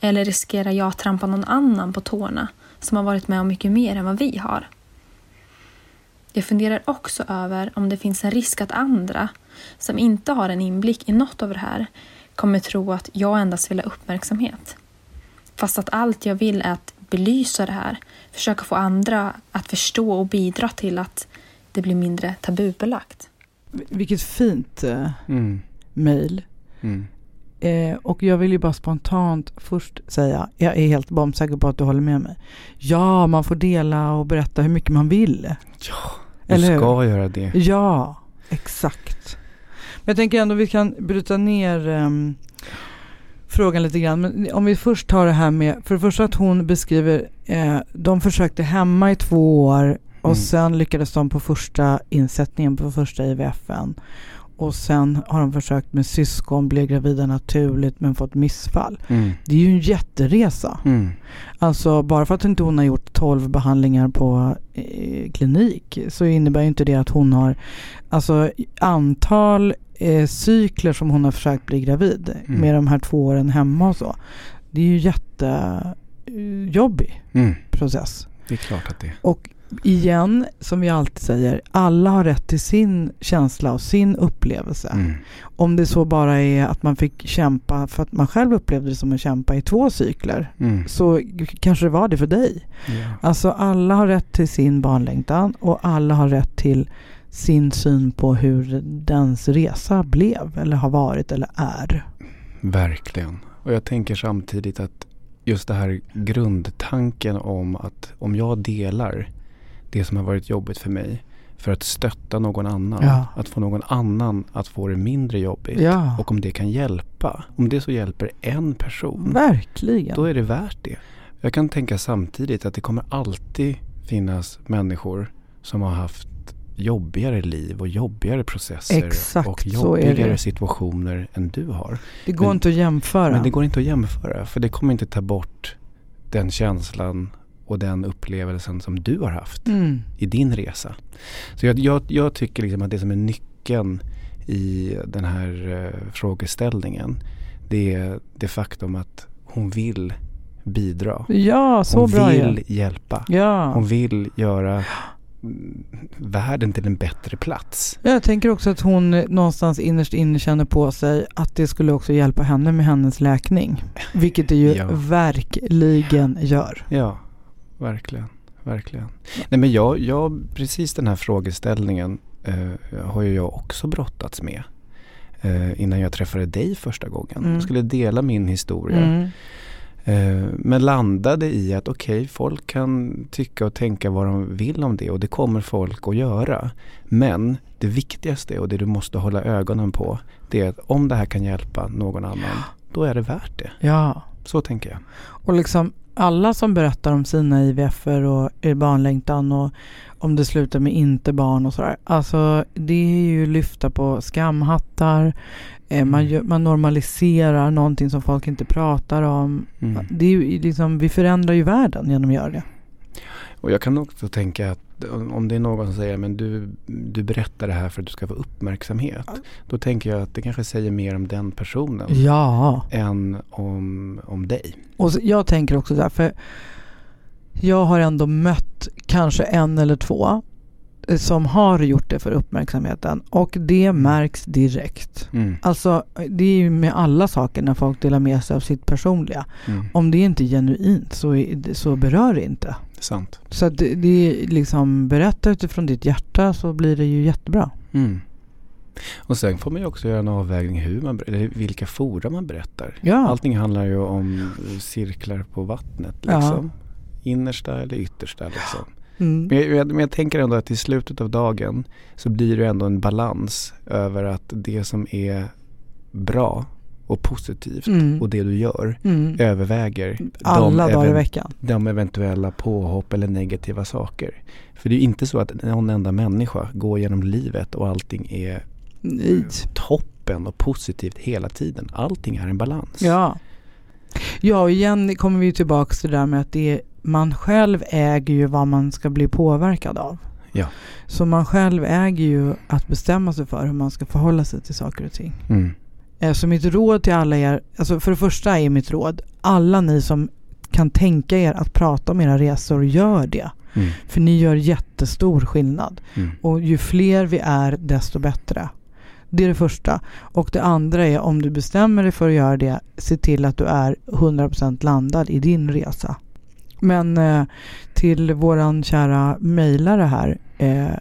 Eller 0.00 0.24
riskerar 0.24 0.70
jag 0.70 0.88
att 0.88 0.98
trampa 0.98 1.26
någon 1.26 1.44
annan 1.44 1.92
på 1.92 2.00
tårna 2.00 2.48
som 2.80 2.96
har 2.96 3.04
varit 3.04 3.28
med 3.28 3.40
om 3.40 3.48
mycket 3.48 3.72
mer 3.72 3.96
än 3.96 4.04
vad 4.04 4.18
vi 4.18 4.38
har? 4.38 4.68
Jag 6.32 6.44
funderar 6.44 6.82
också 6.84 7.24
över 7.28 7.72
om 7.74 7.88
det 7.88 7.96
finns 7.96 8.24
en 8.24 8.30
risk 8.30 8.60
att 8.60 8.72
andra 8.72 9.28
som 9.78 9.98
inte 9.98 10.32
har 10.32 10.48
en 10.48 10.60
inblick 10.60 11.08
i 11.08 11.12
något 11.12 11.42
av 11.42 11.48
det 11.48 11.58
här 11.58 11.86
kommer 12.34 12.58
tro 12.58 12.92
att 12.92 13.10
jag 13.12 13.40
endast 13.40 13.70
vill 13.70 13.78
ha 13.78 13.86
uppmärksamhet. 13.86 14.76
Fast 15.56 15.78
att 15.78 15.88
allt 15.92 16.26
jag 16.26 16.34
vill 16.34 16.60
är 16.60 16.72
att 16.72 16.94
belysa 17.10 17.66
det 17.66 17.72
här, 17.72 17.98
försöka 18.32 18.64
få 18.64 18.74
andra 18.74 19.34
att 19.52 19.68
förstå 19.68 20.12
och 20.12 20.26
bidra 20.26 20.68
till 20.68 20.98
att 20.98 21.26
det 21.72 21.82
blir 21.82 21.94
mindre 21.94 22.34
tabubelagt. 22.40 23.28
Vilket 23.70 24.22
fint 24.22 24.84
eh, 24.84 25.10
mm. 25.28 25.62
mejl. 25.92 26.42
Mm. 26.80 27.06
Eh, 27.60 27.96
och 28.02 28.22
jag 28.22 28.38
vill 28.38 28.52
ju 28.52 28.58
bara 28.58 28.72
spontant 28.72 29.52
först 29.56 30.00
säga, 30.06 30.48
jag 30.56 30.76
är 30.76 30.88
helt 30.88 31.10
bombsäker 31.10 31.56
på 31.56 31.68
att 31.68 31.78
du 31.78 31.84
håller 31.84 32.00
med 32.00 32.20
mig. 32.20 32.36
Ja, 32.78 33.26
man 33.26 33.44
får 33.44 33.54
dela 33.54 34.12
och 34.12 34.26
berätta 34.26 34.62
hur 34.62 34.68
mycket 34.68 34.90
man 34.90 35.08
vill. 35.08 35.54
Ja, 35.88 35.94
du 36.46 36.54
Eller 36.54 36.78
ska 36.78 37.00
hur? 37.00 37.10
göra 37.10 37.28
det. 37.28 37.52
Ja, 37.54 38.16
exakt. 38.48 39.36
Men 39.96 40.10
jag 40.12 40.16
tänker 40.16 40.42
ändå 40.42 40.54
vi 40.54 40.66
kan 40.66 40.94
bryta 40.98 41.36
ner 41.36 41.88
um, 41.88 42.34
frågan 43.48 43.82
lite 43.82 44.00
grann. 44.00 44.20
Men 44.20 44.52
om 44.52 44.64
vi 44.64 44.76
först 44.76 45.08
tar 45.08 45.26
det 45.26 45.32
här 45.32 45.50
med, 45.50 45.82
för 45.84 45.94
det 45.94 46.00
första 46.00 46.24
att 46.24 46.34
hon 46.34 46.66
beskriver, 46.66 47.28
eh, 47.44 47.78
de 47.92 48.20
försökte 48.20 48.62
hemma 48.62 49.12
i 49.12 49.16
två 49.16 49.66
år 49.66 49.98
och 50.20 50.30
mm. 50.30 50.36
sen 50.36 50.78
lyckades 50.78 51.12
de 51.12 51.28
på 51.28 51.40
första 51.40 52.00
insättningen 52.08 52.76
på 52.76 52.90
första 52.90 53.26
IVFen. 53.26 53.94
Och 54.58 54.74
sen 54.74 55.22
har 55.28 55.40
de 55.40 55.52
försökt 55.52 55.92
med 55.92 56.06
syskon, 56.06 56.68
blev 56.68 56.86
gravida 56.86 57.26
naturligt 57.26 58.00
men 58.00 58.14
fått 58.14 58.34
missfall. 58.34 58.98
Mm. 59.08 59.30
Det 59.44 59.54
är 59.54 59.58
ju 59.60 59.66
en 59.66 59.78
jätteresa. 59.78 60.78
Mm. 60.84 61.10
Alltså 61.58 62.02
bara 62.02 62.26
för 62.26 62.34
att 62.34 62.44
inte 62.44 62.62
hon 62.62 62.78
har 62.78 62.84
gjort 62.84 63.12
12 63.12 63.48
behandlingar 63.48 64.08
på 64.08 64.56
eh, 64.74 65.30
klinik 65.30 65.98
så 66.08 66.24
innebär 66.24 66.62
inte 66.62 66.84
det 66.84 66.94
att 66.94 67.08
hon 67.08 67.32
har 67.32 67.56
alltså 68.08 68.50
antal 68.80 69.74
eh, 69.94 70.26
cykler 70.26 70.92
som 70.92 71.10
hon 71.10 71.24
har 71.24 71.32
försökt 71.32 71.66
bli 71.66 71.80
gravid 71.80 72.34
mm. 72.46 72.60
med 72.60 72.74
de 72.74 72.86
här 72.86 72.98
två 72.98 73.26
åren 73.26 73.50
hemma 73.50 73.88
och 73.88 73.96
så. 73.96 74.16
Det 74.70 74.80
är 74.80 74.86
ju 74.86 74.98
jättejobbig 76.26 77.24
mm. 77.32 77.54
process. 77.70 78.28
Det 78.48 78.54
är 78.54 78.58
klart 78.58 78.88
att 78.88 79.00
det 79.00 79.06
är. 79.06 79.16
Och 79.20 79.50
igen, 79.82 80.46
som 80.60 80.80
vi 80.80 80.88
alltid 80.88 81.18
säger, 81.18 81.60
alla 81.70 82.10
har 82.10 82.24
rätt 82.24 82.46
till 82.46 82.60
sin 82.60 83.12
känsla 83.20 83.72
och 83.72 83.80
sin 83.80 84.16
upplevelse. 84.16 84.88
Mm. 84.88 85.14
Om 85.56 85.76
det 85.76 85.86
så 85.86 86.04
bara 86.04 86.40
är 86.40 86.66
att 86.66 86.82
man 86.82 86.96
fick 86.96 87.26
kämpa 87.26 87.86
för 87.86 88.02
att 88.02 88.12
man 88.12 88.26
själv 88.26 88.52
upplevde 88.52 88.88
det 88.90 88.96
som 88.96 89.12
att 89.12 89.20
kämpa 89.20 89.54
i 89.54 89.62
två 89.62 89.90
cykler, 89.90 90.52
mm. 90.58 90.88
så 90.88 91.20
kanske 91.60 91.86
det 91.86 91.90
var 91.90 92.08
det 92.08 92.16
för 92.16 92.26
dig. 92.26 92.68
Yeah. 92.88 93.12
Alltså 93.20 93.50
alla 93.50 93.94
har 93.94 94.06
rätt 94.06 94.32
till 94.32 94.48
sin 94.48 94.80
barnlängtan 94.80 95.54
och 95.60 95.78
alla 95.82 96.14
har 96.14 96.28
rätt 96.28 96.56
till 96.56 96.90
sin 97.30 97.72
syn 97.72 98.12
på 98.12 98.34
hur 98.34 98.80
dens 98.84 99.48
resa 99.48 100.02
blev 100.02 100.58
eller 100.58 100.76
har 100.76 100.90
varit 100.90 101.32
eller 101.32 101.48
är. 101.54 102.06
Verkligen. 102.60 103.38
Och 103.62 103.72
jag 103.72 103.84
tänker 103.84 104.14
samtidigt 104.14 104.80
att 104.80 105.06
just 105.44 105.68
det 105.68 105.74
här 105.74 106.00
grundtanken 106.12 107.36
om 107.36 107.76
att 107.76 108.12
om 108.18 108.36
jag 108.36 108.58
delar 108.58 109.28
det 109.90 110.04
som 110.04 110.16
har 110.16 110.24
varit 110.24 110.48
jobbigt 110.48 110.78
för 110.78 110.90
mig 110.90 111.24
för 111.56 111.72
att 111.72 111.82
stötta 111.82 112.38
någon 112.38 112.66
annan. 112.66 113.00
Ja. 113.02 113.26
Att 113.36 113.48
få 113.48 113.60
någon 113.60 113.82
annan 113.86 114.44
att 114.52 114.68
få 114.68 114.88
det 114.88 114.96
mindre 114.96 115.38
jobbigt. 115.38 115.80
Ja. 115.80 116.16
Och 116.18 116.30
om 116.30 116.40
det 116.40 116.50
kan 116.50 116.70
hjälpa. 116.70 117.44
Om 117.56 117.68
det 117.68 117.80
så 117.80 117.90
hjälper 117.90 118.30
en 118.40 118.74
person. 118.74 119.32
Verkligen. 119.32 120.16
Då 120.16 120.24
är 120.24 120.34
det 120.34 120.42
värt 120.42 120.78
det. 120.82 120.96
Jag 121.40 121.52
kan 121.52 121.68
tänka 121.68 121.98
samtidigt 121.98 122.66
att 122.66 122.74
det 122.74 122.80
kommer 122.80 123.04
alltid 123.08 123.76
finnas 124.06 124.58
människor 124.66 125.32
som 125.62 125.82
har 125.82 125.90
haft 125.90 126.28
jobbigare 126.76 127.42
liv 127.42 127.80
och 127.80 127.88
jobbigare 127.88 128.44
processer 128.44 129.06
Exakt, 129.06 129.48
och 129.48 129.66
jobbigare 129.66 130.38
situationer 130.38 131.28
än 131.34 131.48
du 131.48 131.66
har. 131.66 131.98
Det 132.26 132.32
går 132.32 132.46
men, 132.46 132.56
inte 132.56 132.68
att 132.68 132.74
jämföra. 132.74 133.32
Men 133.32 133.42
det 133.42 133.50
går 133.50 133.64
inte 133.64 133.80
att 133.80 133.86
jämföra 133.86 134.46
för 134.46 134.60
det 134.60 134.68
kommer 134.68 134.92
inte 134.92 135.06
ta 135.06 135.20
bort 135.20 135.76
den 136.30 136.50
känslan 136.50 137.30
och 137.70 137.78
den 137.78 138.04
upplevelsen 138.04 138.80
som 138.80 139.00
du 139.00 139.18
har 139.18 139.30
haft 139.30 139.68
mm. 139.68 140.02
i 140.18 140.26
din 140.26 140.56
resa. 140.56 140.94
Så 141.54 141.66
jag, 141.66 141.78
jag, 141.78 142.02
jag, 142.08 142.34
tycker 142.34 142.62
liksom 142.62 142.82
att 142.82 142.90
det 142.90 142.98
som 142.98 143.10
är 143.10 143.16
nyckeln 143.16 144.02
i 144.46 144.96
den 145.06 145.24
här 145.24 145.68
uh, 145.68 146.12
frågeställningen 146.12 147.18
det 147.68 147.94
är 147.94 148.20
det 148.34 148.48
faktum 148.48 148.94
att 148.96 149.26
hon 149.44 149.70
vill 149.70 150.12
bidra. 150.64 151.24
Ja, 151.28 151.84
så 151.84 152.00
hon 152.00 152.10
bra. 152.10 152.28
Vill 152.28 152.64
ja. 152.66 152.74
hjälpa. 152.74 153.24
Ja. 153.28 153.72
Hon 153.72 153.86
vill 153.86 154.30
göra 154.36 154.84
världen 156.16 156.72
till 156.72 156.86
en 156.86 156.96
bättre 156.96 157.36
plats. 157.36 157.98
Jag 158.02 158.22
tänker 158.22 158.48
också 158.48 158.70
att 158.70 158.80
hon 158.80 159.10
någonstans 159.10 159.78
innerst 159.78 160.14
inne 160.14 160.38
känner 160.38 160.64
på 160.64 160.92
sig 160.92 161.26
att 161.34 161.56
det 161.56 161.66
skulle 161.66 161.92
också 161.92 162.12
hjälpa 162.12 162.42
henne 162.42 162.72
med 162.72 162.86
hennes 162.86 163.20
läkning. 163.20 163.84
Vilket 164.14 164.48
det 164.48 164.56
ju 164.56 164.72
ja. 164.74 164.88
verkligen 164.90 166.38
gör. 166.40 166.84
Ja, 166.88 167.18
verkligen. 167.78 168.28
Verkligen. 168.62 169.08
Nej 169.48 169.60
men 169.60 169.72
jag, 169.72 169.98
jag, 169.98 170.42
precis 170.54 170.94
den 170.94 171.06
här 171.06 171.16
frågeställningen 171.16 172.18
eh, 172.44 173.00
har 173.04 173.22
ju 173.22 173.34
jag 173.34 173.54
också 173.54 173.86
brottats 173.86 174.42
med. 174.42 174.62
Eh, 175.40 175.80
innan 175.80 176.00
jag 176.00 176.12
träffade 176.12 176.46
dig 176.46 176.74
första 176.74 177.08
gången. 177.08 177.36
Mm. 177.36 177.52
Jag 177.52 177.62
skulle 177.62 177.82
dela 177.82 178.22
min 178.22 178.48
historia. 178.48 178.96
Mm. 178.96 179.28
Eh, 180.04 180.48
men 180.52 180.84
landade 180.84 181.46
i 181.46 181.74
att 181.74 181.88
okej, 181.88 182.16
okay, 182.16 182.28
folk 182.28 182.66
kan 182.66 183.24
tycka 183.30 183.66
och 183.66 183.74
tänka 183.74 184.10
vad 184.10 184.26
de 184.26 184.56
vill 184.56 184.84
om 184.84 184.96
det 184.96 185.10
och 185.10 185.20
det 185.20 185.26
kommer 185.26 185.60
folk 185.60 186.08
att 186.08 186.16
göra. 186.16 186.70
Men 187.04 187.56
det 187.78 187.86
viktigaste 187.86 188.58
och 188.58 188.68
det 188.68 188.76
du 188.76 188.86
måste 188.86 189.18
hålla 189.18 189.42
ögonen 189.42 189.92
på 189.92 190.18
det 190.50 190.60
är 190.60 190.68
att 190.68 190.78
om 190.86 191.08
det 191.08 191.14
här 191.14 191.26
kan 191.26 191.44
hjälpa 191.44 191.88
någon 191.88 192.24
annan, 192.24 192.58
då 192.92 193.04
är 193.04 193.14
det 193.14 193.20
värt 193.20 193.58
det. 193.58 193.70
Ja. 193.80 194.22
Så 194.44 194.60
tänker 194.60 194.90
jag. 194.90 194.98
Och 195.20 195.54
liksom 195.54 195.92
alla 196.18 196.54
som 196.54 196.74
berättar 196.74 197.12
om 197.12 197.24
sina 197.24 197.64
IVFer 197.64 198.22
och 198.22 198.50
barnlängtan 198.76 199.52
och 199.52 199.70
om 200.18 200.36
det 200.36 200.44
slutar 200.44 200.80
med 200.80 200.92
inte 200.92 201.32
barn 201.32 201.66
och 201.66 201.74
sådär. 201.74 201.96
Alltså 202.04 202.64
det 202.74 202.94
är 202.94 203.26
ju 203.26 203.46
lyfta 203.46 203.90
på 203.90 204.20
skamhattar. 204.20 205.32
Eh, 205.88 206.04
man, 206.04 206.20
mm. 206.20 206.32
gör, 206.32 206.42
man, 206.42 206.64
normaliserar 206.64 207.70
någonting 207.70 208.10
som 208.10 208.22
folk 208.22 208.46
inte 208.46 208.64
pratar 208.64 209.22
om. 209.22 209.66
Mm. 209.80 210.06
Det 210.10 210.26
är 210.34 210.60
liksom, 210.60 210.98
vi 210.98 211.08
förändrar 211.08 211.54
ju 211.54 211.62
världen 211.62 212.10
genom 212.10 212.30
att 212.30 212.34
göra 212.34 212.50
det. 212.50 212.62
Och 213.60 213.70
jag 213.70 213.80
kan 213.80 213.98
också 213.98 214.28
tänka 214.28 214.70
att 214.70 214.87
om 215.32 215.48
det 215.48 215.54
är 215.54 215.58
någon 215.58 215.86
som 215.86 215.94
säger 215.94 216.16
men 216.16 216.36
du, 216.36 216.68
du 216.86 217.22
berättar 217.22 217.66
det 217.66 217.72
här 217.72 217.88
för 217.88 218.02
att 218.02 218.06
du 218.06 218.12
ska 218.12 218.26
få 218.26 218.34
uppmärksamhet. 218.34 219.24
Ja. 219.26 219.34
Då 219.66 219.78
tänker 219.78 220.10
jag 220.10 220.22
att 220.22 220.34
det 220.34 220.42
kanske 220.42 220.64
säger 220.64 220.90
mer 220.90 221.14
om 221.14 221.28
den 221.28 221.50
personen. 221.50 222.06
Ja. 222.10 222.86
Än 222.90 223.36
om, 223.50 224.20
om 224.24 224.48
dig. 224.48 224.76
Och 224.96 225.12
så, 225.12 225.20
jag 225.22 225.46
tänker 225.46 225.76
också 225.76 225.96
så 225.96 226.02
här, 226.02 226.08
för 226.08 226.32
jag 227.52 227.84
har 227.84 228.00
ändå 228.00 228.26
mött 228.26 228.88
kanske 229.06 229.42
en 229.42 229.78
eller 229.78 229.96
två 229.96 230.42
som 231.16 231.46
har 231.46 231.78
gjort 231.78 232.10
det 232.10 232.18
för 232.18 232.30
uppmärksamheten 232.30 233.22
och 233.30 233.56
det 233.60 233.84
mm. 233.84 234.02
märks 234.02 234.44
direkt. 234.44 235.28
Mm. 235.32 235.56
Alltså 235.62 236.04
det 236.28 236.44
är 236.44 236.58
ju 236.58 236.70
med 236.70 236.92
alla 236.94 237.28
saker 237.28 237.62
när 237.62 237.74
folk 237.74 238.02
delar 238.02 238.18
med 238.18 238.44
sig 238.44 238.56
av 238.56 238.60
sitt 238.60 238.86
personliga. 238.86 239.46
Mm. 239.66 239.86
Om 239.92 240.10
det 240.10 240.18
inte 240.18 240.44
är 240.44 240.46
genuint 240.46 241.12
så, 241.12 241.44
så 241.72 241.96
berör 241.96 242.34
det 242.34 242.44
inte. 242.44 242.76
Sant. 243.00 243.40
Så 243.50 243.66
att 243.66 243.78
det, 243.78 243.94
det 243.94 244.08
är 244.08 244.46
liksom 244.46 245.08
berätta 245.08 245.50
utifrån 245.50 245.86
ditt 245.86 246.04
hjärta 246.04 246.52
så 246.52 246.72
blir 246.72 246.96
det 246.96 247.04
ju 247.04 247.22
jättebra. 247.22 247.70
Mm. 247.92 248.20
Och 249.18 249.38
sen 249.38 249.58
får 249.58 249.70
man 249.70 249.80
ju 249.80 249.86
också 249.86 250.08
göra 250.08 250.18
en 250.18 250.28
avvägning 250.28 250.80
hur 250.80 251.00
man, 251.00 251.20
eller 251.26 251.48
vilka 251.48 251.86
fora 251.86 252.30
man 252.30 252.46
berättar. 252.46 252.98
Ja. 253.00 253.28
Allting 253.28 253.56
handlar 253.56 253.84
ju 253.84 253.98
om 253.98 254.50
cirklar 254.80 255.44
på 255.52 255.62
vattnet 255.62 256.14
liksom. 256.22 256.70
Ja. 256.74 257.30
Innersta 257.30 257.82
eller 257.82 257.96
yttersta 257.96 258.44
liksom. 258.44 258.84
Mm. 259.18 259.46
Men, 259.46 259.76
jag, 259.76 259.86
men, 259.86 259.98
jag, 259.98 260.10
tänker 260.10 260.38
ändå 260.38 260.56
att 260.56 260.70
i 260.70 260.76
slutet 260.76 261.20
av 261.20 261.30
dagen 261.30 261.84
så 262.16 262.28
blir 262.28 262.56
det 262.56 262.66
ändå 262.66 262.86
en 262.86 263.00
balans 263.00 263.74
över 263.86 264.24
att 264.24 264.42
det 264.46 264.84
som 264.84 265.06
är 265.10 265.48
bra 266.10 266.66
och 267.08 267.22
positivt 267.22 267.86
mm. 267.86 268.22
och 268.22 268.28
det 268.28 268.42
du 268.42 268.58
gör 268.58 268.98
mm. 269.02 269.36
överväger 269.40 270.18
alla 270.42 270.86
de 270.86 270.92
dagar 270.92 271.10
i 271.10 271.12
veckan. 271.12 271.52
De 271.60 271.86
eventuella 271.86 272.50
påhopp 272.50 273.12
eller 273.12 273.28
negativa 273.28 273.84
saker. 273.84 274.30
För 274.74 274.88
det 274.88 274.94
är 274.94 274.98
inte 274.98 275.26
så 275.26 275.38
att 275.38 275.62
någon 275.62 275.90
enda 275.90 276.12
människa 276.12 276.68
går 276.72 276.98
genom 276.98 277.22
livet 277.22 277.74
och 277.74 277.88
allting 277.88 278.26
är 278.30 278.64
Nej. 279.00 279.44
toppen 279.74 280.46
och 280.46 280.58
positivt 280.58 281.18
hela 281.18 281.48
tiden. 281.48 281.88
Allting 281.92 282.36
är 282.36 282.48
en 282.48 282.58
balans. 282.58 283.02
Ja. 283.02 283.38
Ja, 284.40 284.60
och 284.60 284.70
igen 284.70 285.16
kommer 285.16 285.40
vi 285.40 285.52
tillbaka 285.52 285.94
till 285.94 286.10
det 286.10 286.16
där 286.16 286.26
med 286.26 286.40
att 286.40 286.52
det 286.52 286.70
är 286.70 286.80
man 287.02 287.34
själv 287.34 287.82
äger 287.90 288.34
ju 288.34 288.46
vad 288.46 288.66
man 288.68 288.92
ska 288.92 289.10
bli 289.10 289.28
påverkad 289.28 289.98
av. 289.98 290.18
Ja. 290.52 290.66
Så 291.06 291.26
man 291.26 291.46
själv 291.46 291.84
äger 291.84 292.24
ju 292.24 292.54
att 292.66 292.88
bestämma 292.88 293.32
sig 293.32 293.46
för 293.46 293.66
hur 293.66 293.72
man 293.72 293.90
ska 293.90 294.06
förhålla 294.06 294.44
sig 294.44 294.60
till 294.60 294.74
saker 294.74 295.06
och 295.06 295.12
ting. 295.12 295.32
Mm. 295.48 295.74
Eh, 296.20 296.32
så 296.32 296.46
mitt 296.46 296.64
råd 296.64 297.02
till 297.02 297.12
alla 297.12 297.36
er, 297.36 297.60
alltså 297.76 298.00
för 298.00 298.10
det 298.10 298.16
första 298.16 298.58
är 298.58 298.70
mitt 298.70 298.90
råd, 298.90 299.22
alla 299.40 299.80
ni 299.80 300.02
som 300.02 300.28
kan 300.70 300.90
tänka 300.90 301.38
er 301.38 301.52
att 301.52 301.72
prata 301.72 302.12
om 302.12 302.20
era 302.20 302.38
resor, 302.38 302.84
gör 302.84 303.26
det. 303.26 303.50
Mm. 303.74 303.88
För 304.08 304.20
ni 304.20 304.38
gör 304.38 304.54
jättestor 304.54 305.40
skillnad. 305.40 306.00
Mm. 306.14 306.30
Och 306.42 306.60
ju 306.60 306.78
fler 306.78 307.26
vi 307.26 307.38
är, 307.38 307.76
desto 307.78 308.18
bättre. 308.18 308.68
Det 309.30 309.44
är 309.44 309.48
det 309.48 309.54
första. 309.54 310.00
Och 310.20 310.50
det 310.52 310.62
andra 310.62 311.06
är 311.06 311.20
om 311.20 311.42
du 311.42 311.50
bestämmer 311.50 312.02
dig 312.02 312.12
för 312.12 312.28
att 312.28 312.34
göra 312.34 312.56
det, 312.56 312.80
se 312.96 313.16
till 313.16 313.44
att 313.44 313.56
du 313.56 313.64
är 313.64 313.96
100% 314.06 314.84
landad 314.84 315.30
i 315.30 315.38
din 315.38 315.70
resa. 315.70 316.16
Men 316.80 317.16
eh, 317.18 317.44
till 317.94 318.34
våran 318.34 318.82
kära 318.82 319.36
mejlare 319.40 320.02
här, 320.02 320.38
eh, 320.58 320.94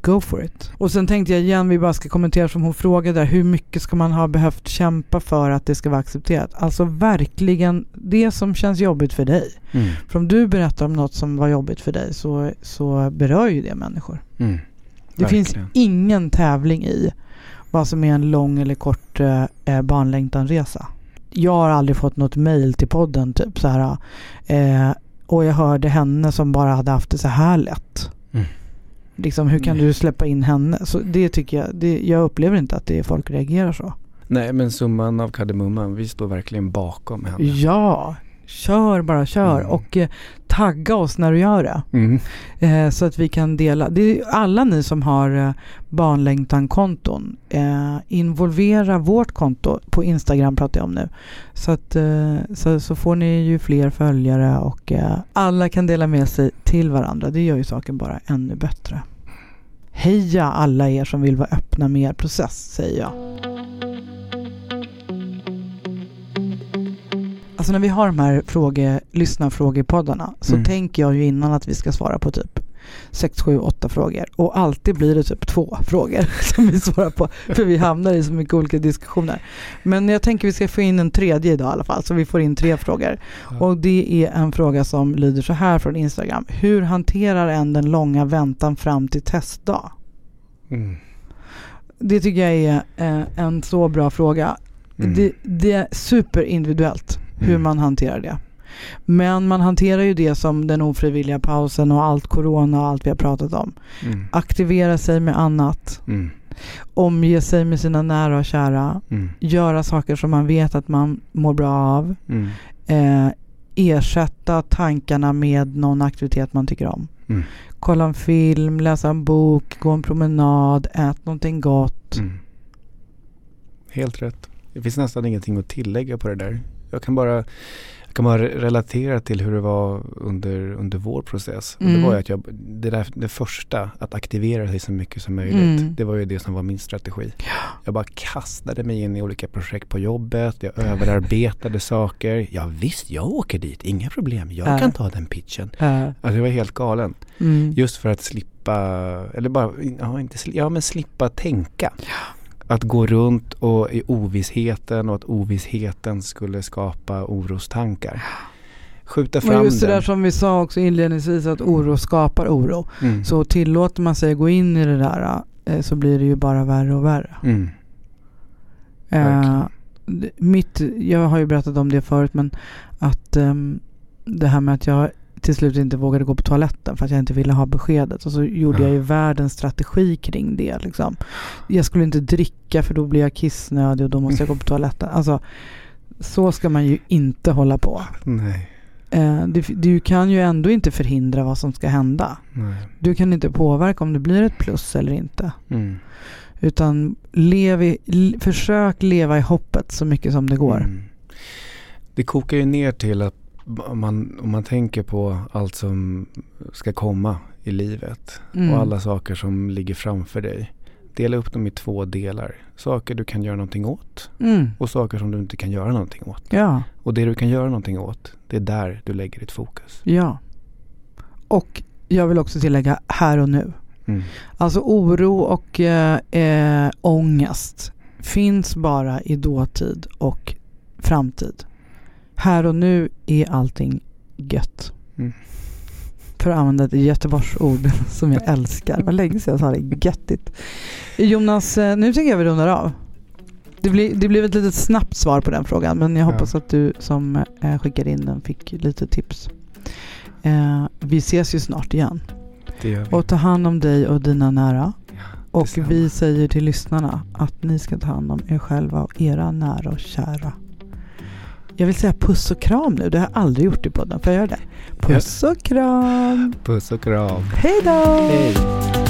go 0.00 0.20
for 0.20 0.44
it. 0.44 0.72
Och 0.78 0.90
sen 0.90 1.06
tänkte 1.06 1.32
jag 1.32 1.42
igen, 1.42 1.68
vi 1.68 1.78
bara 1.78 1.92
ska 1.92 2.08
kommentera 2.08 2.48
som 2.48 2.62
hon 2.62 2.74
frågade 2.74 3.20
där, 3.20 3.26
hur 3.26 3.44
mycket 3.44 3.82
ska 3.82 3.96
man 3.96 4.12
ha 4.12 4.28
behövt 4.28 4.68
kämpa 4.68 5.20
för 5.20 5.50
att 5.50 5.66
det 5.66 5.74
ska 5.74 5.90
vara 5.90 6.00
accepterat? 6.00 6.50
Alltså 6.54 6.84
verkligen 6.84 7.84
det 7.92 8.30
som 8.30 8.54
känns 8.54 8.78
jobbigt 8.78 9.12
för 9.12 9.24
dig. 9.24 9.52
Mm. 9.72 9.88
För 10.08 10.18
om 10.18 10.28
du 10.28 10.46
berättar 10.46 10.86
om 10.86 10.92
något 10.92 11.14
som 11.14 11.36
var 11.36 11.48
jobbigt 11.48 11.80
för 11.80 11.92
dig 11.92 12.14
så, 12.14 12.52
så 12.62 13.10
berör 13.10 13.48
ju 13.48 13.62
det 13.62 13.74
människor. 13.74 14.22
Mm. 14.38 14.58
Det 15.16 15.26
finns 15.26 15.54
ingen 15.72 16.30
tävling 16.30 16.84
i 16.84 17.12
vad 17.70 17.88
som 17.88 18.04
är 18.04 18.14
en 18.14 18.30
lång 18.30 18.58
eller 18.58 18.74
kort 18.74 19.20
eh, 19.20 19.82
barnlängtanresa. 19.82 20.86
Jag 21.30 21.52
har 21.52 21.70
aldrig 21.70 21.96
fått 21.96 22.16
något 22.16 22.36
mail 22.36 22.74
till 22.74 22.88
podden 22.88 23.32
typ 23.32 23.58
så 23.58 23.68
här 23.68 23.96
eh, 24.46 24.90
och 25.26 25.44
jag 25.44 25.52
hörde 25.52 25.88
henne 25.88 26.32
som 26.32 26.52
bara 26.52 26.74
hade 26.74 26.90
haft 26.90 27.10
det 27.10 27.18
så 27.18 27.28
här 27.28 27.56
lätt. 27.56 28.10
Mm. 28.32 28.46
Liksom, 29.22 29.48
hur 29.48 29.58
kan 29.58 29.78
du 29.78 29.92
släppa 29.92 30.26
in 30.26 30.42
henne? 30.42 30.78
Så 30.86 30.98
det 30.98 31.28
tycker 31.28 31.56
jag, 31.56 31.74
det, 31.74 32.00
jag 32.00 32.22
upplever 32.22 32.56
inte 32.56 32.76
att 32.76 32.86
det 32.86 32.98
är 32.98 33.02
folk 33.02 33.30
reagerar 33.30 33.72
så. 33.72 33.92
Nej 34.26 34.52
men 34.52 34.70
summan 34.70 35.20
av 35.20 35.28
kardemumman, 35.28 35.94
vi 35.94 36.08
står 36.08 36.26
verkligen 36.26 36.70
bakom 36.70 37.24
henne. 37.24 37.44
Ja, 37.44 38.16
kör 38.50 39.02
bara 39.02 39.26
kör 39.26 39.60
mm. 39.60 39.70
och 39.70 39.96
eh, 39.96 40.08
tagga 40.46 40.96
oss 40.96 41.18
när 41.18 41.32
du 41.32 41.38
gör 41.38 41.62
det. 41.62 41.82
Mm. 41.92 42.20
Eh, 42.58 42.90
så 42.90 43.04
att 43.04 43.18
vi 43.18 43.28
kan 43.28 43.56
dela. 43.56 43.88
Det 43.88 44.20
är 44.20 44.24
alla 44.28 44.64
ni 44.64 44.82
som 44.82 45.02
har 45.02 45.30
eh, 45.36 45.52
barnlängtan-konton. 45.88 47.36
Eh, 47.48 47.96
involvera 48.08 48.98
vårt 48.98 49.32
konto 49.32 49.80
på 49.90 50.04
Instagram 50.04 50.56
pratar 50.56 50.80
jag 50.80 50.84
om 50.84 50.94
nu. 50.94 51.08
Så, 51.54 51.70
att, 51.70 51.96
eh, 51.96 52.36
så, 52.54 52.80
så, 52.80 52.94
får 52.94 53.16
ni 53.16 53.42
ju 53.42 53.58
fler 53.58 53.90
följare 53.90 54.58
och 54.58 54.92
eh, 54.92 55.18
alla 55.32 55.68
kan 55.68 55.86
dela 55.86 56.06
med 56.06 56.28
sig 56.28 56.50
till 56.64 56.90
varandra. 56.90 57.30
Det 57.30 57.40
gör 57.40 57.56
ju 57.56 57.64
saken 57.64 57.96
bara 57.96 58.20
ännu 58.26 58.54
bättre. 58.54 59.02
Heja 59.92 60.44
alla 60.44 60.90
er 60.90 61.04
som 61.04 61.22
vill 61.22 61.36
vara 61.36 61.48
öppna 61.52 61.88
med 61.88 62.02
er 62.02 62.12
process, 62.12 62.72
säger 62.74 63.00
jag. 63.00 63.12
Alltså 67.60 67.72
när 67.72 67.78
vi 67.78 67.88
har 67.88 68.06
de 68.06 68.18
här 68.18 68.42
fråge, 68.46 69.00
lyssnarfrågepoddarna 69.12 70.34
så 70.40 70.52
mm. 70.52 70.64
tänker 70.64 71.02
jag 71.02 71.14
ju 71.14 71.24
innan 71.24 71.52
att 71.52 71.68
vi 71.68 71.74
ska 71.74 71.92
svara 71.92 72.18
på 72.18 72.30
typ 72.30 72.60
6, 73.10 73.42
7, 73.42 73.58
8 73.58 73.88
frågor. 73.88 74.24
Och 74.36 74.58
alltid 74.58 74.94
blir 74.94 75.14
det 75.14 75.22
typ 75.22 75.46
två 75.46 75.78
frågor 75.86 76.24
som 76.54 76.66
vi 76.66 76.80
svarar 76.80 77.10
på. 77.10 77.28
För 77.54 77.64
vi 77.64 77.76
hamnar 77.76 78.14
i 78.14 78.22
så 78.22 78.32
mycket 78.32 78.54
olika 78.54 78.78
diskussioner. 78.78 79.42
Men 79.82 80.08
jag 80.08 80.22
tänker 80.22 80.48
vi 80.48 80.52
ska 80.52 80.68
få 80.68 80.80
in 80.80 80.98
en 80.98 81.10
tredje 81.10 81.52
idag 81.52 81.70
i 81.70 81.72
alla 81.72 81.84
fall. 81.84 82.02
Så 82.02 82.14
vi 82.14 82.24
får 82.24 82.40
in 82.40 82.56
tre 82.56 82.76
frågor. 82.76 83.18
Och 83.60 83.76
det 83.76 84.24
är 84.24 84.30
en 84.30 84.52
fråga 84.52 84.84
som 84.84 85.14
lyder 85.14 85.42
så 85.42 85.52
här 85.52 85.78
från 85.78 85.96
Instagram. 85.96 86.44
Hur 86.48 86.82
hanterar 86.82 87.48
en 87.48 87.72
den 87.72 87.90
långa 87.90 88.24
väntan 88.24 88.76
fram 88.76 89.08
till 89.08 89.22
testdag? 89.22 89.92
Mm. 90.70 90.96
Det 91.98 92.20
tycker 92.20 92.40
jag 92.40 92.54
är 92.54 92.82
eh, 92.96 93.22
en 93.36 93.62
så 93.62 93.88
bra 93.88 94.10
fråga. 94.10 94.56
Mm. 94.98 95.14
Det, 95.14 95.32
det, 95.42 95.72
är 95.72 95.88
superindividuellt 95.92 97.19
hur 97.40 97.50
mm. 97.50 97.62
man 97.62 97.78
hanterar 97.78 98.20
det. 98.20 98.38
Men 99.04 99.48
man 99.48 99.60
hanterar 99.60 100.02
ju 100.02 100.14
det 100.14 100.34
som 100.34 100.66
den 100.66 100.82
ofrivilliga 100.82 101.38
pausen 101.38 101.92
och 101.92 102.04
allt 102.04 102.26
corona 102.26 102.80
och 102.80 102.86
allt 102.86 103.06
vi 103.06 103.10
har 103.10 103.16
pratat 103.16 103.52
om. 103.52 103.72
Mm. 104.02 104.26
Aktivera 104.32 104.98
sig 104.98 105.20
med 105.20 105.38
annat. 105.38 106.02
Mm. 106.06 106.30
Omge 106.94 107.40
sig 107.40 107.64
med 107.64 107.80
sina 107.80 108.02
nära 108.02 108.38
och 108.38 108.44
kära. 108.44 109.00
Mm. 109.08 109.30
Göra 109.40 109.82
saker 109.82 110.16
som 110.16 110.30
man 110.30 110.46
vet 110.46 110.74
att 110.74 110.88
man 110.88 111.20
mår 111.32 111.54
bra 111.54 111.72
av. 111.72 112.14
Mm. 112.28 112.48
Eh, 112.86 113.32
ersätta 113.74 114.62
tankarna 114.62 115.32
med 115.32 115.76
någon 115.76 116.02
aktivitet 116.02 116.52
man 116.52 116.66
tycker 116.66 116.86
om. 116.86 117.08
Mm. 117.26 117.42
Kolla 117.80 118.04
en 118.04 118.14
film, 118.14 118.80
läsa 118.80 119.08
en 119.10 119.24
bok, 119.24 119.80
gå 119.80 119.90
en 119.90 120.02
promenad, 120.02 120.86
ät 120.92 121.26
någonting 121.26 121.60
gott. 121.60 122.20
Helt 123.90 124.22
rätt. 124.22 124.50
Det 124.72 124.82
finns 124.82 124.96
nästan 124.96 125.26
ingenting 125.26 125.56
att 125.56 125.68
tillägga 125.68 126.18
på 126.18 126.28
det 126.28 126.34
där. 126.34 126.60
Jag 126.90 127.02
kan 127.02 127.14
bara, 127.14 127.44
jag 128.06 128.14
kan 128.14 128.24
bara 128.24 128.38
relatera 128.38 129.20
till 129.20 129.40
hur 129.40 129.52
det 129.52 129.60
var 129.60 130.02
under, 130.16 130.72
under 130.72 130.98
vår 130.98 131.22
process. 131.22 131.76
Mm. 131.80 131.94
Det 131.94 132.06
var 132.06 132.12
ju 132.12 132.18
att 132.20 132.28
jag, 132.28 132.44
det, 132.52 132.90
där, 132.90 133.06
det 133.14 133.28
första, 133.28 133.90
att 133.98 134.14
aktivera 134.14 134.68
sig 134.68 134.78
så 134.78 134.92
mycket 134.92 135.22
som 135.22 135.34
möjligt, 135.34 135.80
mm. 135.80 135.94
det 135.94 136.04
var 136.04 136.14
ju 136.14 136.24
det 136.24 136.38
som 136.38 136.54
var 136.54 136.62
min 136.62 136.78
strategi. 136.78 137.32
Jag 137.84 137.94
bara 137.94 138.04
kastade 138.14 138.84
mig 138.84 139.00
in 139.00 139.16
i 139.16 139.22
olika 139.22 139.48
projekt 139.48 139.88
på 139.88 139.98
jobbet, 139.98 140.56
jag 140.60 140.78
överarbetade 140.78 141.80
saker. 141.94 142.46
Ja 142.50 142.66
visst, 142.66 143.10
jag 143.10 143.26
åker 143.26 143.58
dit, 143.58 143.84
inga 143.84 144.10
problem, 144.10 144.52
jag 144.52 144.68
äh. 144.68 144.78
kan 144.78 144.92
ta 144.92 145.08
den 145.08 145.26
pitchen. 145.26 145.70
Äh. 145.78 146.04
Alltså 146.04 146.36
jag 146.36 146.42
var 146.42 146.48
helt 146.48 146.74
galen. 146.74 147.14
Mm. 147.38 147.72
Just 147.72 147.96
för 147.96 148.08
att 148.08 148.20
slippa, 148.20 148.76
eller 149.34 149.48
bara, 149.48 149.72
ja, 149.98 150.20
inte, 150.20 150.38
ja 150.50 150.68
men 150.68 150.82
slippa 150.82 151.28
tänka. 151.28 151.92
Ja 151.98 152.39
att 152.70 152.82
gå 152.82 153.06
runt 153.06 153.52
och 153.52 153.92
i 153.92 154.02
ovissheten 154.06 155.08
och 155.08 155.14
att 155.14 155.24
ovissheten 155.24 156.22
skulle 156.22 156.62
skapa 156.62 157.24
orostankar. 157.24 158.22
Skjuta 159.04 159.40
fram 159.40 159.58
och 159.58 159.64
just 159.64 159.80
det 159.80 159.86
där 159.86 160.00
som 160.00 160.22
vi 160.22 160.32
sa 160.32 160.62
också 160.62 160.80
inledningsvis 160.80 161.46
att 161.46 161.60
oro 161.60 161.96
skapar 161.96 162.48
oro. 162.48 162.88
Mm. 163.02 163.24
Så 163.24 163.44
tillåter 163.44 164.02
man 164.02 164.14
sig 164.14 164.34
gå 164.34 164.48
in 164.48 164.76
i 164.76 164.84
det 164.84 164.98
där 164.98 165.42
eh, 165.64 165.80
så 165.80 165.96
blir 165.96 166.18
det 166.18 166.24
ju 166.24 166.36
bara 166.36 166.64
värre 166.64 166.94
och 166.94 167.04
värre. 167.04 167.36
Mm. 167.42 167.68
Eh, 169.08 169.62
mitt, 170.36 170.80
jag 170.98 171.28
har 171.28 171.38
ju 171.38 171.46
berättat 171.46 171.76
om 171.76 171.88
det 171.88 172.00
förut 172.00 172.34
men 172.34 172.50
att 172.98 173.36
um, 173.36 173.80
det 174.24 174.46
här 174.46 174.60
med 174.60 174.74
att 174.74 174.86
jag 174.86 175.10
till 175.40 175.54
slut 175.54 175.76
inte 175.76 175.96
vågade 175.96 176.24
gå 176.24 176.34
på 176.34 176.42
toaletten 176.42 176.96
för 176.96 177.04
att 177.04 177.10
jag 177.10 177.20
inte 177.20 177.32
ville 177.32 177.52
ha 177.52 177.66
beskedet. 177.66 178.26
Och 178.26 178.32
så 178.32 178.44
gjorde 178.44 178.78
ja. 178.78 178.84
jag 178.84 178.94
ju 178.94 179.00
världens 179.00 179.52
strategi 179.52 180.16
kring 180.16 180.56
det. 180.56 180.78
Liksom. 180.84 181.16
Jag 181.68 181.84
skulle 181.84 182.04
inte 182.04 182.20
dricka 182.20 182.82
för 182.82 182.94
då 182.94 183.06
blir 183.06 183.20
jag 183.20 183.34
kissnödig 183.34 184.04
och 184.04 184.10
då 184.10 184.20
måste 184.20 184.42
jag 184.42 184.48
gå 184.48 184.54
på 184.54 184.64
toaletten. 184.64 185.08
Alltså, 185.08 185.40
så 186.20 186.52
ska 186.52 186.68
man 186.68 186.86
ju 186.86 186.98
inte 187.08 187.50
hålla 187.50 187.78
på. 187.78 188.02
Nej. 188.24 188.70
Eh, 189.10 189.46
du, 189.46 189.60
du, 189.60 190.00
kan 190.00 190.30
ju 190.30 190.40
ändå 190.40 190.70
inte 190.70 190.90
förhindra 190.90 191.44
vad 191.44 191.58
som 191.58 191.72
ska 191.72 191.88
hända. 191.88 192.38
Nej. 192.52 192.74
Du 192.98 193.14
kan 193.14 193.32
inte 193.32 193.50
påverka 193.50 194.04
om 194.04 194.12
det 194.12 194.18
blir 194.18 194.42
ett 194.42 194.58
plus 194.58 194.96
eller 194.96 195.12
inte. 195.12 195.52
Mm. 195.68 195.98
Utan 196.60 197.16
lev 197.32 197.82
i, 197.82 197.98
försök 198.40 199.02
leva 199.02 199.38
i 199.38 199.40
hoppet 199.40 199.92
så 199.92 200.04
mycket 200.04 200.32
som 200.32 200.50
det 200.50 200.56
går. 200.56 200.76
Mm. 200.76 201.02
Det 202.14 202.22
kokar 202.22 202.56
ju 202.56 202.64
ner 202.64 202.92
till 202.92 203.22
att 203.22 203.34
man, 203.94 204.38
om 204.42 204.50
man 204.50 204.62
tänker 204.62 205.02
på 205.02 205.38
allt 205.52 205.74
som 205.74 206.26
ska 206.72 206.92
komma 206.92 207.36
i 207.62 207.70
livet 207.70 208.40
mm. 208.54 208.70
och 208.70 208.80
alla 208.80 209.00
saker 209.00 209.34
som 209.34 209.70
ligger 209.70 209.94
framför 209.94 210.40
dig. 210.40 210.72
Dela 211.14 211.36
upp 211.36 211.52
dem 211.52 211.66
i 211.66 211.70
två 211.70 212.04
delar. 212.04 212.54
Saker 212.76 213.14
du 213.14 213.24
kan 213.24 213.42
göra 213.42 213.56
någonting 213.56 213.86
åt 213.86 214.30
mm. 214.40 214.70
och 214.78 214.90
saker 214.90 215.18
som 215.18 215.30
du 215.30 215.38
inte 215.38 215.56
kan 215.56 215.70
göra 215.70 215.92
någonting 215.92 216.22
åt. 216.24 216.42
Ja. 216.50 216.82
Och 217.02 217.14
det 217.14 217.24
du 217.24 217.34
kan 217.34 217.48
göra 217.48 217.66
någonting 217.66 217.98
åt, 217.98 218.32
det 218.46 218.56
är 218.56 218.60
där 218.60 219.02
du 219.04 219.12
lägger 219.12 219.40
ditt 219.40 219.52
fokus. 219.52 220.00
Ja. 220.04 220.38
Och 221.48 221.82
jag 222.08 222.26
vill 222.26 222.38
också 222.38 222.60
tillägga 222.60 223.00
här 223.06 223.38
och 223.38 223.48
nu. 223.48 223.72
Mm. 224.06 224.22
Alltså 224.56 224.80
oro 224.80 225.38
och 225.38 225.80
eh, 225.80 226.20
eh, 226.30 226.90
ångest 227.00 227.92
finns 228.18 228.76
bara 228.76 229.20
i 229.20 229.36
dåtid 229.36 230.06
och 230.18 230.54
framtid. 230.98 231.64
Här 232.40 232.66
och 232.66 232.74
nu 232.74 233.08
är 233.26 233.50
allting 233.50 234.00
gött. 234.36 234.92
Mm. 235.18 235.32
För 236.38 236.50
att 236.50 236.58
använda 236.58 236.84
ett 236.84 236.92
Göteborgsord 236.92 237.90
som 238.08 238.32
jag 238.32 238.48
älskar. 238.48 239.02
Var 239.02 239.12
länge 239.12 239.40
sedan 239.40 239.52
jag 239.52 239.60
sa 239.60 239.70
det. 239.70 240.06
Göttigt. 240.06 240.52
Jonas, 241.16 241.78
eh, 241.78 241.96
nu 241.96 242.12
tycker 242.12 242.30
jag 242.30 242.36
vi 242.36 242.44
rundar 242.44 242.68
av. 242.68 242.92
Det 243.80 243.90
blir, 243.90 244.14
det 244.14 244.28
blev 244.28 244.44
ett 244.44 244.54
litet 244.54 244.74
snabbt 244.74 245.16
svar 245.16 245.40
på 245.40 245.50
den 245.50 245.64
frågan 245.64 245.98
men 245.98 246.16
jag 246.16 246.26
hoppas 246.26 246.54
ja. 246.54 246.58
att 246.58 246.68
du 246.68 246.92
som 246.98 247.44
eh, 247.60 247.78
skickade 247.78 248.10
in 248.10 248.24
den 248.24 248.40
fick 248.40 248.72
lite 248.72 249.06
tips. 249.06 249.48
Eh, 250.42 250.86
vi 251.00 251.16
ses 251.16 251.54
ju 251.54 251.60
snart 251.60 251.94
igen. 251.94 252.20
Och 253.10 253.26
ta 253.26 253.36
hand 253.36 253.66
om 253.66 253.80
dig 253.80 254.08
och 254.08 254.20
dina 254.20 254.50
nära. 254.50 254.92
Ja, 255.06 255.22
och 255.50 255.68
vi 255.88 256.08
säger 256.08 256.48
till 256.48 256.64
lyssnarna 256.64 257.22
att 257.32 257.62
ni 257.62 257.78
ska 257.78 257.98
ta 257.98 258.06
hand 258.06 258.32
om 258.32 258.40
er 258.48 258.58
själva 258.58 259.02
och 259.02 259.20
era 259.20 259.50
nära 259.50 259.90
och 259.90 259.98
kära. 259.98 260.52
Jag 261.80 261.86
vill 261.86 261.94
säga 261.94 262.12
puss 262.12 262.50
och 262.50 262.60
kram 262.60 262.94
nu. 262.94 263.10
Det 263.10 263.18
har 263.18 263.28
jag 263.32 263.42
aldrig 263.42 263.64
gjort 263.64 263.86
i 263.86 263.90
podden. 263.90 264.20
Får 264.20 264.32
jag 264.32 264.40
göra 264.40 264.46
det? 264.46 265.06
Puss 265.06 265.42
och 265.42 265.62
kram. 265.62 266.54
Puss 266.64 266.92
och 266.92 267.02
kram. 267.02 267.42
Hej 267.42 267.80
då. 267.84 268.28
Hej. 268.30 269.09